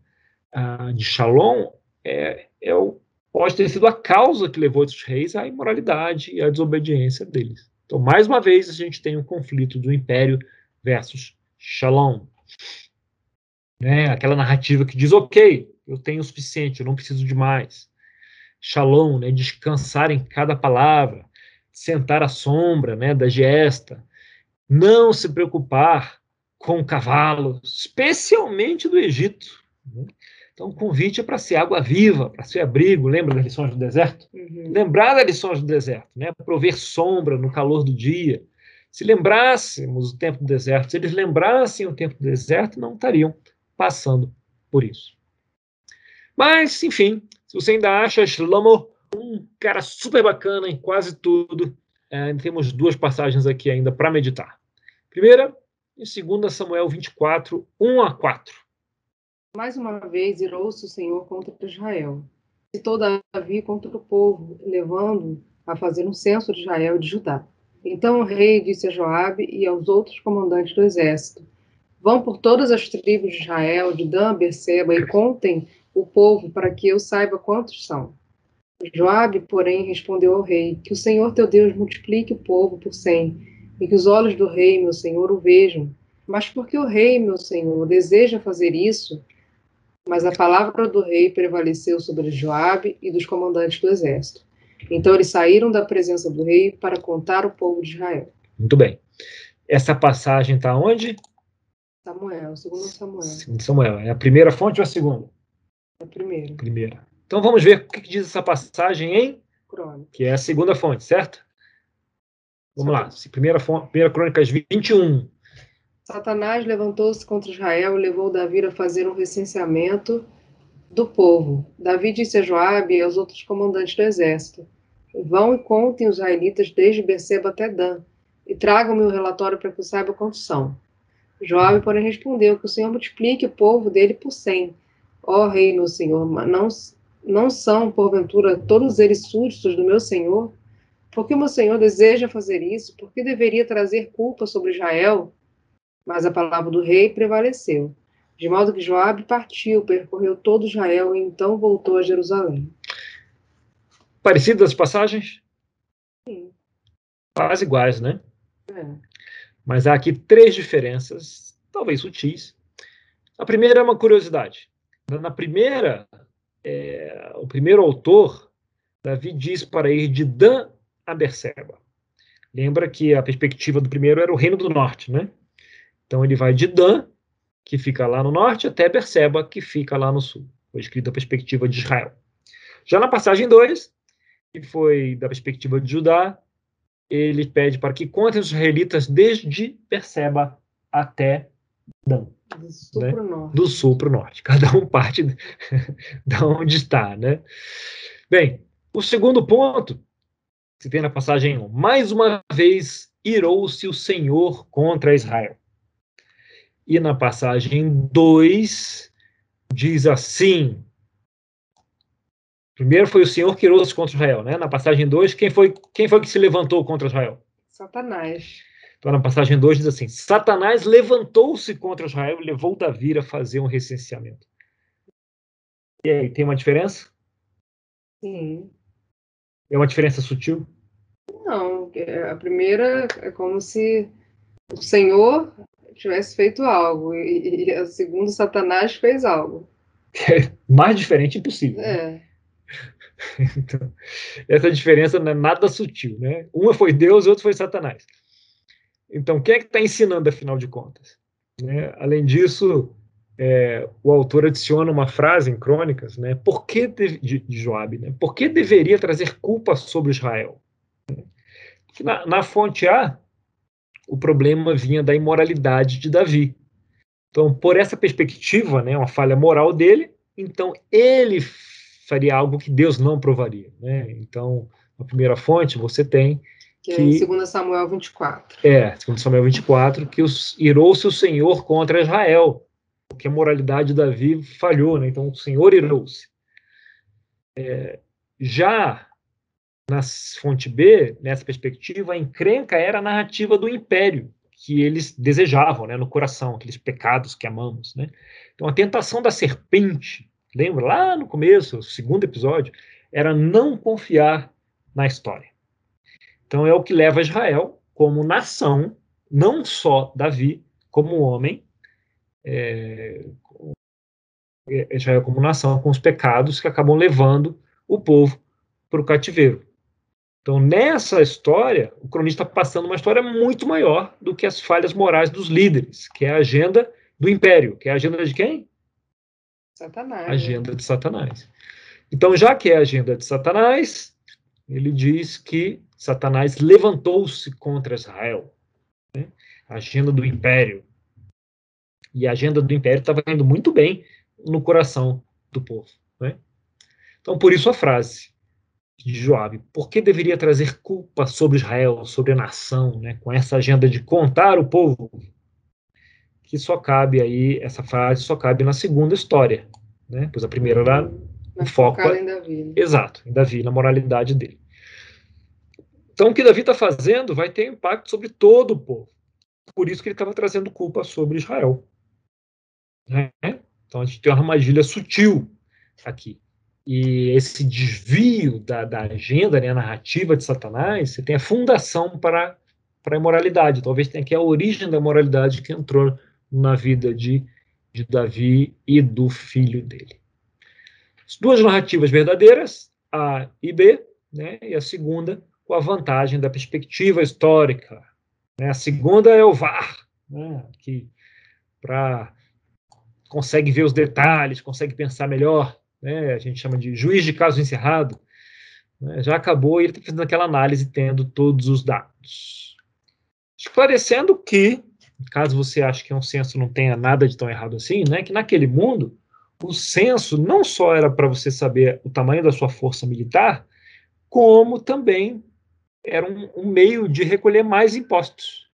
uh, 0.54 0.92
de 0.92 1.02
Shalom, 1.02 1.72
é, 2.04 2.46
é 2.62 2.74
o, 2.74 3.00
pode 3.36 3.54
ter 3.54 3.68
sido 3.68 3.86
a 3.86 3.92
causa 3.92 4.48
que 4.48 4.58
levou 4.58 4.82
esses 4.82 5.02
reis 5.02 5.36
à 5.36 5.46
imoralidade 5.46 6.34
e 6.34 6.40
à 6.40 6.48
desobediência 6.48 7.26
deles. 7.26 7.70
Então, 7.84 7.98
mais 7.98 8.26
uma 8.26 8.40
vez, 8.40 8.66
a 8.70 8.72
gente 8.72 9.02
tem 9.02 9.14
um 9.14 9.22
conflito 9.22 9.78
do 9.78 9.92
império 9.92 10.38
versus 10.82 11.36
Shalom. 11.58 12.24
Né? 13.78 14.06
Aquela 14.06 14.34
narrativa 14.34 14.86
que 14.86 14.96
diz, 14.96 15.12
ok, 15.12 15.70
eu 15.86 15.98
tenho 15.98 16.22
o 16.22 16.24
suficiente, 16.24 16.80
eu 16.80 16.86
não 16.86 16.94
preciso 16.94 17.26
de 17.26 17.34
mais. 17.34 17.90
Shalom, 18.58 19.18
né? 19.18 19.30
descansar 19.30 20.10
em 20.10 20.24
cada 20.24 20.56
palavra, 20.56 21.22
sentar 21.70 22.22
à 22.22 22.28
sombra 22.28 22.96
né, 22.96 23.14
da 23.14 23.28
gesta, 23.28 24.02
não 24.66 25.12
se 25.12 25.28
preocupar 25.28 26.22
com 26.56 26.80
o 26.80 26.86
cavalo, 26.86 27.60
especialmente 27.62 28.88
do 28.88 28.96
Egito. 28.96 29.62
Né? 29.84 30.06
Então, 30.56 30.68
o 30.68 30.74
convite 30.74 31.20
é 31.20 31.22
para 31.22 31.36
ser 31.36 31.56
água 31.56 31.82
viva, 31.82 32.30
para 32.30 32.42
ser 32.42 32.60
abrigo. 32.60 33.08
Lembra 33.08 33.34
das 33.34 33.44
lições 33.44 33.72
do 33.72 33.76
deserto? 33.76 34.26
Uhum. 34.32 34.72
Lembrar 34.72 35.12
das 35.12 35.26
lições 35.26 35.60
do 35.60 35.66
deserto, 35.66 36.08
né? 36.16 36.32
prover 36.32 36.74
sombra 36.74 37.36
no 37.36 37.52
calor 37.52 37.84
do 37.84 37.92
dia. 37.92 38.42
Se 38.90 39.04
lembrassemos 39.04 40.12
o 40.12 40.18
tempo 40.18 40.38
do 40.38 40.46
deserto, 40.46 40.90
se 40.90 40.96
eles 40.96 41.12
lembrassem 41.12 41.86
o 41.86 41.94
tempo 41.94 42.14
do 42.14 42.22
deserto, 42.22 42.80
não 42.80 42.94
estariam 42.94 43.34
passando 43.76 44.34
por 44.70 44.82
isso. 44.82 45.14
Mas, 46.34 46.82
enfim, 46.82 47.22
se 47.46 47.52
você 47.52 47.72
ainda 47.72 48.00
acha 48.00 48.26
Shlomo 48.26 48.88
um 49.14 49.46
cara 49.60 49.82
super 49.82 50.22
bacana 50.22 50.68
em 50.68 50.76
quase 50.78 51.16
tudo, 51.16 51.76
é, 52.10 52.32
temos 52.32 52.72
duas 52.72 52.96
passagens 52.96 53.46
aqui 53.46 53.70
ainda 53.70 53.92
para 53.92 54.10
meditar. 54.10 54.58
Primeira, 55.10 55.54
em 55.98 56.04
2 56.38 56.50
Samuel 56.50 56.88
24, 56.88 57.68
1 57.78 58.00
a 58.00 58.14
4. 58.14 58.65
Mais 59.56 59.74
uma 59.74 60.00
vez 60.00 60.42
irou-se 60.42 60.84
o 60.84 60.88
Senhor 60.88 61.24
contra 61.24 61.54
Israel. 61.62 62.22
Citou 62.74 62.98
Davi 62.98 63.62
contra 63.62 63.88
o 63.88 63.98
povo, 63.98 64.60
levando 64.62 65.42
a 65.66 65.74
fazer 65.74 66.06
um 66.06 66.12
censo 66.12 66.52
de 66.52 66.60
Israel 66.60 66.96
e 66.96 66.98
de 66.98 67.08
Judá. 67.08 67.42
Então 67.82 68.20
o 68.20 68.24
rei 68.24 68.60
disse 68.60 68.86
a 68.86 68.90
Joabe 68.90 69.48
e 69.50 69.66
aos 69.66 69.88
outros 69.88 70.20
comandantes 70.20 70.74
do 70.74 70.82
exército: 70.82 71.42
Vão 72.02 72.20
por 72.20 72.36
todas 72.36 72.70
as 72.70 72.86
tribos 72.86 73.32
de 73.32 73.44
Israel, 73.44 73.94
de 73.94 74.06
Dan 74.06 74.34
Berseba, 74.34 74.94
e 74.94 75.06
contem 75.06 75.66
o 75.94 76.04
povo 76.04 76.50
para 76.50 76.70
que 76.74 76.88
eu 76.88 77.00
saiba 77.00 77.38
quantos 77.38 77.86
são. 77.86 78.12
Joabe, 78.94 79.40
porém, 79.40 79.86
respondeu 79.86 80.34
ao 80.34 80.42
rei: 80.42 80.78
Que 80.84 80.92
o 80.92 80.96
Senhor 80.96 81.32
teu 81.32 81.46
Deus 81.46 81.74
multiplique 81.74 82.34
o 82.34 82.38
povo 82.38 82.76
por 82.76 82.92
cem, 82.92 83.40
e 83.80 83.88
que 83.88 83.94
os 83.94 84.06
olhos 84.06 84.34
do 84.34 84.48
rei, 84.48 84.82
meu 84.82 84.92
senhor, 84.92 85.32
o 85.32 85.40
vejam. 85.40 85.90
Mas 86.26 86.46
porque 86.46 86.76
o 86.76 86.84
rei, 86.84 87.18
meu 87.18 87.38
senhor, 87.38 87.86
deseja 87.86 88.38
fazer 88.38 88.74
isso, 88.74 89.24
mas 90.06 90.24
a 90.24 90.32
palavra 90.32 90.88
do 90.88 91.02
rei 91.02 91.30
prevaleceu 91.30 91.98
sobre 91.98 92.30
Joabe 92.30 92.96
e 93.02 93.10
dos 93.10 93.26
comandantes 93.26 93.80
do 93.80 93.88
exército. 93.88 94.46
Então 94.90 95.14
eles 95.14 95.28
saíram 95.28 95.70
da 95.70 95.84
presença 95.84 96.30
do 96.30 96.44
rei 96.44 96.72
para 96.72 97.00
contar 97.00 97.44
o 97.44 97.50
povo 97.50 97.82
de 97.82 97.94
Israel. 97.94 98.32
Muito 98.58 98.76
bem. 98.76 99.00
Essa 99.68 99.94
passagem 99.94 100.56
está 100.56 100.76
onde? 100.76 101.16
Samuel, 102.04 102.56
segundo 102.56 102.82
Samuel. 102.82 103.22
Segundo 103.22 103.62
Samuel. 103.62 103.98
É 103.98 104.10
a 104.10 104.14
primeira 104.14 104.52
fonte 104.52 104.80
ou 104.80 104.84
a 104.84 104.86
segunda? 104.86 105.28
É 106.00 106.04
a 106.04 106.06
primeira. 106.06 106.54
Primeira. 106.54 107.06
Então 107.26 107.42
vamos 107.42 107.64
ver 107.64 107.78
o 107.78 107.88
que, 107.88 108.00
que 108.00 108.08
diz 108.08 108.26
essa 108.26 108.42
passagem 108.42 109.12
em 109.14 109.42
Crônica. 109.68 110.08
Que 110.12 110.24
é 110.24 110.32
a 110.32 110.38
segunda 110.38 110.74
fonte, 110.74 111.02
certo? 111.02 111.44
Vamos 112.76 112.92
lá. 112.92 113.08
Primeira, 113.32 113.58
fonte, 113.58 113.90
primeira 113.90 114.12
Crônicas 114.12 114.48
21. 114.48 115.28
Satanás 116.08 116.64
levantou-se 116.64 117.26
contra 117.26 117.50
Israel 117.50 117.98
e 117.98 118.02
levou 118.02 118.30
Davi 118.30 118.64
a 118.64 118.70
fazer 118.70 119.08
um 119.08 119.12
recenseamento 119.12 120.24
do 120.88 121.04
povo. 121.04 121.66
Davi 121.76 122.12
disse 122.12 122.38
a 122.38 122.42
Joabe 122.42 122.94
e 122.94 123.02
aos 123.02 123.16
outros 123.16 123.42
comandantes 123.42 123.96
do 123.96 124.02
exército: 124.02 124.64
Vão 125.24 125.52
e 125.52 125.58
contem 125.58 126.08
os 126.08 126.18
israelitas 126.18 126.70
desde 126.70 127.02
Beceba 127.02 127.48
até 127.48 127.68
Dan, 127.68 128.02
e 128.46 128.54
tragam-me 128.54 129.02
o 129.02 129.08
relatório 129.08 129.58
para 129.58 129.72
que 129.72 129.80
eu 129.80 129.84
saiba 129.84 130.12
quantos 130.12 130.46
são. 130.46 130.76
Joabe, 131.42 131.82
porém, 131.82 132.04
respondeu: 132.04 132.56
Que 132.56 132.66
o 132.66 132.68
Senhor 132.68 132.92
multiplique 132.92 133.44
o 133.44 133.50
povo 133.50 133.90
dele 133.90 134.14
por 134.14 134.30
cem. 134.30 134.76
Ó 135.24 135.48
rei, 135.48 135.72
meu 135.72 135.88
senhor, 135.88 136.24
não, 136.46 136.68
não 137.24 137.50
são, 137.50 137.90
porventura, 137.90 138.56
todos 138.56 139.00
eles 139.00 139.26
súditos 139.26 139.74
do 139.74 139.82
meu 139.82 139.98
senhor? 139.98 140.52
Por 141.10 141.26
que 141.26 141.34
o 141.34 141.38
meu 141.38 141.48
senhor 141.48 141.78
deseja 141.78 142.28
fazer 142.28 142.62
isso? 142.62 142.96
Por 142.96 143.10
que 143.10 143.24
deveria 143.24 143.66
trazer 143.66 144.12
culpa 144.12 144.46
sobre 144.46 144.70
Israel? 144.70 145.32
Mas 146.06 146.24
a 146.24 146.30
palavra 146.30 146.70
do 146.70 146.80
rei 146.80 147.10
prevaleceu, 147.10 147.94
de 148.38 148.48
modo 148.48 148.72
que 148.72 148.80
Joabe 148.80 149.24
partiu, 149.24 149.82
percorreu 149.82 150.36
todo 150.36 150.66
Israel 150.66 151.16
e 151.16 151.18
então 151.18 151.58
voltou 151.58 151.98
a 151.98 152.02
Jerusalém. 152.02 152.72
Parecidas 154.22 154.70
as 154.70 154.74
passagens? 154.74 155.42
Sim. 156.28 156.52
Quase 157.34 157.64
iguais, 157.64 158.00
né? 158.00 158.20
É. 158.68 158.86
Mas 159.64 159.86
há 159.86 159.94
aqui 159.94 160.12
três 160.12 160.54
diferenças, 160.54 161.58
talvez 161.72 162.00
sutis. 162.00 162.56
A 163.36 163.44
primeira 163.44 163.80
é 163.80 163.82
uma 163.82 163.98
curiosidade. 163.98 164.70
Na 165.10 165.30
primeira, 165.30 166.08
é, 166.62 167.32
o 167.36 167.46
primeiro 167.46 167.82
autor, 167.82 168.50
Davi 169.02 169.32
diz 169.32 169.64
para 169.64 169.90
ir 169.90 170.08
de 170.08 170.24
Dan 170.24 170.68
a 171.04 171.14
Berseba. 171.14 171.78
Lembra 172.52 172.88
que 172.88 173.14
a 173.14 173.22
perspectiva 173.22 173.80
do 173.80 173.88
primeiro 173.88 174.20
era 174.20 174.32
o 174.32 174.36
reino 174.36 174.56
do 174.56 174.68
norte, 174.68 175.12
né? 175.12 175.28
Então 176.06 176.24
ele 176.24 176.36
vai 176.36 176.54
de 176.54 176.66
Dan, 176.66 177.06
que 177.64 177.76
fica 177.78 178.06
lá 178.06 178.22
no 178.22 178.30
norte, 178.30 178.66
até 178.66 178.88
Berseba, 178.88 179.46
que 179.46 179.60
fica 179.60 179.96
lá 179.96 180.12
no 180.12 180.20
sul. 180.20 180.48
Foi 180.70 180.80
escrito 180.80 181.06
da 181.06 181.12
perspectiva 181.12 181.68
de 181.68 181.80
Israel. 181.80 182.12
Já 182.84 183.00
na 183.00 183.08
passagem 183.08 183.48
2, 183.48 183.92
que 184.52 184.62
foi 184.62 185.16
da 185.16 185.28
perspectiva 185.28 185.80
de 185.80 185.90
Judá, 185.90 186.38
ele 187.10 187.46
pede 187.46 187.78
para 187.78 187.92
que 187.92 188.06
contem 188.06 188.40
os 188.40 188.48
israelitas 188.48 189.06
desde 189.06 189.76
Berseba 189.90 190.58
até 190.90 191.48
Dan. 192.06 192.26
Do 192.56 192.70
sul 192.70 193.02
né? 193.02 193.12
para 193.12 193.22
o 193.22 193.28
norte. 193.28 193.56
Do 193.56 193.66
sul 193.66 193.98
para 193.98 194.08
o 194.08 194.12
norte. 194.12 194.42
Cada 194.42 194.76
um 194.76 194.86
parte 194.86 195.22
de 196.26 196.44
onde 196.44 196.76
está, 196.76 197.16
né? 197.16 197.42
Bem, 198.30 198.60
o 198.94 199.02
segundo 199.02 199.44
ponto, 199.44 200.00
se 200.80 200.88
tem 200.88 201.00
na 201.00 201.10
passagem 201.10 201.58
1, 201.58 201.68
mais 201.68 202.12
uma 202.12 202.40
vez 202.52 203.10
irou-se 203.24 203.86
o 203.88 203.92
Senhor 203.92 204.66
contra 204.68 205.14
Israel. 205.14 205.56
E 206.86 207.00
na 207.00 207.14
passagem 207.14 208.08
2, 208.12 209.12
diz 209.72 210.06
assim: 210.06 210.84
Primeiro 212.74 213.06
foi 213.06 213.22
o 213.22 213.26
Senhor 213.26 213.56
que 213.56 213.66
irou-se 213.66 213.94
contra 213.94 214.14
Israel, 214.14 214.42
né? 214.44 214.56
Na 214.56 214.68
passagem 214.68 215.08
2, 215.08 215.34
quem 215.34 215.50
foi, 215.50 215.74
quem 215.92 216.06
foi 216.06 216.20
que 216.20 216.28
se 216.28 216.38
levantou 216.38 216.84
contra 216.84 217.08
Israel? 217.08 217.42
Satanás. 217.68 218.62
Então, 218.98 219.10
na 219.12 219.20
passagem 219.20 219.58
2 219.58 219.78
diz 219.78 219.86
assim: 219.86 220.08
Satanás 220.08 220.84
levantou-se 220.84 221.74
contra 221.76 222.06
Israel 222.06 222.38
e 222.40 222.44
levou 222.44 222.76
Davi 222.76 223.18
a 223.18 223.22
fazer 223.22 223.60
um 223.60 223.66
recenseamento. 223.66 224.46
E 226.04 226.10
aí, 226.10 226.30
tem 226.30 226.44
uma 226.44 226.54
diferença? 226.54 227.08
Sim. 228.20 228.70
É 229.70 229.76
uma 229.76 229.86
diferença 229.86 230.20
sutil? 230.20 230.66
Não, 231.44 231.90
a 232.30 232.36
primeira 232.36 233.08
é 233.20 233.30
como 233.30 233.60
se 233.60 234.08
o 234.72 234.80
Senhor 234.80 235.52
tivesse 235.96 236.36
feito 236.36 236.62
algo 236.62 237.14
e, 237.14 237.64
e 237.64 237.72
a 237.72 237.86
segunda 237.86 238.30
Satanás 238.30 238.94
fez 238.96 239.24
algo. 239.24 239.68
É 240.30 240.50
mais 240.68 240.96
diferente 240.96 241.38
impossível. 241.38 241.80
É. 241.80 242.22
Então, 243.56 243.90
essa 244.46 244.70
diferença 244.70 245.18
não 245.18 245.32
é 245.32 245.34
nada 245.34 245.68
sutil, 245.68 246.18
né? 246.18 246.46
Uma 246.52 246.74
foi 246.74 246.92
Deus, 246.92 247.24
e 247.24 247.30
outra 247.30 247.44
foi 247.44 247.54
Satanás. 247.54 248.04
Então, 249.10 249.40
quem 249.40 249.54
é 249.54 249.58
que 249.58 249.64
está 249.64 249.80
ensinando, 249.80 250.28
afinal 250.28 250.58
de 250.58 250.68
contas? 250.68 251.16
Né? 251.62 251.94
Além 251.96 252.26
disso, 252.26 252.94
é, 253.38 253.88
o 254.02 254.12
autor 254.12 254.46
adiciona 254.46 254.90
uma 254.90 255.06
frase 255.06 255.50
em 255.50 255.58
Crônicas, 255.58 256.16
né? 256.16 256.34
Por 256.34 256.66
que 256.66 256.86
de, 256.86 257.18
de, 257.18 257.38
de 257.38 257.58
Joab, 257.58 257.98
né? 257.98 258.14
Por 258.18 258.34
que 258.34 258.48
deveria 258.48 258.98
trazer 258.98 259.38
culpa 259.40 259.76
sobre 259.76 260.10
Israel? 260.10 260.60
Na, 262.02 262.26
na 262.26 262.42
fonte 262.42 262.86
A, 262.86 263.18
o 264.06 264.16
problema 264.16 264.74
vinha 264.74 265.02
da 265.02 265.14
imoralidade 265.14 265.98
de 265.98 266.08
Davi. 266.08 266.54
Então, 267.30 267.52
por 267.52 267.76
essa 267.76 267.96
perspectiva, 267.96 268.82
né, 268.82 268.96
uma 268.96 269.08
falha 269.08 269.36
moral 269.36 269.72
dele, 269.72 270.10
então 270.36 270.72
ele 270.90 271.40
faria 272.08 272.34
algo 272.34 272.58
que 272.58 272.70
Deus 272.70 272.98
não 272.98 273.18
provaria. 273.18 273.70
Né? 273.80 274.10
Então, 274.12 274.68
na 274.98 275.04
primeira 275.04 275.36
fonte, 275.36 275.76
você 275.76 276.04
tem 276.04 276.40
que, 276.82 276.94
que 276.94 277.00
é 277.00 277.04
em 277.04 277.26
2 277.26 277.48
Samuel 277.48 277.88
24. 277.88 278.58
É, 278.62 278.96
2 279.06 279.20
Samuel 279.20 279.42
24, 279.44 280.06
que 280.06 280.22
irou-se 280.58 281.06
o 281.06 281.12
Senhor 281.12 281.64
contra 281.64 282.00
Israel. 282.00 282.64
porque 283.08 283.26
a 283.26 283.30
moralidade 283.30 283.88
de 283.88 283.94
Davi 283.94 284.42
falhou, 284.42 284.98
né? 284.98 285.08
então 285.08 285.28
o 285.28 285.34
Senhor 285.34 285.74
irou-se. 285.74 286.28
É, 287.56 287.98
já 288.38 289.06
na 289.88 290.00
fonte 290.40 290.68
B, 290.68 291.16
nessa 291.20 291.44
perspectiva, 291.44 292.12
a 292.12 292.18
encrenca 292.18 292.76
era 292.76 292.98
a 292.98 293.02
narrativa 293.02 293.56
do 293.56 293.68
império 293.68 294.32
que 294.50 294.82
eles 294.82 295.12
desejavam 295.12 295.86
né, 295.86 295.96
no 295.96 296.08
coração, 296.08 296.56
aqueles 296.56 296.76
pecados 296.76 297.34
que 297.34 297.46
amamos. 297.46 297.94
Né? 297.94 298.08
Então, 298.54 298.66
a 298.66 298.72
tentação 298.72 299.22
da 299.22 299.30
serpente, 299.30 300.28
lembra 300.54 300.84
lá 300.84 301.16
no 301.16 301.26
começo, 301.26 301.78
o 301.78 301.82
segundo 301.82 302.24
episódio, 302.24 302.72
era 303.12 303.34
não 303.34 303.76
confiar 303.76 304.52
na 304.94 305.06
história. 305.06 305.48
Então, 306.46 306.66
é 306.66 306.72
o 306.72 306.82
que 306.82 306.94
leva 306.94 307.20
Israel, 307.20 307.80
como 307.94 308.24
nação, 308.24 308.96
não 309.30 309.64
só 309.64 310.12
Davi, 310.16 310.64
como 310.90 311.20
homem, 311.20 311.62
é, 312.44 313.24
Israel 314.90 315.22
como 315.22 315.40
nação, 315.40 315.80
com 315.80 315.90
os 315.90 315.98
pecados 315.98 316.60
que 316.60 316.66
acabam 316.66 316.96
levando 316.96 317.60
o 317.86 318.00
povo 318.00 318.40
para 318.88 319.00
o 319.00 319.04
cativeiro. 319.04 319.65
Então, 320.46 320.60
nessa 320.60 321.20
história, 321.20 321.92
o 322.00 322.08
cronista 322.08 322.44
está 322.44 322.54
passando 322.54 322.84
uma 322.84 322.94
história 322.94 323.20
muito 323.20 323.66
maior 323.66 324.14
do 324.22 324.32
que 324.32 324.46
as 324.46 324.60
falhas 324.60 324.94
morais 324.94 325.28
dos 325.28 325.48
líderes, 325.48 326.06
que 326.06 326.24
é 326.24 326.30
a 326.30 326.36
agenda 326.36 326.88
do 327.18 327.28
império, 327.28 327.76
que 327.76 327.88
é 327.88 327.92
a 327.92 327.96
agenda 327.96 328.24
de 328.24 328.32
quem? 328.32 328.68
Satanás. 329.74 330.30
Agenda 330.30 330.76
de 330.76 330.84
Satanás. 330.84 331.50
Então, 332.12 332.36
já 332.36 332.54
que 332.54 332.70
é 332.70 332.76
a 332.76 332.82
agenda 332.82 333.16
de 333.16 333.24
Satanás, 333.24 334.16
ele 334.68 334.92
diz 334.92 335.36
que 335.36 335.82
Satanás 335.96 336.58
levantou-se 336.58 337.50
contra 337.56 337.96
Israel. 337.96 338.54
Né? 339.16 339.26
A 339.68 339.74
agenda 339.74 340.12
do 340.12 340.24
império. 340.24 340.84
E 342.14 342.24
a 342.24 342.30
agenda 342.30 342.62
do 342.62 342.72
império 342.72 343.00
estava 343.00 343.20
indo 343.26 343.44
muito 343.44 343.72
bem 343.72 344.04
no 344.46 344.62
coração 344.62 345.20
do 345.50 345.60
povo. 345.60 345.88
Né? 346.20 346.36
Então, 347.20 347.36
por 347.36 347.52
isso 347.52 347.68
a 347.68 347.74
frase: 347.74 348.35
de 348.98 349.14
Joabe. 349.14 349.60
Por 349.72 349.88
que 349.88 350.00
deveria 350.00 350.36
trazer 350.36 350.80
culpa 350.80 351.26
sobre 351.26 351.58
Israel, 351.58 352.04
sobre 352.04 352.32
a 352.32 352.36
nação, 352.36 352.98
né, 352.98 353.18
com 353.20 353.32
essa 353.32 353.56
agenda 353.56 353.88
de 353.88 354.02
contar 354.02 354.58
o 354.58 354.66
povo? 354.66 355.10
Que 356.42 356.58
só 356.58 356.76
cabe 356.76 357.20
aí, 357.20 357.58
essa 357.58 357.82
frase 357.82 358.22
só 358.22 358.36
cabe 358.36 358.64
na 358.64 358.72
segunda 358.72 359.14
história, 359.14 359.68
né? 360.08 360.30
Pois 360.32 360.44
a 360.44 360.48
primeira 360.48 360.80
era 360.80 361.12
o 361.56 361.66
foco. 361.66 362.00
Em 362.00 362.24
Davi, 362.24 362.64
né? 362.64 362.72
Exato, 362.76 363.22
em 363.26 363.32
Davi, 363.32 363.62
na 363.62 363.70
moralidade 363.70 364.34
dele. 364.34 364.60
Então, 366.12 366.30
o 366.30 366.34
que 366.34 366.44
Davi 366.44 366.60
está 366.60 366.72
fazendo 366.72 367.34
vai 367.34 367.50
ter 367.50 367.66
impacto 367.66 368.08
sobre 368.08 368.28
todo 368.28 368.72
o 368.72 368.78
povo. 368.78 369.08
Por 369.74 369.88
isso 369.88 370.02
que 370.02 370.08
ele 370.08 370.14
estava 370.14 370.32
trazendo 370.32 370.70
culpa 370.70 371.04
sobre 371.04 371.36
Israel. 371.36 371.86
Né? 373.08 373.30
Então, 373.86 374.00
a 374.00 374.04
gente 374.04 374.20
tem 374.20 374.32
uma 374.32 374.40
armadilha 374.40 374.82
sutil 374.82 375.50
aqui 376.04 376.40
e 376.86 377.30
esse 377.30 377.64
desvio 377.64 378.60
da, 378.60 378.84
da 378.84 379.00
agenda, 379.00 379.58
né, 379.58 379.70
a 379.70 379.74
narrativa 379.74 380.36
de 380.36 380.44
Satanás, 380.44 381.10
você 381.10 381.22
tem 381.22 381.34
a 381.34 381.40
fundação 381.40 382.16
para, 382.16 382.56
para 383.02 383.16
a 383.16 383.18
imoralidade. 383.18 383.82
Talvez 383.82 384.06
tenha 384.06 384.22
aqui 384.22 384.34
a 384.34 384.40
origem 384.40 384.88
da 384.88 385.00
moralidade 385.00 385.62
que 385.62 385.72
entrou 385.72 386.16
na 386.50 386.76
vida 386.76 387.12
de, 387.12 387.44
de 387.92 388.04
Davi 388.04 388.72
e 388.86 389.02
do 389.02 389.28
filho 389.28 389.82
dele. 389.82 390.20
As 391.26 391.36
duas 391.36 391.60
narrativas 391.60 392.08
verdadeiras, 392.08 392.92
A 393.10 393.48
e 393.60 393.72
B, 393.72 394.06
né, 394.32 394.58
e 394.62 394.72
a 394.74 394.80
segunda 394.80 395.42
com 395.64 395.74
a 395.74 395.80
vantagem 395.80 396.38
da 396.38 396.48
perspectiva 396.48 397.20
histórica. 397.20 398.00
Né, 398.60 398.68
a 398.68 398.74
segunda 398.74 399.30
é 399.30 399.44
o 399.44 399.52
VAR, 399.52 400.06
né, 400.30 400.64
que 400.78 401.08
pra, 401.80 402.32
consegue 403.28 403.72
ver 403.72 403.82
os 403.82 403.92
detalhes, 403.92 404.60
consegue 404.60 404.94
pensar 404.94 405.26
melhor 405.26 405.76
né, 406.02 406.34
a 406.34 406.38
gente 406.38 406.60
chama 406.60 406.76
de 406.78 406.94
juiz 406.94 407.24
de 407.24 407.32
caso 407.32 407.60
encerrado, 407.60 408.18
né, 409.00 409.22
já 409.22 409.36
acabou 409.36 409.80
e 409.80 409.84
ele 409.84 409.92
está 409.92 410.02
fazendo 410.02 410.22
aquela 410.22 410.44
análise 410.44 410.90
tendo 410.90 411.24
todos 411.24 411.68
os 411.68 411.84
dados. 411.84 412.76
Esclarecendo 413.58 414.36
que, 414.36 414.82
caso 415.30 415.56
você 415.56 415.82
ache 415.82 416.04
que 416.04 416.14
um 416.14 416.22
censo 416.22 416.58
não 416.58 416.68
tenha 416.68 416.96
nada 416.96 417.26
de 417.26 417.36
tão 417.36 417.48
errado 417.48 417.76
assim, 417.76 418.04
né, 418.08 418.22
que 418.22 418.32
naquele 418.32 418.66
mundo 418.66 419.18
o 419.62 419.72
censo 419.72 420.36
não 420.36 420.62
só 420.62 420.94
era 420.94 421.10
para 421.10 421.28
você 421.28 421.50
saber 421.50 422.00
o 422.04 422.10
tamanho 422.10 422.42
da 422.42 422.52
sua 422.52 422.68
força 422.68 423.06
militar, 423.06 423.66
como 424.28 424.78
também 424.78 425.42
era 426.04 426.30
um, 426.30 426.50
um 426.56 426.66
meio 426.66 427.08
de 427.08 427.24
recolher 427.24 427.62
mais 427.62 427.96
impostos. 427.96 428.66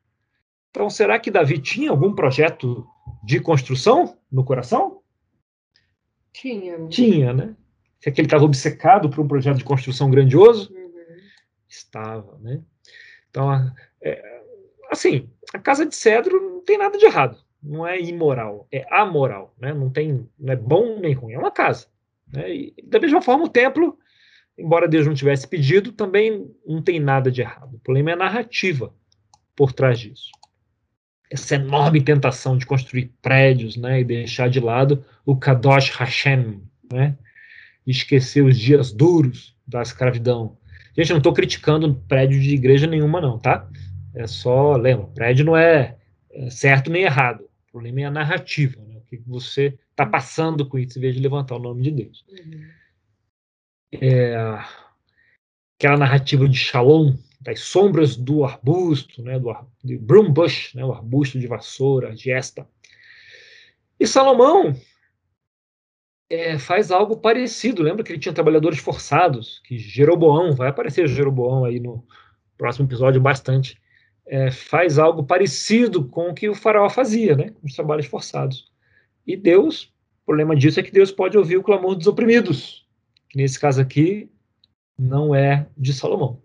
Então, 0.70 0.88
será 0.88 1.18
que 1.18 1.30
Davi 1.30 1.58
tinha 1.58 1.90
algum 1.90 2.14
projeto 2.14 2.86
de 3.22 3.38
construção 3.40 4.16
no 4.30 4.44
coração? 4.44 5.01
Tinha. 6.32 6.86
Tinha, 6.88 7.32
né? 7.32 7.54
Se 8.00 8.08
é 8.08 8.12
que 8.12 8.20
ele 8.20 8.26
estava 8.26 8.44
obcecado 8.44 9.08
por 9.08 9.20
um 9.20 9.28
projeto 9.28 9.58
de 9.58 9.64
construção 9.64 10.10
grandioso, 10.10 10.72
uhum. 10.74 11.16
estava, 11.68 12.38
né? 12.40 12.60
Então, 13.30 13.48
é, 14.02 14.42
assim, 14.90 15.28
a 15.54 15.58
casa 15.58 15.86
de 15.86 15.94
cedro 15.94 16.40
não 16.40 16.60
tem 16.60 16.78
nada 16.78 16.98
de 16.98 17.04
errado. 17.04 17.38
Não 17.62 17.86
é 17.86 18.00
imoral, 18.00 18.66
é 18.72 18.84
amoral, 18.90 19.54
né? 19.58 19.72
Não 19.72 19.88
tem, 19.88 20.28
não 20.38 20.52
é 20.52 20.56
bom 20.56 20.98
nem 20.98 21.14
ruim, 21.14 21.34
é 21.34 21.38
uma 21.38 21.50
casa. 21.50 21.86
Né? 22.32 22.52
E, 22.54 22.74
da 22.82 22.98
mesma 22.98 23.22
forma, 23.22 23.44
o 23.44 23.48
templo, 23.48 23.96
embora 24.58 24.88
Deus 24.88 25.06
não 25.06 25.14
tivesse 25.14 25.46
pedido, 25.46 25.92
também 25.92 26.52
não 26.66 26.82
tem 26.82 26.98
nada 26.98 27.30
de 27.30 27.40
errado. 27.40 27.76
O 27.76 27.80
problema 27.80 28.10
é 28.10 28.14
a 28.14 28.16
narrativa 28.16 28.92
por 29.54 29.72
trás 29.72 30.00
disso 30.00 30.32
essa 31.32 31.54
enorme 31.54 32.02
tentação 32.02 32.58
de 32.58 32.66
construir 32.66 33.10
prédios, 33.22 33.74
né, 33.76 34.00
e 34.00 34.04
deixar 34.04 34.50
de 34.50 34.60
lado 34.60 35.02
o 35.24 35.34
Kadosh 35.34 35.88
Hashem, 35.90 36.60
né, 36.92 37.16
esquecer 37.86 38.44
os 38.44 38.58
dias 38.58 38.92
duros 38.92 39.56
da 39.66 39.80
escravidão. 39.80 40.58
Gente, 40.94 41.08
eu 41.08 41.14
não 41.14 41.20
estou 41.20 41.32
criticando 41.32 41.94
prédio 42.06 42.38
de 42.38 42.54
igreja 42.54 42.86
nenhuma, 42.86 43.18
não, 43.18 43.38
tá? 43.38 43.66
É 44.14 44.26
só, 44.26 44.76
lembra, 44.76 45.06
prédio 45.06 45.46
não 45.46 45.56
é, 45.56 45.96
é 46.30 46.50
certo 46.50 46.90
nem 46.90 47.04
errado. 47.04 47.44
O 47.68 47.72
problema 47.72 48.02
é 48.02 48.04
a 48.04 48.10
narrativa, 48.10 48.78
né? 48.82 48.98
o 48.98 49.00
que 49.00 49.16
você 49.26 49.78
está 49.90 50.04
passando 50.04 50.68
com 50.68 50.78
isso, 50.78 50.98
em 50.98 51.00
vez 51.00 51.14
de 51.14 51.22
levantar 51.22 51.56
o 51.56 51.58
nome 51.58 51.82
de 51.82 51.90
Deus. 51.92 52.26
Uhum. 52.28 52.62
É, 53.92 54.36
aquela 55.78 55.96
narrativa 55.96 56.46
de 56.46 56.58
Shalom, 56.58 57.14
das 57.42 57.60
sombras 57.60 58.16
do 58.16 58.44
arbusto, 58.44 59.22
né, 59.22 59.38
do, 59.38 59.54
do 59.82 59.98
broom 59.98 60.32
bush, 60.32 60.72
né, 60.74 60.84
o 60.84 60.92
arbusto 60.92 61.38
de 61.38 61.46
vassoura, 61.46 62.14
de 62.14 62.30
esta. 62.30 62.66
E 63.98 64.06
Salomão 64.06 64.74
é, 66.30 66.56
faz 66.58 66.90
algo 66.90 67.16
parecido. 67.16 67.82
Lembra 67.82 68.04
que 68.04 68.12
ele 68.12 68.20
tinha 68.20 68.32
trabalhadores 68.32 68.78
forçados, 68.78 69.60
que 69.64 69.76
Jeroboão, 69.76 70.52
vai 70.52 70.68
aparecer 70.68 71.08
Jeroboão 71.08 71.64
aí 71.64 71.80
no 71.80 72.04
próximo 72.56 72.86
episódio 72.86 73.20
bastante, 73.20 73.80
é, 74.24 74.50
faz 74.50 74.98
algo 74.98 75.24
parecido 75.24 76.08
com 76.08 76.30
o 76.30 76.34
que 76.34 76.48
o 76.48 76.54
faraó 76.54 76.88
fazia, 76.88 77.34
né, 77.34 77.52
os 77.62 77.74
trabalhos 77.74 78.06
forçados. 78.06 78.70
E 79.26 79.36
Deus, 79.36 79.92
o 80.22 80.26
problema 80.26 80.54
disso 80.54 80.78
é 80.78 80.82
que 80.82 80.92
Deus 80.92 81.10
pode 81.10 81.36
ouvir 81.36 81.56
o 81.56 81.62
clamor 81.62 81.96
dos 81.96 82.06
oprimidos. 82.06 82.86
Nesse 83.34 83.58
caso 83.58 83.80
aqui, 83.80 84.30
não 84.98 85.34
é 85.34 85.66
de 85.76 85.92
Salomão. 85.92 86.41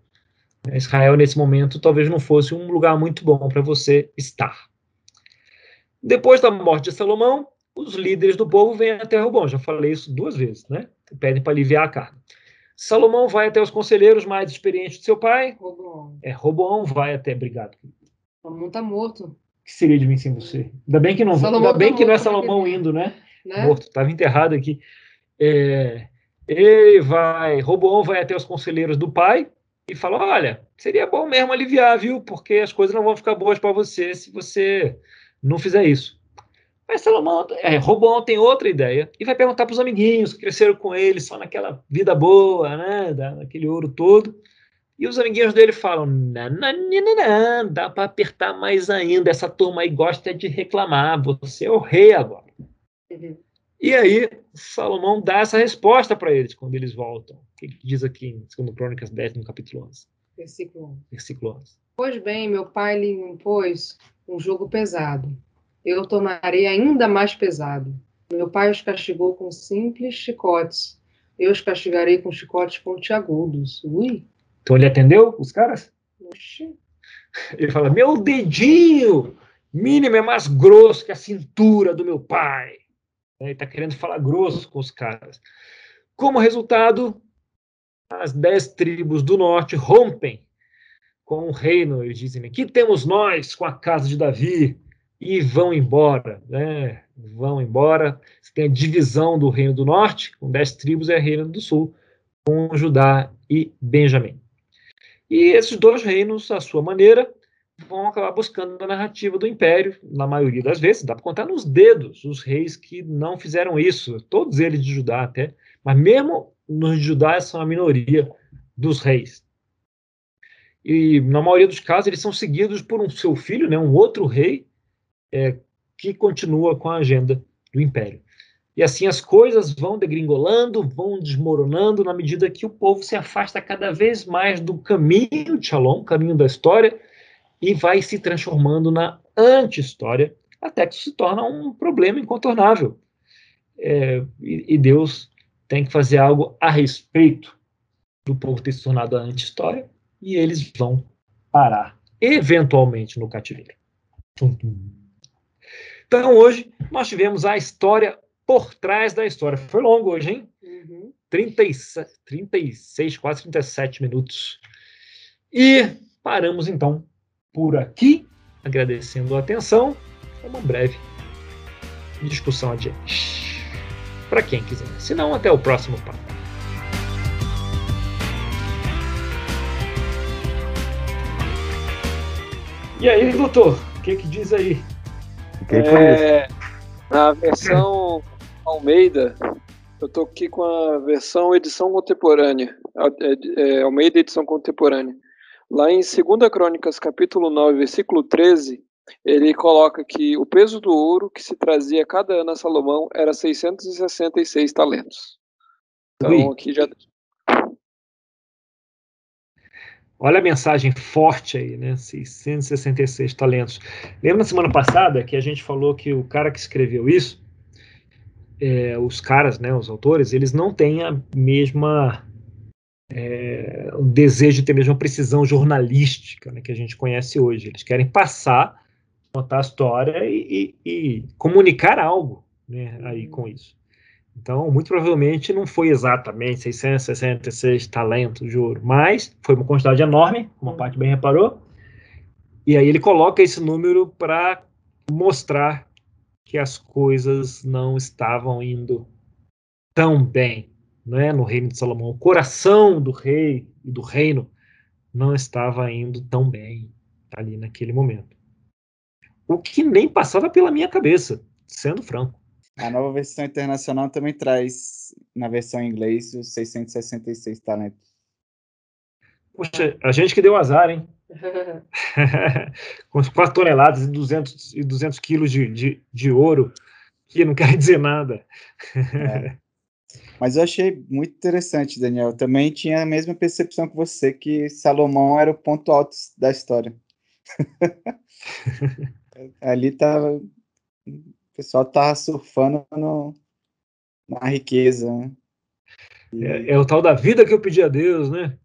Israel, 0.76 1.16
nesse 1.16 1.36
momento, 1.36 1.80
talvez 1.80 2.08
não 2.08 2.18
fosse 2.18 2.54
um 2.54 2.70
lugar 2.70 2.98
muito 2.98 3.24
bom 3.24 3.48
para 3.48 3.62
você 3.62 4.10
estar. 4.16 4.68
Depois 6.02 6.40
da 6.40 6.50
morte 6.50 6.84
de 6.84 6.92
Salomão, 6.92 7.48
os 7.74 7.94
líderes 7.94 8.36
do 8.36 8.48
povo 8.48 8.74
vêm 8.74 8.92
até 8.92 9.20
Robão. 9.20 9.46
Já 9.48 9.58
falei 9.58 9.92
isso 9.92 10.14
duas 10.14 10.36
vezes, 10.36 10.68
né? 10.68 10.88
Pedem 11.18 11.42
para 11.42 11.52
aliviar 11.52 11.84
a 11.84 11.88
carga. 11.88 12.18
Salomão 12.76 13.26
vai 13.26 13.48
até 13.48 13.60
os 13.60 13.70
conselheiros 13.70 14.24
mais 14.24 14.50
experientes 14.50 14.98
de 14.98 15.04
seu 15.04 15.16
pai. 15.16 15.56
Roboão. 15.58 16.16
É, 16.22 16.30
Roboão 16.30 16.84
vai 16.84 17.14
até. 17.14 17.34
Obrigado. 17.34 17.76
Salomão 18.40 18.68
está 18.68 18.80
morto. 18.80 19.24
O 19.24 19.64
que 19.64 19.72
seria 19.72 19.98
de 19.98 20.06
mim 20.06 20.16
sem 20.16 20.32
você? 20.32 20.70
Ainda 20.86 21.00
bem 21.00 21.16
que 21.16 21.24
não, 21.24 21.34
ainda 21.34 21.72
bem 21.72 21.90
tá 21.90 21.96
que 21.96 22.04
não 22.04 22.14
é 22.14 22.18
Salomão 22.18 22.66
indo, 22.66 22.92
né? 22.92 23.14
né? 23.44 23.66
Morto, 23.66 23.82
estava 23.82 24.10
enterrado 24.10 24.54
aqui. 24.54 24.80
É, 25.38 26.08
ele 26.46 27.00
vai, 27.00 27.60
Roboão 27.60 28.02
vai 28.02 28.22
até 28.22 28.34
os 28.34 28.44
conselheiros 28.44 28.96
do 28.96 29.10
pai 29.10 29.48
e 29.88 29.94
fala: 29.94 30.18
olha, 30.18 30.66
seria 30.78 31.06
bom 31.06 31.26
mesmo 31.26 31.52
aliviar, 31.52 31.98
viu? 31.98 32.20
Porque 32.20 32.54
as 32.54 32.72
coisas 32.72 32.94
não 32.94 33.04
vão 33.04 33.16
ficar 33.16 33.34
boas 33.34 33.58
para 33.58 33.72
você 33.72 34.14
se 34.14 34.30
você 34.30 34.96
não 35.42 35.58
fizer 35.58 35.84
isso. 35.84 36.18
Mas 36.88 37.02
Salomão, 37.02 37.46
é, 37.58 37.76
Robão 37.76 38.24
tem 38.24 38.38
outra 38.38 38.66
ideia 38.66 39.10
e 39.20 39.24
vai 39.24 39.34
perguntar 39.34 39.66
para 39.66 39.74
os 39.74 39.80
amiguinhos 39.80 40.32
que 40.32 40.40
cresceram 40.40 40.74
com 40.74 40.94
ele 40.94 41.20
só 41.20 41.36
naquela 41.36 41.84
vida 41.90 42.14
boa, 42.14 42.76
né? 42.78 43.12
Daquele 43.12 43.68
ouro 43.68 43.90
todo. 43.90 44.34
E 44.98 45.06
os 45.06 45.18
amiguinhos 45.18 45.52
dele 45.52 45.72
falam: 45.72 46.06
não 46.06 47.68
dá 47.70 47.90
para 47.90 48.04
apertar 48.04 48.58
mais 48.58 48.88
ainda. 48.88 49.28
Essa 49.28 49.50
turma 49.50 49.82
aí 49.82 49.90
gosta 49.90 50.32
de 50.32 50.48
reclamar. 50.48 51.22
Você 51.22 51.66
é 51.66 51.70
o 51.70 51.78
rei 51.78 52.14
agora. 52.14 52.46
Uhum. 53.10 53.36
E 53.80 53.94
aí, 53.94 54.28
Salomão 54.54 55.20
dá 55.20 55.40
essa 55.40 55.58
resposta 55.58 56.16
para 56.16 56.32
eles 56.32 56.54
quando 56.54 56.74
eles 56.74 56.94
voltam. 56.94 57.36
O 57.36 57.56
que, 57.58 57.68
que 57.68 57.86
diz 57.86 58.02
aqui 58.02 58.28
em 58.28 58.46
2 58.64 58.74
Crônicas 58.74 59.10
10, 59.10 59.34
no 59.34 59.44
capítulo 59.44 59.86
11? 59.86 60.06
Versículo 60.38 60.92
11. 60.92 61.00
Versículo 61.10 61.56
11. 61.60 61.72
Pois 61.96 62.22
bem, 62.22 62.48
meu 62.48 62.64
pai 62.64 63.00
lhe 63.00 63.10
impôs 63.10 63.98
um 64.28 64.38
jogo 64.38 64.68
pesado. 64.68 65.36
eu 65.84 66.06
tornarei 66.06 66.66
ainda 66.66 67.08
mais 67.08 67.34
pesado. 67.34 67.92
Meu 68.32 68.48
pai 68.48 68.70
os 68.70 68.80
castigou 68.80 69.34
com 69.34 69.50
simples 69.50 70.14
chicotes. 70.14 71.00
Eu 71.36 71.50
os 71.50 71.60
castigarei 71.60 72.18
com 72.18 72.30
chicotes 72.30 72.78
pontiagudos. 72.78 73.82
Ui. 73.82 74.24
Então 74.62 74.76
ele 74.76 74.86
atendeu 74.86 75.34
os 75.38 75.50
caras? 75.50 75.92
Oxi. 76.20 76.72
Ele 77.56 77.72
fala: 77.72 77.90
Meu 77.90 78.16
dedinho 78.16 79.36
mínimo 79.72 80.16
é 80.16 80.22
mais 80.22 80.46
grosso 80.46 81.04
que 81.04 81.12
a 81.12 81.16
cintura 81.16 81.94
do 81.94 82.04
meu 82.04 82.20
pai. 82.20 82.76
Ele 83.40 83.52
está 83.52 83.66
querendo 83.66 83.96
falar 83.96 84.18
grosso 84.18 84.70
com 84.70 84.78
os 84.78 84.90
caras. 84.90 85.40
Como 86.16 86.38
resultado, 86.38 87.20
as 88.10 88.32
dez 88.32 88.68
tribos 88.68 89.22
do 89.22 89.36
norte 89.36 89.76
rompem 89.76 90.42
com 91.24 91.48
o 91.48 91.52
reino. 91.52 92.02
Eles 92.02 92.18
dizem: 92.18 92.44
Aqui 92.44 92.66
temos 92.66 93.04
nós 93.04 93.54
com 93.54 93.64
a 93.64 93.72
casa 93.72 94.08
de 94.08 94.16
Davi. 94.16 94.78
E 95.20 95.40
vão 95.40 95.74
embora, 95.74 96.40
né? 96.48 97.02
Vão 97.16 97.60
embora. 97.60 98.20
Você 98.40 98.52
tem 98.54 98.66
a 98.66 98.68
divisão 98.68 99.36
do 99.36 99.50
reino 99.50 99.74
do 99.74 99.84
norte, 99.84 100.30
com 100.38 100.48
dez 100.48 100.76
tribos, 100.76 101.08
e 101.08 101.14
a 101.14 101.18
reino 101.18 101.48
do 101.48 101.60
sul, 101.60 101.92
com 102.46 102.70
Judá 102.76 103.28
e 103.50 103.72
Benjamim. 103.80 104.40
E 105.28 105.50
esses 105.50 105.76
dois 105.76 106.04
reinos, 106.04 106.52
à 106.52 106.60
sua 106.60 106.80
maneira, 106.82 107.28
vão 107.88 108.06
acabar 108.06 108.30
buscando 108.30 108.80
a 108.80 108.86
narrativa 108.86 109.36
do 109.36 109.46
império, 109.46 109.96
na 110.04 110.24
maioria 110.24 110.62
das 110.62 110.78
vezes. 110.78 111.02
Dá 111.02 111.16
para 111.16 111.24
contar 111.24 111.46
nos 111.46 111.64
dedos 111.64 112.24
os 112.24 112.40
reis 112.40 112.76
que 112.76 113.02
não 113.02 113.36
fizeram 113.40 113.76
isso, 113.76 114.20
todos 114.20 114.60
eles 114.60 114.80
de 114.80 114.94
Judá 114.94 115.22
até, 115.22 115.52
mas 115.82 115.98
mesmo 115.98 116.52
nos 116.68 117.00
Judá 117.00 117.40
são 117.40 117.60
a 117.60 117.66
minoria 117.66 118.30
dos 118.76 119.00
reis. 119.00 119.44
E 120.84 121.20
na 121.20 121.42
maioria 121.42 121.66
dos 121.66 121.80
casos 121.80 122.06
eles 122.06 122.20
são 122.20 122.32
seguidos 122.32 122.82
por 122.82 123.00
um 123.00 123.10
seu 123.10 123.34
filho, 123.34 123.68
né, 123.68 123.78
um 123.78 123.92
outro 123.92 124.26
rei, 124.26 124.66
é, 125.30 125.56
que 125.96 126.14
continua 126.14 126.76
com 126.76 126.88
a 126.88 126.96
agenda 126.96 127.42
do 127.72 127.80
império. 127.80 128.20
E 128.76 128.82
assim 128.82 129.06
as 129.08 129.20
coisas 129.20 129.72
vão 129.72 129.98
degringolando, 129.98 130.82
vão 130.82 131.18
desmoronando 131.18 132.04
na 132.04 132.14
medida 132.14 132.48
que 132.48 132.64
o 132.64 132.70
povo 132.70 133.02
se 133.02 133.16
afasta 133.16 133.60
cada 133.60 133.92
vez 133.92 134.24
mais 134.24 134.60
do 134.60 134.78
caminho 134.78 135.58
de 135.58 135.66
Shalom, 135.66 136.04
caminho 136.04 136.36
da 136.36 136.46
história, 136.46 136.96
e 137.60 137.74
vai 137.74 138.00
se 138.00 138.20
transformando 138.20 138.90
na 138.90 139.18
anti-história, 139.36 140.34
até 140.62 140.86
que 140.86 140.94
se 140.94 141.12
torna 141.12 141.42
um 141.42 141.72
problema 141.72 142.20
incontornável. 142.20 142.98
É, 143.78 144.22
e, 144.40 144.74
e, 144.74 144.78
Deus 144.78 145.30
tem 145.68 145.84
que 145.84 145.92
fazer 145.92 146.18
algo 146.18 146.56
a 146.60 146.70
respeito 146.70 147.56
do 148.24 148.34
povo 148.34 148.60
ter 148.60 148.72
se 148.72 148.82
tornado 148.82 149.16
a 149.16 149.20
anti-história, 149.20 149.88
e 150.20 150.34
eles 150.34 150.72
vão 150.76 151.04
parar, 151.52 151.96
eventualmente, 152.20 153.18
no 153.20 153.28
cativeiro. 153.28 153.74
Então, 156.06 156.34
hoje, 156.34 156.72
nós 156.90 157.08
tivemos 157.08 157.44
a 157.44 157.56
história 157.56 158.18
por 158.46 158.74
trás 158.74 159.12
da 159.12 159.26
história. 159.26 159.58
Foi 159.58 159.82
longo 159.82 160.10
hoje, 160.10 160.30
hein? 160.30 160.48
Uhum. 160.62 161.12
37, 161.30 162.10
36, 162.24 163.18
quase 163.18 163.42
37 163.42 164.02
minutos. 164.02 164.58
E 165.52 165.86
paramos 166.22 166.66
então 166.66 167.04
por 167.52 167.76
aqui, 167.76 168.26
agradecendo 168.64 169.36
a 169.36 169.40
atenção. 169.40 169.96
Uma 170.42 170.60
breve 170.60 170.96
discussão 172.22 172.72
adiante. 172.72 173.47
Para 174.28 174.42
quem 174.42 174.62
quiser. 174.62 174.86
Se 174.98 175.14
não, 175.14 175.34
até 175.34 175.50
o 175.50 175.58
próximo 175.58 175.96
papo. 176.02 176.18
E 183.00 183.08
aí, 183.08 183.30
doutor, 183.32 183.78
o 183.96 184.02
que, 184.02 184.16
que 184.16 184.26
diz 184.26 184.52
aí? 184.52 184.82
É, 185.70 186.48
na 187.08 187.32
versão 187.32 188.22
Almeida, 188.66 189.36
eu 190.00 190.06
estou 190.06 190.24
aqui 190.24 190.48
com 190.48 190.64
a 190.64 190.98
versão 190.98 191.54
edição 191.54 191.92
contemporânea, 191.92 192.76
é, 192.96 193.78
é, 193.78 193.82
Almeida 193.82 194.18
edição 194.18 194.44
contemporânea. 194.44 195.14
Lá 195.70 195.90
em 195.90 196.00
2 196.00 196.50
Crônicas, 196.50 196.98
capítulo 196.98 197.50
9, 197.50 197.78
versículo 197.78 198.22
13, 198.22 198.82
ele 199.24 199.54
coloca 199.54 200.04
que 200.04 200.36
o 200.36 200.46
peso 200.46 200.80
do 200.80 200.90
ouro 200.90 201.30
que 201.30 201.42
se 201.42 201.56
trazia 201.56 202.06
cada 202.06 202.34
ano 202.34 202.50
a 202.50 202.56
Salomão 202.56 203.08
era 203.14 203.32
666 203.32 204.72
talentos. 204.72 205.38
Então, 206.16 206.48
Ui. 206.48 206.52
aqui 206.52 206.72
já. 206.72 206.88
Olha 210.20 210.40
a 210.40 210.42
mensagem 210.42 210.90
forte 210.92 211.56
aí, 211.56 211.76
né? 211.76 211.96
666 211.96 213.34
talentos. 213.34 213.78
Lembra 214.22 214.38
na 214.38 214.44
semana 214.44 214.70
passada 214.70 215.22
que 215.22 215.36
a 215.36 215.40
gente 215.40 215.62
falou 215.62 215.94
que 215.94 216.12
o 216.12 216.24
cara 216.24 216.50
que 216.50 216.58
escreveu 216.58 217.08
isso 217.08 217.40
é, 218.60 218.98
os 218.98 219.20
caras, 219.20 219.58
né, 219.58 219.72
os 219.74 219.88
autores, 219.88 220.32
eles 220.32 220.52
não 220.52 220.72
têm 220.72 221.02
a 221.02 221.16
mesma 221.34 222.24
é, 223.10 223.90
o 223.94 224.02
desejo 224.02 224.60
de 224.60 224.66
ter 224.66 224.72
a 224.72 224.76
mesma 224.76 224.96
precisão 224.96 225.44
jornalística 225.46 226.50
né, 226.50 226.60
que 226.60 226.72
a 226.72 226.74
gente 226.74 226.96
conhece 226.96 227.38
hoje. 227.38 227.68
Eles 227.68 227.82
querem 227.82 228.06
passar, 228.06 228.76
contar 229.32 229.58
a 229.58 229.60
história 229.60 230.24
e, 230.24 230.74
e, 230.84 230.90
e 230.90 231.24
comunicar 231.36 231.98
algo 231.98 232.44
né, 232.68 232.98
aí 233.04 233.26
com 233.28 233.46
isso. 233.46 233.76
Então, 234.40 234.70
muito 234.70 234.88
provavelmente 234.88 235.52
não 235.52 235.66
foi 235.66 235.88
exatamente 235.88 236.60
666 236.60 237.88
talentos 237.88 238.48
de 238.48 238.56
ouro, 238.56 238.80
mas 238.84 239.36
foi 239.42 239.56
uma 239.56 239.64
quantidade 239.64 240.00
enorme, 240.00 240.48
uma 240.60 240.74
parte 240.74 240.96
bem 240.96 241.10
reparou. 241.10 241.60
E 242.64 242.76
aí 242.76 242.86
ele 242.86 243.00
coloca 243.00 243.42
esse 243.42 243.60
número 243.60 244.06
para 244.06 244.62
mostrar 245.10 245.88
que 246.44 246.56
as 246.56 246.78
coisas 246.78 247.64
não 247.64 247.96
estavam 247.96 248.62
indo 248.62 249.06
tão 249.92 250.22
bem 250.22 250.70
né, 251.04 251.32
no 251.32 251.42
reino 251.42 251.68
de 251.68 251.76
Salomão. 251.76 252.10
O 252.10 252.18
coração 252.18 253.00
do 253.00 253.10
rei 253.10 253.66
e 253.84 253.90
do 253.90 254.00
reino 254.00 254.48
não 255.12 255.34
estava 255.34 255.90
indo 255.90 256.20
tão 256.22 256.48
bem 256.48 256.92
ali 257.36 257.56
naquele 257.56 257.92
momento. 257.92 258.37
O 259.48 259.58
que 259.58 259.82
nem 259.82 260.06
passava 260.06 260.50
pela 260.50 260.70
minha 260.70 260.88
cabeça, 260.88 261.42
sendo 261.66 262.02
franco. 262.02 262.38
A 262.76 262.90
nova 262.90 263.12
versão 263.12 263.44
internacional 263.44 264.10
também 264.10 264.34
traz, 264.34 265.14
na 265.34 265.48
versão 265.48 265.80
em 265.80 265.88
inglês, 265.88 266.34
os 266.34 266.52
666 266.52 267.58
talentos. 267.60 268.14
Poxa, 269.54 269.96
a 270.04 270.12
gente 270.12 270.34
que 270.34 270.42
deu 270.42 270.54
azar, 270.54 270.90
hein? 270.90 271.08
com 273.10 273.22
4 273.22 273.54
toneladas 273.54 274.02
e 274.02 274.10
200, 274.12 274.74
e 274.74 274.84
200 274.84 275.18
quilos 275.18 275.50
de, 275.50 275.66
de, 275.66 276.02
de 276.12 276.30
ouro, 276.30 276.72
que 277.26 277.44
não 277.44 277.54
quer 277.54 277.76
dizer 277.76 277.98
nada. 277.98 278.44
É. 278.94 279.56
Mas 280.40 280.56
eu 280.56 280.62
achei 280.62 281.04
muito 281.10 281.34
interessante, 281.34 281.98
Daniel. 281.98 282.28
Eu 282.28 282.36
também 282.36 282.70
tinha 282.70 283.02
a 283.02 283.06
mesma 283.06 283.34
percepção 283.34 283.88
que 283.88 283.96
você, 283.96 284.32
que 284.32 284.68
Salomão 284.68 285.38
era 285.38 285.50
o 285.50 285.54
ponto 285.54 285.90
alto 285.90 286.16
da 286.36 286.50
história. 286.50 286.94
Ali 289.60 289.92
tava. 289.92 290.36
O 290.36 290.44
pessoal 291.54 291.84
tava 291.84 292.14
surfando 292.14 292.86
no, 292.92 293.34
na 294.28 294.48
riqueza. 294.48 295.10
Né? 295.12 295.32
E... 296.32 296.44
É, 296.44 296.70
é 296.72 296.78
o 296.78 296.86
tal 296.86 297.00
da 297.00 297.14
vida 297.14 297.44
que 297.44 297.52
eu 297.52 297.60
pedi 297.60 297.82
a 297.82 297.88
Deus, 297.88 298.30
né? 298.30 298.58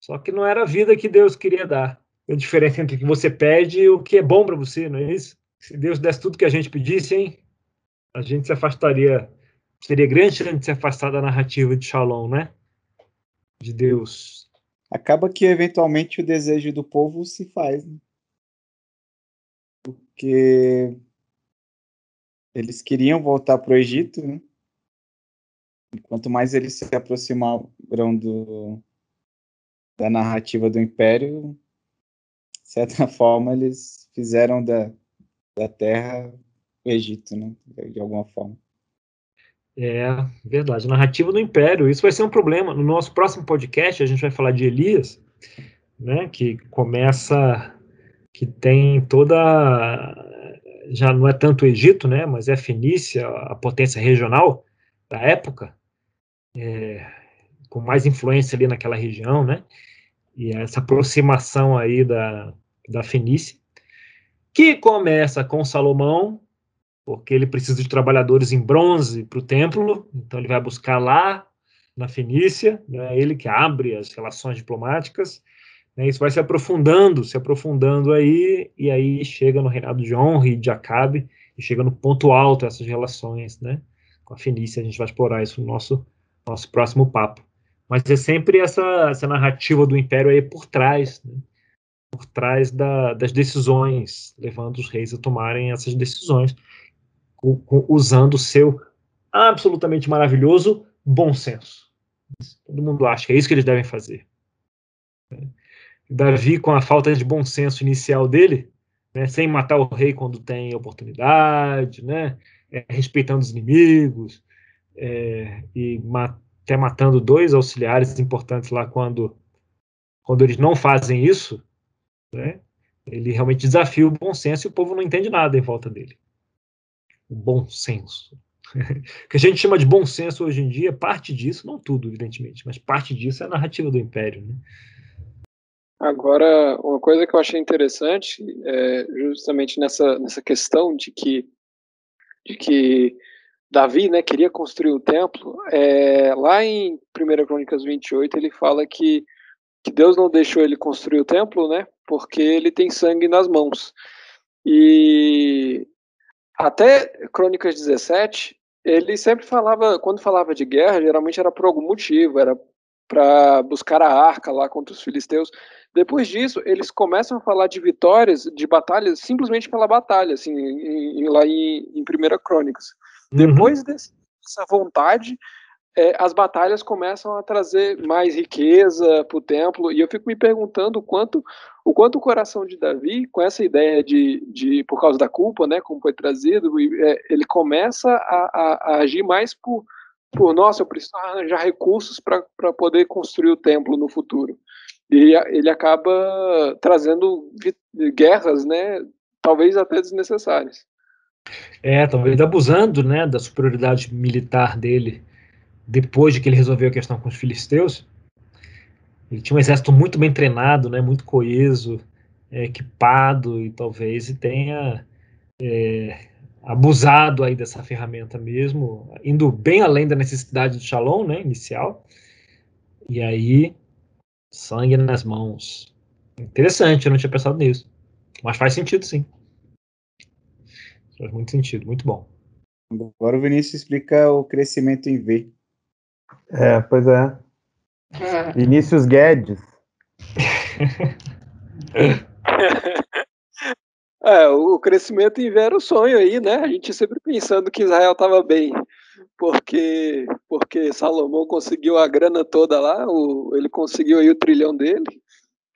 Só 0.00 0.18
que 0.18 0.32
não 0.32 0.44
era 0.44 0.62
a 0.62 0.66
vida 0.66 0.96
que 0.96 1.08
Deus 1.08 1.36
queria 1.36 1.66
dar. 1.66 2.02
A 2.28 2.34
diferença 2.34 2.80
entre 2.80 2.96
o 2.96 2.98
que 2.98 3.04
você 3.04 3.30
pede 3.30 3.80
e 3.80 3.88
o 3.88 4.02
que 4.02 4.18
é 4.18 4.22
bom 4.22 4.44
para 4.44 4.56
você, 4.56 4.88
não 4.88 4.98
é 4.98 5.12
isso? 5.12 5.36
Se 5.58 5.76
Deus 5.76 5.98
desse 5.98 6.20
tudo 6.20 6.38
que 6.38 6.44
a 6.44 6.48
gente 6.48 6.70
pedisse, 6.70 7.14
hein? 7.14 7.38
A 8.14 8.20
gente 8.20 8.46
se 8.46 8.52
afastaria. 8.52 9.30
Seria 9.80 10.06
grande 10.06 10.36
chance 10.36 10.58
de 10.58 10.64
se 10.64 10.70
afastar 10.70 11.10
da 11.10 11.22
narrativa 11.22 11.76
de 11.76 11.86
Shalom, 11.86 12.28
né? 12.28 12.52
De 13.60 13.72
Deus. 13.72 14.50
Acaba 14.90 15.28
que 15.28 15.44
eventualmente 15.44 16.20
o 16.20 16.26
desejo 16.26 16.72
do 16.72 16.82
povo 16.82 17.24
se 17.24 17.44
faz. 17.46 17.84
Né? 17.84 17.96
Porque 20.14 20.96
eles 22.54 22.82
queriam 22.82 23.22
voltar 23.22 23.58
para 23.58 23.72
o 23.72 23.76
Egito, 23.76 24.26
né? 24.26 24.40
E 25.94 26.00
quanto 26.00 26.30
mais 26.30 26.54
eles 26.54 26.74
se 26.74 26.94
aproximaram 26.94 27.70
do, 28.16 28.82
da 29.98 30.08
narrativa 30.08 30.70
do 30.70 30.80
Império, 30.80 31.58
de 32.62 32.68
certa 32.68 33.06
forma, 33.08 33.52
eles 33.52 34.08
fizeram 34.14 34.64
da, 34.64 34.92
da 35.56 35.68
Terra 35.68 36.32
o 36.84 36.90
Egito, 36.90 37.36
né? 37.36 37.54
De 37.90 38.00
alguma 38.00 38.24
forma. 38.24 38.56
É, 39.76 40.04
verdade. 40.44 40.86
Narrativa 40.86 41.32
do 41.32 41.40
Império. 41.40 41.88
Isso 41.88 42.02
vai 42.02 42.12
ser 42.12 42.22
um 42.22 42.28
problema. 42.28 42.74
No 42.74 42.82
nosso 42.82 43.12
próximo 43.14 43.44
podcast, 43.44 44.02
a 44.02 44.06
gente 44.06 44.20
vai 44.20 44.30
falar 44.30 44.52
de 44.52 44.64
Elias, 44.64 45.20
né? 45.98 46.28
Que 46.28 46.58
começa. 46.68 47.74
Que 48.32 48.46
tem 48.46 49.00
toda. 49.02 49.36
Já 50.90 51.12
não 51.12 51.28
é 51.28 51.32
tanto 51.32 51.64
o 51.64 51.68
Egito, 51.68 52.08
né? 52.08 52.26
Mas 52.26 52.48
é 52.48 52.54
a 52.54 52.56
Fenícia, 52.56 53.26
a 53.26 53.54
potência 53.54 54.00
regional 54.00 54.64
da 55.08 55.18
época. 55.18 55.74
É, 56.56 57.06
com 57.68 57.80
mais 57.80 58.04
influência 58.04 58.54
ali 58.56 58.66
naquela 58.66 58.96
região, 58.96 59.42
né? 59.44 59.64
E 60.36 60.50
essa 60.50 60.80
aproximação 60.80 61.78
aí 61.78 62.04
da, 62.04 62.52
da 62.88 63.02
Fenícia. 63.02 63.56
que 64.52 64.76
começa 64.76 65.42
com 65.42 65.64
Salomão, 65.64 66.40
porque 67.04 67.32
ele 67.32 67.46
precisa 67.46 67.82
de 67.82 67.88
trabalhadores 67.88 68.52
em 68.52 68.60
bronze 68.60 69.24
para 69.24 69.38
o 69.38 69.42
templo, 69.42 70.08
então 70.14 70.38
ele 70.38 70.48
vai 70.48 70.60
buscar 70.60 70.98
lá 70.98 71.46
na 71.96 72.08
Fenícia, 72.08 72.82
né, 72.88 73.18
ele 73.18 73.34
que 73.34 73.48
abre 73.48 73.96
as 73.96 74.12
relações 74.12 74.56
diplomáticas, 74.56 75.42
né, 75.96 76.08
isso 76.08 76.18
vai 76.18 76.30
se 76.30 76.40
aprofundando, 76.40 77.24
se 77.24 77.36
aprofundando 77.36 78.12
aí, 78.12 78.70
e 78.76 78.90
aí 78.90 79.24
chega 79.24 79.60
no 79.60 79.68
reinado 79.68 80.02
de 80.02 80.14
Honre 80.14 80.52
e 80.52 80.56
de 80.56 80.70
Acabe, 80.70 81.28
e 81.56 81.62
chega 81.62 81.82
no 81.82 81.92
ponto 81.92 82.32
alto 82.32 82.66
essas 82.66 82.86
relações, 82.86 83.60
né, 83.60 83.80
com 84.24 84.34
a 84.34 84.38
Fenícia, 84.38 84.80
a 84.80 84.84
gente 84.84 84.98
vai 84.98 85.06
explorar 85.06 85.42
isso 85.42 85.60
no 85.60 85.66
nosso, 85.66 86.06
nosso 86.46 86.70
próximo 86.70 87.10
papo. 87.10 87.42
Mas 87.88 88.02
é 88.08 88.16
sempre 88.16 88.58
essa, 88.58 89.10
essa 89.10 89.26
narrativa 89.26 89.86
do 89.86 89.96
império 89.96 90.30
aí 90.30 90.40
por 90.40 90.64
trás, 90.66 91.22
né, 91.24 91.34
por 92.10 92.26
trás 92.26 92.70
da, 92.70 93.14
das 93.14 93.32
decisões, 93.32 94.34
levando 94.38 94.78
os 94.78 94.88
reis 94.88 95.12
a 95.12 95.18
tomarem 95.18 95.72
essas 95.72 95.94
decisões, 95.94 96.54
usando 97.88 98.34
o 98.34 98.38
seu 98.38 98.80
absolutamente 99.32 100.08
maravilhoso 100.08 100.86
bom 101.04 101.32
senso. 101.32 101.90
Todo 102.66 102.82
mundo 102.82 103.06
acha 103.06 103.26
que 103.26 103.32
é 103.32 103.36
isso 103.36 103.48
que 103.48 103.54
eles 103.54 103.64
devem 103.64 103.84
fazer. 103.84 104.26
Davi, 106.12 106.58
com 106.58 106.72
a 106.72 106.82
falta 106.82 107.14
de 107.14 107.24
bom 107.24 107.44
senso 107.44 107.82
inicial 107.82 108.28
dele, 108.28 108.70
né, 109.14 109.26
sem 109.26 109.48
matar 109.48 109.78
o 109.78 109.86
rei 109.86 110.12
quando 110.12 110.38
tem 110.38 110.74
oportunidade, 110.74 112.04
né, 112.04 112.36
é, 112.70 112.84
respeitando 112.88 113.40
os 113.40 113.50
inimigos, 113.50 114.42
é, 114.94 115.64
e 115.74 116.00
até 116.62 116.76
matando 116.76 117.20
dois 117.20 117.54
auxiliares 117.54 118.18
importantes 118.18 118.70
lá 118.70 118.86
quando, 118.86 119.36
quando 120.22 120.42
eles 120.44 120.58
não 120.58 120.76
fazem 120.76 121.24
isso, 121.24 121.62
né, 122.32 122.60
ele 123.06 123.32
realmente 123.32 123.66
desafia 123.66 124.06
o 124.06 124.10
bom 124.10 124.34
senso 124.34 124.66
e 124.66 124.68
o 124.68 124.72
povo 124.72 124.94
não 124.94 125.02
entende 125.02 125.30
nada 125.30 125.56
em 125.56 125.62
volta 125.62 125.88
dele. 125.88 126.16
O 127.28 127.34
bom 127.34 127.66
senso. 127.68 128.38
o 128.76 129.28
que 129.28 129.36
a 129.36 129.40
gente 129.40 129.56
chama 129.56 129.78
de 129.78 129.86
bom 129.86 130.04
senso 130.06 130.44
hoje 130.44 130.60
em 130.60 130.68
dia, 130.68 130.92
parte 130.92 131.34
disso, 131.34 131.66
não 131.66 131.78
tudo, 131.78 132.08
evidentemente, 132.08 132.64
mas 132.66 132.78
parte 132.78 133.14
disso 133.14 133.42
é 133.42 133.46
a 133.46 133.50
narrativa 133.50 133.90
do 133.90 133.98
Império. 133.98 134.42
Né? 134.42 134.54
Agora, 136.02 136.76
uma 136.80 136.98
coisa 136.98 137.24
que 137.24 137.32
eu 137.32 137.38
achei 137.38 137.60
interessante 137.60 138.44
é 138.64 139.06
justamente 139.30 139.78
nessa, 139.78 140.18
nessa 140.18 140.42
questão 140.42 140.96
de 140.96 141.12
que, 141.12 141.48
de 142.44 142.56
que 142.56 143.16
Davi 143.70 144.10
né, 144.10 144.20
queria 144.20 144.50
construir 144.50 144.90
o 144.90 144.98
templo, 144.98 145.56
é, 145.70 146.34
lá 146.34 146.64
em 146.64 146.98
1 147.16 147.46
Crônicas 147.46 147.84
28 147.84 148.36
ele 148.36 148.50
fala 148.50 148.84
que, 148.84 149.24
que 149.84 149.92
Deus 149.92 150.16
não 150.16 150.28
deixou 150.28 150.64
ele 150.64 150.76
construir 150.76 151.20
o 151.20 151.24
templo, 151.24 151.68
né, 151.68 151.86
porque 152.04 152.42
ele 152.42 152.72
tem 152.72 152.90
sangue 152.90 153.28
nas 153.28 153.46
mãos. 153.46 153.94
E 154.66 155.86
até 156.58 157.06
Crônicas 157.32 157.76
17, 157.76 158.56
ele 158.84 159.16
sempre 159.16 159.46
falava, 159.46 160.00
quando 160.00 160.20
falava 160.20 160.52
de 160.52 160.64
guerra, 160.64 161.00
geralmente 161.00 161.38
era 161.38 161.52
por 161.52 161.64
algum 161.64 161.82
motivo, 161.82 162.40
era 162.40 162.58
para 163.08 163.62
buscar 163.62 164.00
a 164.02 164.12
arca 164.12 164.50
lá 164.50 164.68
contra 164.68 164.92
os 164.92 165.02
filisteus. 165.02 165.50
Depois 165.94 166.28
disso, 166.28 166.62
eles 166.64 166.90
começam 166.90 167.36
a 167.36 167.40
falar 167.40 167.66
de 167.66 167.80
vitórias, 167.80 168.44
de 168.54 168.66
batalhas, 168.66 169.20
simplesmente 169.20 169.68
pela 169.68 169.86
batalha, 169.86 170.34
assim, 170.34 170.52
em, 170.52 171.20
em, 171.20 171.28
lá 171.28 171.46
em, 171.46 171.90
em 171.94 172.04
Primeira 172.04 172.38
Crônicas. 172.38 172.94
Uhum. 173.30 173.38
Depois 173.38 173.82
desse, 173.82 174.12
dessa 174.42 174.64
vontade, 174.68 175.38
é, 175.96 176.16
as 176.18 176.32
batalhas 176.32 176.82
começam 176.82 177.36
a 177.36 177.42
trazer 177.42 177.98
mais 178.06 178.34
riqueza 178.34 179.24
para 179.24 179.36
o 179.36 179.42
templo, 179.42 179.92
e 179.92 180.00
eu 180.00 180.08
fico 180.08 180.24
me 180.26 180.36
perguntando 180.36 180.98
o 180.98 181.02
quanto 181.02 181.44
o 181.84 181.92
quanto 181.92 182.16
o 182.16 182.20
coração 182.20 182.64
de 182.64 182.76
Davi, 182.76 183.26
com 183.26 183.42
essa 183.42 183.64
ideia 183.64 184.04
de, 184.04 184.40
de 184.52 184.84
por 184.84 185.00
causa 185.00 185.18
da 185.18 185.28
culpa, 185.28 185.66
né, 185.66 185.80
como 185.80 186.00
foi 186.00 186.12
trazido, 186.12 186.72
é, 186.78 187.20
ele 187.28 187.44
começa 187.44 188.08
a, 188.08 188.50
a, 188.54 188.74
a, 188.74 188.96
agir 188.98 189.24
mais 189.24 189.52
por, 189.52 189.84
por 190.32 190.54
nossa, 190.54 190.82
eu 190.82 190.86
preciso 190.86 191.16
arranjar 191.16 191.62
recursos 191.62 192.18
para 192.18 192.72
poder 192.72 193.04
construir 193.06 193.50
o 193.50 193.56
templo 193.56 193.96
no 193.96 194.08
futuro. 194.08 194.58
E 195.10 195.34
ele 195.48 195.68
acaba 195.68 196.76
trazendo 196.80 197.50
guerras, 198.14 198.64
né, 198.64 199.04
talvez 199.42 199.76
até 199.76 200.00
desnecessárias. 200.00 200.86
É, 201.82 202.06
talvez 202.06 202.40
abusando, 202.40 203.02
né, 203.02 203.26
da 203.26 203.38
superioridade 203.38 204.14
militar 204.14 204.76
dele 204.76 205.22
depois 205.86 206.34
de 206.34 206.40
que 206.40 206.48
ele 206.48 206.56
resolveu 206.56 206.88
a 206.88 206.92
questão 206.92 207.18
com 207.18 207.28
os 207.28 207.34
filisteus, 207.34 208.06
ele 209.30 209.40
tinha 209.40 209.56
um 209.56 209.60
exército 209.60 209.92
muito 209.92 210.18
bem 210.18 210.32
treinado, 210.32 210.88
né, 210.88 211.00
muito 211.00 211.24
coeso, 211.24 212.00
é, 212.50 212.64
equipado 212.64 213.60
e 213.60 213.70
talvez 213.70 214.30
tenha 214.38 215.04
é, 215.60 216.28
abusado 216.62 217.42
aí 217.42 217.54
dessa 217.54 217.82
ferramenta 217.82 218.38
mesmo, 218.38 219.12
indo 219.24 219.50
bem 219.50 219.82
além 219.82 220.06
da 220.06 220.14
necessidade 220.14 220.78
do 220.78 220.82
Shalom, 220.82 221.26
né, 221.26 221.40
inicial. 221.40 222.06
E 223.08 223.20
aí, 223.20 223.74
sangue 224.52 224.96
nas 224.96 225.24
mãos. 225.24 225.92
Interessante, 226.38 227.06
eu 227.06 227.10
não 227.10 227.18
tinha 227.18 227.30
pensado 227.30 227.58
nisso. 227.58 227.90
Mas 228.42 228.56
faz 228.56 228.74
sentido, 228.74 229.04
sim. 229.04 229.24
Faz 231.18 231.32
muito 231.32 231.50
sentido, 231.50 231.86
muito 231.86 232.04
bom. 232.04 232.28
Agora 233.18 233.38
o 233.38 233.40
Vinícius 233.40 233.82
explica 233.82 234.30
o 234.30 234.44
crescimento 234.44 235.08
em 235.08 235.18
V. 235.18 235.50
É, 236.50 236.80
pois 236.80 237.06
é. 237.06 237.38
Vinícius 238.54 239.06
Guedes. 239.06 239.60
É, 244.24 244.48
o 244.48 244.78
crescimento 244.78 245.40
em 245.40 245.50
ver 245.50 245.74
o 245.74 245.80
sonho 245.80 246.16
aí, 246.16 246.40
né? 246.40 246.54
A 246.56 246.68
gente 246.68 246.94
sempre 246.94 247.18
pensando 247.24 247.70
que 247.70 247.82
Israel 247.82 248.12
estava 248.12 248.40
bem, 248.40 248.72
porque 249.36 250.26
porque 250.48 250.92
Salomão 250.92 251.44
conseguiu 251.44 251.98
a 251.98 252.06
grana 252.06 252.44
toda 252.44 252.78
lá, 252.80 253.04
o, 253.08 253.50
ele 253.56 253.68
conseguiu 253.68 254.20
aí 254.20 254.30
o 254.30 254.34
trilhão 254.36 254.76
dele, 254.76 255.04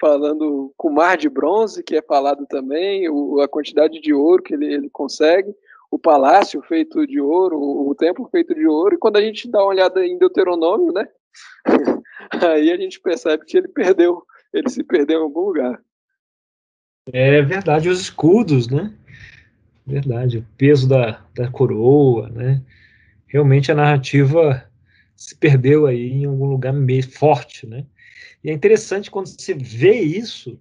falando 0.00 0.72
com 0.76 0.88
o 0.88 0.94
mar 0.94 1.16
de 1.16 1.28
bronze, 1.28 1.82
que 1.82 1.96
é 1.96 2.02
falado 2.02 2.46
também, 2.46 3.08
o, 3.10 3.40
a 3.40 3.48
quantidade 3.48 4.00
de 4.00 4.14
ouro 4.14 4.42
que 4.42 4.54
ele, 4.54 4.72
ele 4.72 4.90
consegue, 4.90 5.52
o 5.90 5.98
palácio 5.98 6.62
feito 6.62 7.04
de 7.04 7.20
ouro, 7.20 7.58
o, 7.58 7.90
o 7.90 7.94
templo 7.96 8.28
feito 8.30 8.54
de 8.54 8.66
ouro, 8.66 8.94
e 8.94 8.98
quando 8.98 9.16
a 9.16 9.22
gente 9.22 9.50
dá 9.50 9.58
uma 9.58 9.70
olhada 9.70 10.06
em 10.06 10.18
Deuteronômio, 10.18 10.92
né? 10.92 11.08
Aí 12.30 12.70
a 12.70 12.76
gente 12.76 13.00
percebe 13.00 13.44
que 13.44 13.56
ele 13.56 13.68
perdeu, 13.68 14.22
ele 14.52 14.68
se 14.70 14.84
perdeu 14.84 15.20
em 15.20 15.22
algum 15.24 15.40
lugar. 15.40 15.80
É 17.12 17.40
verdade, 17.40 17.88
os 17.88 18.00
escudos, 18.00 18.68
né? 18.68 18.92
Verdade, 19.86 20.38
o 20.38 20.46
peso 20.58 20.88
da, 20.88 21.24
da 21.32 21.48
coroa, 21.48 22.28
né? 22.28 22.60
Realmente 23.28 23.70
a 23.70 23.76
narrativa 23.76 24.68
se 25.14 25.36
perdeu 25.36 25.86
aí 25.86 26.10
em 26.10 26.24
algum 26.24 26.46
lugar 26.46 26.72
meio 26.72 27.08
forte, 27.08 27.64
né? 27.66 27.86
E 28.42 28.50
é 28.50 28.52
interessante 28.52 29.10
quando 29.10 29.28
você 29.28 29.54
vê 29.54 30.00
isso, 30.00 30.60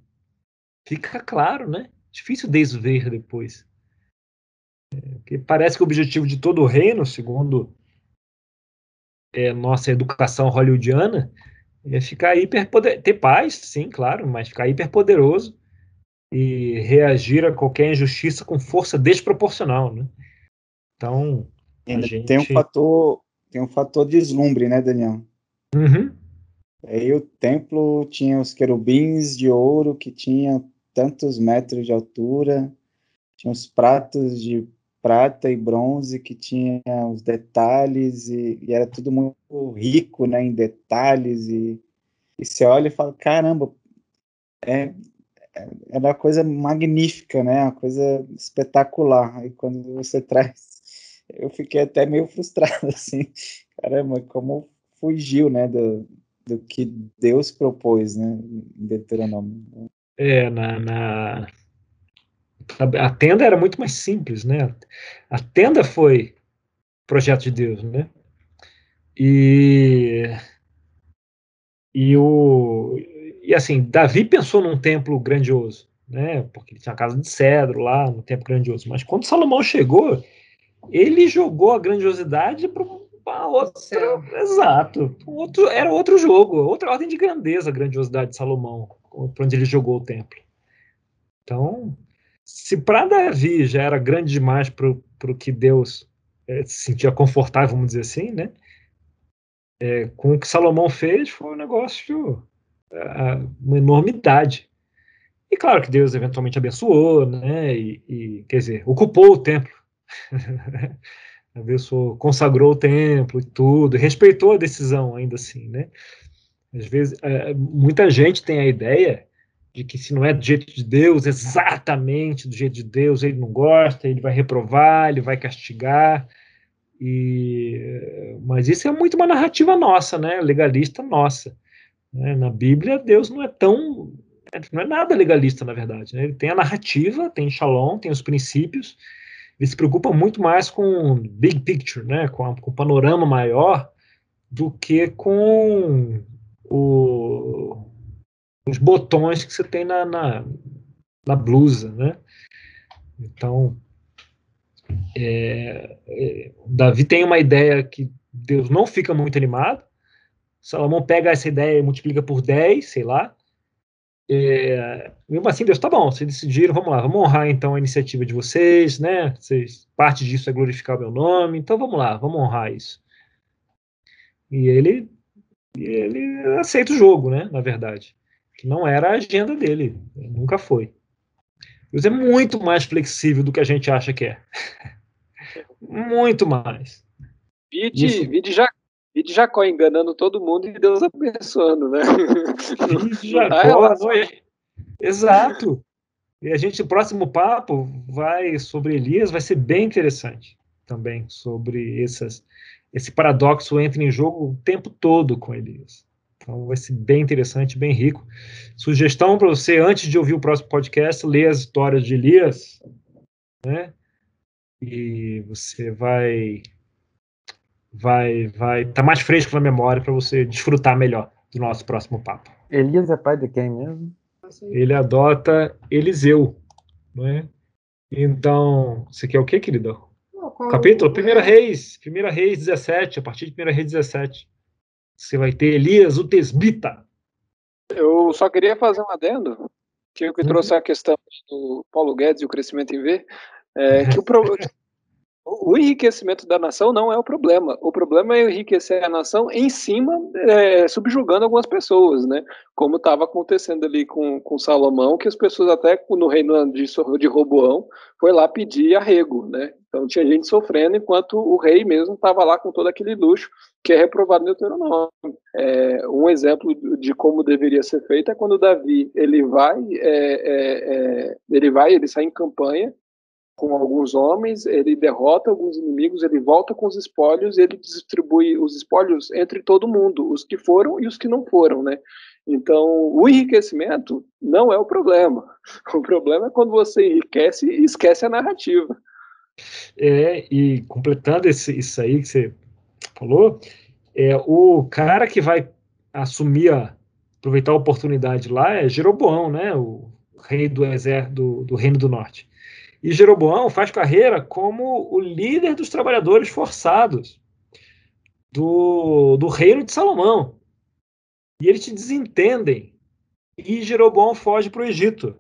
fica 0.87 1.19
claro, 1.19 1.67
né? 1.67 1.89
Difícil 2.11 2.49
desver 2.49 3.09
depois. 3.09 3.65
É, 4.93 5.01
porque 5.01 5.39
parece 5.39 5.77
que 5.77 5.83
o 5.83 5.85
objetivo 5.85 6.27
de 6.27 6.37
todo 6.37 6.61
o 6.61 6.67
reino, 6.67 7.05
segundo 7.07 7.73
é, 9.33 9.51
nossa 9.51 9.91
educação 9.91 10.47
hollywoodiana 10.49 11.31
é 11.83 11.99
ficar 11.99 12.35
hiperpoder 12.35 13.01
ter 13.01 13.15
paz, 13.15 13.55
sim, 13.55 13.89
claro, 13.89 14.27
mas 14.27 14.49
ficar 14.49 14.67
hiperpoderoso 14.67 15.57
e 16.35 16.81
reagir 16.81 17.45
a 17.45 17.53
qualquer 17.53 17.93
injustiça 17.93 18.43
com 18.43 18.59
força 18.59 18.99
desproporcional, 18.99 19.93
né? 19.95 20.05
Então, 20.97 21.47
gente... 21.87 22.25
tem 22.25 22.39
um 22.39 22.45
fator 22.45 23.21
tem 23.49 23.61
um 23.61 23.69
fator 23.69 24.05
de 24.05 24.19
deslumbre, 24.19 24.67
né, 24.67 24.81
Daniel? 24.81 25.21
Uhum. 25.73 26.13
Aí 26.85 27.13
o 27.13 27.21
templo 27.21 28.05
tinha 28.11 28.37
os 28.37 28.53
querubins 28.53 29.37
de 29.37 29.49
ouro 29.49 29.95
que 29.95 30.11
tinha 30.11 30.61
tantos 30.93 31.39
metros 31.39 31.85
de 31.85 31.93
altura, 31.93 32.69
tinha 33.37 33.49
os 33.49 33.65
pratos 33.65 34.41
de 34.43 34.67
prata 35.01 35.49
e 35.49 35.55
bronze 35.55 36.19
que 36.19 36.35
tinha 36.35 36.81
os 37.13 37.21
detalhes 37.21 38.27
e, 38.27 38.59
e, 38.61 38.73
era 38.73 38.85
tudo 38.85 39.09
muito 39.09 39.71
rico, 39.71 40.25
né, 40.25 40.43
em 40.43 40.51
detalhes 40.51 41.47
e, 41.47 41.79
e 42.37 42.45
você 42.45 42.65
olha 42.65 42.89
e 42.89 42.91
fala, 42.91 43.13
caramba, 43.13 43.71
é, 44.65 44.93
é 45.89 45.97
uma 45.97 46.13
coisa 46.13 46.43
magnífica, 46.43 47.43
né, 47.43 47.63
uma 47.63 47.71
coisa 47.71 48.25
espetacular. 48.35 49.45
E 49.45 49.51
quando 49.51 49.81
você 49.93 50.19
traz, 50.21 51.23
eu 51.33 51.49
fiquei 51.49 51.81
até 51.81 52.05
meio 52.05 52.27
frustrado, 52.27 52.87
assim, 52.87 53.27
caramba, 53.81 54.21
como 54.21 54.69
fugiu, 54.99 55.49
né, 55.49 55.67
do, 55.67 56.07
do 56.47 56.59
que 56.59 56.85
Deus 57.19 57.51
propôs, 57.51 58.15
né, 58.15 58.39
em 58.43 58.87
Deuteronômio. 58.87 59.63
É, 60.17 60.49
na, 60.49 60.79
na 60.79 61.47
a, 62.79 63.09
tenda 63.09 63.45
era 63.45 63.57
muito 63.57 63.79
mais 63.79 63.93
simples, 63.93 64.43
né? 64.43 64.73
A 65.29 65.39
tenda 65.39 65.83
foi 65.83 66.35
projeto 67.05 67.43
de 67.43 67.51
Deus, 67.51 67.83
né? 67.83 68.09
E 69.17 70.23
e 71.93 72.17
o 72.17 72.97
e 73.47 73.55
assim, 73.55 73.81
Davi 73.81 74.25
pensou 74.25 74.61
num 74.61 74.77
templo 74.77 75.19
grandioso, 75.19 75.87
né? 76.07 76.43
Porque 76.53 76.73
ele 76.73 76.81
tinha 76.81 76.93
a 76.93 76.97
casa 76.97 77.17
de 77.17 77.27
cedro 77.27 77.79
lá 77.79 78.09
no 78.09 78.21
tempo 78.21 78.43
grandioso. 78.43 78.89
Mas 78.89 79.03
quando 79.03 79.25
Salomão 79.25 79.61
chegou, 79.61 80.23
ele 80.89 81.27
jogou 81.27 81.71
a 81.71 81.79
grandiosidade 81.79 82.67
para 82.67 82.83
uma 82.83 83.47
outra. 83.47 84.23
Exato. 84.33 85.15
Outro, 85.25 85.67
era 85.67 85.91
outro 85.91 86.17
jogo, 86.17 86.57
outra 86.57 86.91
ordem 86.91 87.07
de 87.07 87.17
grandeza 87.17 87.69
a 87.69 87.73
grandiosidade 87.73 88.31
de 88.31 88.37
Salomão, 88.37 88.89
para 89.33 89.45
onde 89.45 89.55
ele 89.55 89.65
jogou 89.65 89.97
o 89.97 90.03
templo. 90.03 90.39
Então, 91.43 91.95
se 92.43 92.77
para 92.77 93.05
Davi 93.05 93.65
já 93.65 93.83
era 93.83 93.97
grande 93.97 94.31
demais 94.31 94.69
para 94.69 94.89
o 94.89 95.35
que 95.35 95.51
Deus 95.51 96.07
é, 96.47 96.63
se 96.63 96.85
sentia 96.85 97.11
confortável, 97.11 97.75
vamos 97.75 97.87
dizer 97.87 98.01
assim, 98.01 98.31
né? 98.31 98.51
É, 99.79 100.07
com 100.15 100.33
o 100.33 100.39
que 100.39 100.47
Salomão 100.47 100.89
fez, 100.89 101.29
foi 101.29 101.53
um 101.53 101.57
negócio, 101.57 102.41
uma 103.61 103.77
enormidade. 103.77 104.69
E 105.51 105.57
claro 105.57 105.81
que 105.81 105.91
Deus 105.91 106.15
eventualmente 106.15 106.57
abençoou, 106.57 107.25
né? 107.25 107.75
E, 107.75 108.01
e 108.07 108.45
quer 108.47 108.57
dizer, 108.57 108.83
ocupou 108.85 109.33
o 109.33 109.37
templo. 109.37 109.73
abençoou, 111.55 112.17
consagrou 112.17 112.73
o 112.73 112.75
templo 112.75 113.39
e 113.39 113.45
tudo, 113.45 113.97
respeitou 113.97 114.53
a 114.53 114.57
decisão 114.57 115.15
ainda 115.15 115.35
assim, 115.35 115.69
né? 115.69 115.87
Às 116.73 116.85
vezes, 116.87 117.17
é, 117.23 117.53
muita 117.53 118.09
gente 118.09 118.43
tem 118.43 118.59
a 118.59 118.67
ideia 118.67 119.25
de 119.73 119.83
que 119.83 119.97
se 119.97 120.13
não 120.13 120.25
é 120.25 120.33
do 120.33 120.43
jeito 120.43 120.73
de 120.73 120.83
Deus, 120.83 121.25
exatamente 121.25 122.47
do 122.47 122.55
jeito 122.55 122.73
de 122.73 122.83
Deus, 122.83 123.23
ele 123.23 123.37
não 123.37 123.47
gosta, 123.47 124.07
ele 124.07 124.21
vai 124.21 124.33
reprovar, 124.33 125.09
ele 125.09 125.21
vai 125.21 125.37
castigar. 125.37 126.27
E 126.99 128.37
mas 128.41 128.69
isso 128.69 128.87
é 128.87 128.91
muito 128.91 129.15
uma 129.15 129.27
narrativa 129.27 129.75
nossa, 129.75 130.17
né? 130.17 130.39
Legalista 130.41 131.01
nossa. 131.03 131.55
Né? 132.15 132.35
Na 132.35 132.49
Bíblia, 132.49 132.97
Deus 132.97 133.29
não 133.29 133.43
é 133.43 133.47
tão 133.47 134.11
não 134.71 134.81
é 134.81 134.87
nada 134.87 135.15
legalista, 135.15 135.65
na 135.65 135.73
verdade. 135.73 136.15
Né? 136.15 136.23
Ele 136.23 136.33
tem 136.33 136.49
a 136.49 136.55
narrativa, 136.55 137.29
tem 137.29 137.49
Shalom, 137.49 137.99
tem 137.99 138.09
os 138.09 138.21
princípios. 138.21 138.97
Ele 139.59 139.67
se 139.67 139.75
preocupa 139.75 140.13
muito 140.13 140.41
mais 140.41 140.69
com 140.69 141.15
big 141.15 141.59
picture, 141.59 142.05
né? 142.05 142.27
com, 142.29 142.45
a, 142.45 142.55
com 142.55 142.71
o 142.71 142.73
panorama 142.73 143.25
maior, 143.25 143.89
do 144.49 144.71
que 144.71 145.09
com 145.09 146.23
o, 146.63 147.85
os 148.65 148.77
botões 148.77 149.43
que 149.43 149.51
você 149.51 149.63
tem 149.63 149.83
na, 149.83 150.05
na, 150.05 150.45
na 151.27 151.35
blusa, 151.35 151.91
né? 151.91 152.17
Então, 153.19 153.77
é, 155.17 155.97
é, 156.07 156.51
Davi 156.65 157.03
tem 157.03 157.23
uma 157.23 157.39
ideia 157.39 157.83
que 157.83 158.09
Deus 158.31 158.69
não 158.69 158.85
fica 158.85 159.13
muito 159.13 159.37
animado. 159.37 159.83
Salomão 160.65 161.01
pega 161.01 161.29
essa 161.29 161.47
ideia 161.47 161.79
e 161.79 161.83
multiplica 161.83 162.23
por 162.23 162.41
10, 162.41 162.85
sei 162.85 163.03
lá. 163.03 163.35
É, 164.27 165.11
mesmo 165.29 165.47
assim, 165.47 165.63
Deus, 165.63 165.77
tá 165.77 165.87
bom, 165.87 166.09
vocês 166.09 166.27
decidiram, 166.27 166.73
vamos 166.73 166.89
lá, 166.89 167.01
vamos 167.01 167.17
honrar 167.17 167.47
então 167.47 167.75
a 167.75 167.77
iniciativa 167.77 168.25
de 168.25 168.33
vocês, 168.33 168.99
né? 168.99 169.35
Vocês, 169.39 169.87
parte 169.95 170.25
disso 170.25 170.49
é 170.49 170.53
glorificar 170.53 170.97
o 170.97 170.99
meu 170.99 171.11
nome, 171.11 171.59
então 171.59 171.77
vamos 171.77 171.99
lá, 171.99 172.17
vamos 172.17 172.39
honrar 172.39 172.73
isso. 172.73 173.03
E 174.49 174.67
ele, 174.67 175.07
ele 175.77 176.57
aceita 176.57 176.93
o 176.93 176.97
jogo, 176.97 177.29
né? 177.29 177.47
Na 177.51 177.61
verdade 177.61 178.15
que 178.57 178.67
não 178.67 178.87
era 178.87 179.09
a 179.09 179.15
agenda 179.15 179.55
dele, 179.55 179.95
nunca 180.15 180.57
foi. 180.57 180.93
Deus 181.91 182.05
é 182.05 182.09
muito 182.09 182.59
mais 182.59 182.85
flexível 182.85 183.43
do 183.43 183.51
que 183.51 183.59
a 183.59 183.63
gente 183.63 183.91
acha 183.91 184.13
que 184.13 184.25
é. 184.25 184.41
muito 185.79 186.47
mais. 186.47 187.05
Vide, 187.71 188.27
vide, 188.27 188.51
vide 189.25 189.33
Jacó 189.33 189.63
enganando 189.63 190.13
todo 190.13 190.39
mundo 190.39 190.67
e 190.67 190.73
Deus 190.73 191.01
abençoando, 191.01 191.89
né? 191.89 192.01
Jacó, 193.23 193.93
é? 194.13 194.41
Exato. 195.01 195.83
E 196.41 196.51
a 196.51 196.57
gente, 196.57 196.81
o 196.81 196.87
próximo 196.87 197.27
papo 197.27 197.89
vai 198.07 198.59
sobre 198.59 198.95
Elias, 198.95 199.31
vai 199.31 199.41
ser 199.41 199.55
bem 199.55 199.85
interessante 199.85 200.55
também, 200.85 201.25
sobre 201.27 202.03
essas, 202.03 202.45
esse 202.93 203.11
paradoxo 203.11 203.79
entra 203.79 204.03
em 204.03 204.11
jogo 204.11 204.51
o 204.51 204.57
tempo 204.63 204.89
todo 204.89 205.37
com 205.37 205.55
Elias. 205.55 206.05
Então 206.37 206.67
vai 206.67 206.77
ser 206.77 206.93
bem 206.93 207.21
interessante, 207.21 207.77
bem 207.77 207.91
rico. 207.91 208.25
Sugestão 208.77 209.37
para 209.37 209.47
você, 209.47 209.79
antes 209.79 210.07
de 210.07 210.17
ouvir 210.17 210.33
o 210.33 210.39
próximo 210.39 210.69
podcast, 210.69 211.25
ler 211.25 211.49
as 211.49 211.59
histórias 211.59 212.05
de 212.05 212.13
Elias, 212.13 212.79
né? 213.65 213.91
E 214.79 215.43
você 215.47 215.89
vai 215.89 216.61
vai 217.99 218.47
vai 218.47 218.81
estar 218.81 218.93
tá 218.93 219.03
mais 219.03 219.21
fresco 219.21 219.55
na 219.55 219.61
memória 219.61 220.01
para 220.01 220.13
você 220.13 220.45
desfrutar 220.45 220.97
melhor 220.97 221.31
do 221.53 221.59
nosso 221.59 221.85
próximo 221.85 222.21
papo. 222.21 222.51
Elias 222.69 223.09
é 223.09 223.17
pai 223.17 223.37
de 223.37 223.47
quem 223.47 223.69
mesmo? 223.69 224.15
Ele 224.69 224.93
adota 224.93 225.75
Eliseu, 225.89 226.55
né? 227.13 227.47
Então, 228.11 229.05
você 229.11 229.27
quer 229.27 229.39
o 229.39 229.45
quê, 229.45 229.59
querido? 229.59 229.99
Capítulo? 230.69 231.11
Primeira 231.11 231.41
Reis, 231.41 231.97
Primeira 231.97 232.29
Reis 232.29 232.59
17, 232.59 233.19
a 233.19 233.21
partir 233.21 233.45
de 233.45 233.51
Primeira 233.51 233.75
Reis 233.75 233.91
17. 233.91 234.47
Você 235.15 235.37
vai 235.37 235.51
ter 235.51 235.73
Elias, 235.73 236.17
o 236.17 236.27
Tesbita. 236.27 237.05
Eu 237.89 238.31
só 238.33 238.49
queria 238.49 238.75
fazer 238.75 239.01
um 239.01 239.09
adendo, 239.09 239.69
que 240.13 240.25
eu 240.25 240.33
que 240.33 240.41
uhum. 240.41 240.47
trouxe 240.47 240.73
a 240.73 240.81
questão 240.81 241.15
do 241.49 241.85
Paulo 241.91 242.15
Guedes 242.15 242.41
e 242.41 242.45
o 242.45 242.49
crescimento 242.49 242.93
em 242.93 243.01
V, 243.01 243.25
é 243.75 244.05
que 244.05 244.19
o, 244.19 244.23
pro... 244.23 244.43
o 245.45 245.77
enriquecimento 245.77 246.47
da 246.47 246.57
nação 246.57 246.91
não 246.91 247.13
é 247.13 247.17
o 247.17 247.23
problema. 247.23 247.77
O 247.79 247.91
problema 247.91 248.35
é 248.35 248.49
enriquecer 248.49 249.03
a 249.03 249.09
nação 249.09 249.49
em 249.51 249.69
cima, 249.69 250.19
é, 250.35 250.87
subjugando 250.87 251.43
algumas 251.43 251.67
pessoas, 251.67 252.25
né? 252.25 252.43
Como 252.73 252.95
estava 252.97 253.25
acontecendo 253.25 253.85
ali 253.85 254.07
com, 254.07 254.41
com 254.41 254.57
Salomão, 254.57 255.17
que 255.17 255.27
as 255.27 255.35
pessoas 255.35 255.69
até 255.69 256.03
no 256.09 256.27
reino 256.27 256.71
de, 256.71 256.85
de 257.19 257.27
Roboão 257.27 257.87
foi 258.19 258.31
lá 258.31 258.47
pedir 258.47 258.95
arrego, 258.95 259.45
né? 259.45 259.71
Então 259.87 260.07
tinha 260.07 260.25
gente 260.25 260.47
sofrendo 260.47 260.97
enquanto 260.97 261.37
o 261.37 261.57
rei 261.57 261.85
mesmo 261.85 262.15
estava 262.15 262.43
lá 262.43 262.57
com 262.57 262.71
todo 262.71 262.87
aquele 262.87 263.13
luxo 263.13 263.49
que 263.83 263.93
é 263.93 263.97
reprovado 263.97 264.43
no 264.43 264.51
Deuteronômio. 264.51 265.11
É, 265.55 266.09
um 266.09 266.27
exemplo 266.27 266.73
de 266.97 267.13
como 267.13 267.43
deveria 267.43 267.83
ser 267.83 268.01
feito 268.07 268.31
é 268.31 268.35
quando 268.35 268.57
Davi 268.57 269.11
ele 269.13 269.43
vai, 269.43 269.79
é, 269.91 269.99
é, 270.01 271.29
é, 271.29 271.37
ele 271.51 271.69
vai, 271.69 271.93
ele 271.93 272.07
sai 272.07 272.23
em 272.23 272.31
campanha 272.31 272.91
com 273.55 273.73
alguns 273.75 274.13
homens, 274.13 274.65
ele 274.65 274.95
derrota 274.95 275.49
alguns 275.49 275.77
inimigos, 275.77 276.23
ele 276.23 276.39
volta 276.39 276.73
com 276.73 276.87
os 276.87 276.97
espólios, 276.97 277.57
ele 277.57 277.77
distribui 277.77 278.57
os 278.57 278.75
espólios 278.75 279.31
entre 279.31 279.63
todo 279.63 279.87
mundo, 279.87 280.29
os 280.29 280.43
que 280.43 280.57
foram 280.57 280.99
e 280.99 281.07
os 281.07 281.17
que 281.17 281.27
não 281.27 281.45
foram, 281.45 281.81
né? 281.81 281.97
Então, 282.45 282.85
o 283.13 283.27
enriquecimento 283.27 284.23
não 284.41 284.71
é 284.71 284.77
o 284.77 284.85
problema. 284.85 285.45
O 285.95 286.01
problema 286.01 286.47
é 286.47 286.49
quando 286.51 286.69
você 286.69 287.07
enriquece 287.07 287.65
e 287.65 287.85
esquece 287.85 288.25
a 288.25 288.29
narrativa. 288.29 288.95
É, 289.97 290.45
e 290.53 290.81
completando 290.81 291.47
esse, 291.47 291.75
isso 291.75 292.01
aí 292.01 292.19
que 292.19 292.27
você 292.27 292.53
falou, 293.17 293.59
é, 294.13 294.35
o 294.45 294.85
cara 294.91 295.25
que 295.25 295.41
vai 295.41 295.69
assumir, 296.13 296.71
a, 296.71 296.93
aproveitar 297.39 297.71
a 297.71 297.75
oportunidade 297.75 298.49
lá 298.49 298.75
é 298.75 298.89
Jeroboão, 298.89 299.49
né, 299.49 299.73
o 299.73 300.11
rei 300.43 300.69
do 300.69 300.85
exército 300.85 301.33
do, 301.33 301.63
do 301.63 301.75
Reino 301.75 301.97
do 301.97 302.09
Norte. 302.09 302.47
E 303.05 303.11
Jeroboão 303.11 303.69
faz 303.69 303.91
carreira 303.91 304.41
como 304.41 305.13
o 305.13 305.19
líder 305.19 305.75
dos 305.75 305.89
trabalhadores 305.89 306.49
forçados 306.49 307.39
do, 308.51 309.37
do 309.37 309.47
reino 309.47 309.83
de 309.83 309.91
Salomão. 309.91 310.55
E 311.61 311.67
eles 311.67 311.83
se 311.83 311.93
desentendem. 311.93 312.95
E 313.55 313.83
Jeroboão 313.83 314.33
foge 314.33 314.71
para 314.71 314.81
o 314.81 314.85
Egito. 314.85 315.37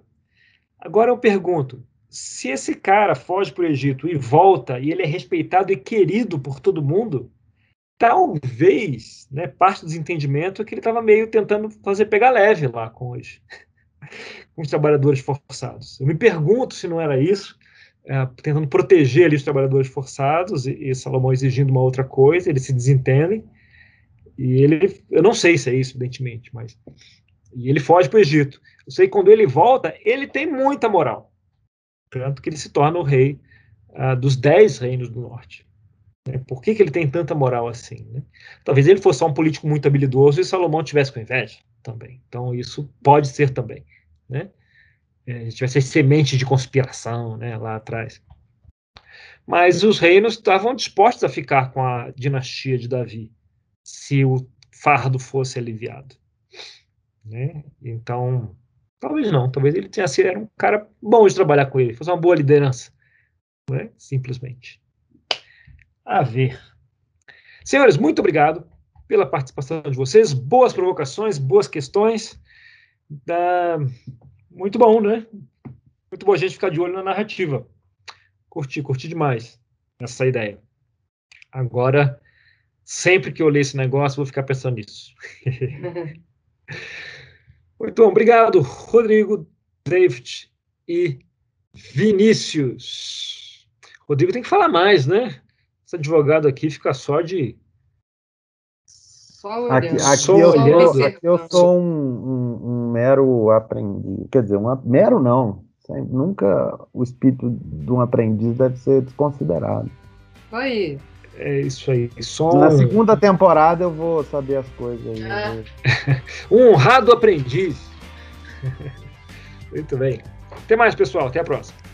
Agora 0.77 1.09
eu 1.09 1.17
pergunto: 1.17 1.83
se 2.07 2.49
esse 2.49 2.75
cara 2.75 3.15
foge 3.15 3.51
para 3.51 3.63
o 3.63 3.67
Egito 3.67 4.07
e 4.07 4.15
volta, 4.15 4.79
e 4.79 4.91
ele 4.91 5.01
é 5.01 5.07
respeitado 5.07 5.73
e 5.73 5.75
querido 5.75 6.39
por 6.39 6.59
todo 6.59 6.85
mundo, 6.85 7.31
talvez, 7.97 9.27
né, 9.31 9.47
parte 9.47 9.81
do 9.81 9.87
desentendimento 9.87 10.61
é 10.61 10.65
que 10.65 10.75
ele 10.75 10.81
estava 10.81 11.01
meio 11.01 11.31
tentando 11.31 11.71
fazer 11.83 12.05
pegar 12.05 12.29
leve 12.29 12.67
lá 12.67 12.91
com 12.91 13.13
os, 13.13 13.41
com 14.55 14.61
os 14.61 14.69
trabalhadores 14.69 15.19
forçados. 15.19 15.99
Eu 15.99 16.07
me 16.07 16.15
pergunto 16.15 16.73
se 16.73 16.87
não 16.87 16.99
era 16.99 17.19
isso, 17.19 17.57
é, 18.05 18.25
tentando 18.41 18.67
proteger 18.67 19.25
ali 19.25 19.35
os 19.35 19.43
trabalhadores 19.43 19.87
forçados 19.87 20.67
e, 20.67 20.89
e, 20.89 20.95
Salomão 20.95 21.33
exigindo 21.33 21.71
uma 21.71 21.81
outra 21.81 22.03
coisa, 22.03 22.49
eles 22.49 22.63
se 22.63 22.73
desentendem 22.73 23.43
e 24.37 24.61
ele, 24.61 25.01
eu 25.09 25.23
não 25.23 25.33
sei 25.33 25.57
se 25.57 25.69
é 25.69 25.75
isso, 25.75 25.91
evidentemente, 25.91 26.53
mas 26.53 26.77
e 27.55 27.69
ele 27.69 27.79
foge 27.79 28.09
para 28.09 28.17
o 28.17 28.19
Egito. 28.19 28.61
Eu 28.85 28.91
sei 28.91 29.07
que 29.07 29.13
quando 29.13 29.31
ele 29.31 29.47
volta, 29.47 29.95
ele 30.03 30.27
tem 30.27 30.45
muita 30.45 30.89
moral, 30.89 31.31
tanto 32.09 32.41
que 32.41 32.49
ele 32.49 32.57
se 32.57 32.69
torna 32.69 32.99
o 32.99 33.03
rei 33.03 33.39
uh, 33.91 34.15
dos 34.15 34.35
dez 34.35 34.77
reinos 34.77 35.09
do 35.09 35.21
norte. 35.21 35.65
Né? 36.27 36.37
Por 36.47 36.61
que, 36.61 36.75
que 36.75 36.83
ele 36.83 36.91
tem 36.91 37.09
tanta 37.09 37.33
moral 37.33 37.67
assim? 37.67 38.05
Né? 38.11 38.21
Talvez 38.63 38.87
ele 38.87 39.01
fosse 39.01 39.19
só 39.19 39.27
um 39.27 39.33
político 39.33 39.67
muito 39.67 39.87
habilidoso 39.87 40.41
e 40.41 40.45
Salomão 40.45 40.83
tivesse 40.83 41.11
com 41.11 41.19
inveja 41.19 41.59
também. 41.81 42.21
Então 42.27 42.53
isso 42.53 42.89
pode 43.01 43.29
ser 43.29 43.51
também, 43.51 43.85
né? 44.29 44.49
É, 45.27 45.49
tivesse 45.49 45.81
semente 45.81 46.37
de 46.37 46.45
conspiração, 46.45 47.35
né, 47.37 47.57
lá 47.57 47.75
atrás. 47.75 48.21
Mas 49.45 49.83
os 49.83 49.99
reinos 49.99 50.33
estavam 50.33 50.75
dispostos 50.75 51.23
a 51.23 51.29
ficar 51.29 51.71
com 51.71 51.83
a 51.83 52.11
dinastia 52.11 52.77
de 52.77 52.87
Davi, 52.87 53.31
se 53.83 54.23
o 54.23 54.47
fardo 54.71 55.17
fosse 55.17 55.57
aliviado. 55.57 56.15
Né? 57.23 57.63
Então, 57.81 58.55
Talvez 59.05 59.31
não, 59.31 59.51
talvez 59.51 59.75
ele 59.75 59.87
tenha 59.87 60.07
sido 60.07 60.39
um 60.39 60.47
cara 60.57 60.89
bom 60.99 61.27
de 61.27 61.35
trabalhar 61.35 61.67
com 61.67 61.79
ele, 61.79 61.93
fosse 61.93 62.09
uma 62.09 62.19
boa 62.19 62.35
liderança. 62.35 62.91
Né? 63.69 63.91
Simplesmente. 63.99 64.81
A 66.03 66.23
ver. 66.23 66.59
Senhores, 67.63 67.97
muito 67.97 68.17
obrigado 68.17 68.67
pela 69.07 69.25
participação 69.25 69.83
de 69.83 69.95
vocês. 69.95 70.33
Boas 70.33 70.73
provocações, 70.73 71.37
boas 71.37 71.67
questões. 71.67 72.41
Da... 73.09 73.77
Muito 74.49 74.79
bom, 74.79 75.01
né? 75.01 75.27
Muito 76.11 76.25
bom 76.25 76.33
a 76.33 76.37
gente 76.37 76.53
ficar 76.53 76.69
de 76.69 76.79
olho 76.79 76.93
na 76.93 77.03
narrativa. 77.03 77.67
Curti, 78.49 78.81
curti 78.81 79.07
demais 79.07 79.59
essa 79.99 80.25
ideia. 80.25 80.61
Agora, 81.51 82.21
sempre 82.83 83.31
que 83.31 83.41
eu 83.41 83.49
ler 83.49 83.61
esse 83.61 83.77
negócio, 83.77 84.17
vou 84.17 84.25
ficar 84.25 84.43
pensando 84.43 84.75
nisso. 84.75 85.13
Muito 87.79 88.01
bom, 88.01 88.09
obrigado, 88.09 88.61
Rodrigo, 88.61 89.47
David 89.87 90.49
e 90.87 91.19
Vinícius. 91.73 93.67
Rodrigo 94.07 94.31
tem 94.31 94.41
que 94.41 94.47
falar 94.47 94.69
mais, 94.69 95.05
né? 95.05 95.41
Esse 95.85 95.95
advogado 95.95 96.47
aqui 96.47 96.69
fica 96.69 96.93
só 96.93 97.21
de. 97.21 97.57
Só 98.87 99.63
olhando. 99.63 99.73
Aqui, 99.73 99.87
aqui, 99.87 100.17
só 100.17 100.37
eu, 100.37 101.05
aqui 101.05 101.19
eu 101.21 101.47
sou 101.49 101.79
um, 101.79 101.83
um, 101.83 102.53
um, 102.63 102.74
mero 102.95 103.51
aprendiz. 103.51 104.27
Quer 104.31 104.43
dizer, 104.43 104.57
um 104.57 104.77
mero 104.83 105.19
não. 105.19 105.63
Nunca 106.09 106.79
o 106.93 107.03
espírito 107.03 107.55
de 107.61 107.91
um 107.91 108.01
aprendiz 108.01 108.57
deve 108.57 108.77
ser 108.77 109.01
desconsiderado. 109.01 109.89
Aí. 110.51 110.97
É 111.37 111.59
isso 111.59 111.91
aí. 111.91 112.09
Só 112.21 112.55
Na 112.55 112.69
um... 112.69 112.77
segunda 112.77 113.17
temporada 113.17 113.83
eu 113.83 113.91
vou 113.91 114.23
saber 114.23 114.55
as 114.57 114.69
coisas 114.69 115.05
aí. 115.05 115.23
Ah. 115.29 116.21
um 116.49 116.69
honrado 116.69 117.11
aprendiz. 117.11 117.77
Muito 119.71 119.97
bem. 119.97 120.21
Até 120.51 120.75
mais, 120.77 120.95
pessoal. 120.95 121.27
Até 121.27 121.41
a 121.41 121.43
próxima. 121.43 121.84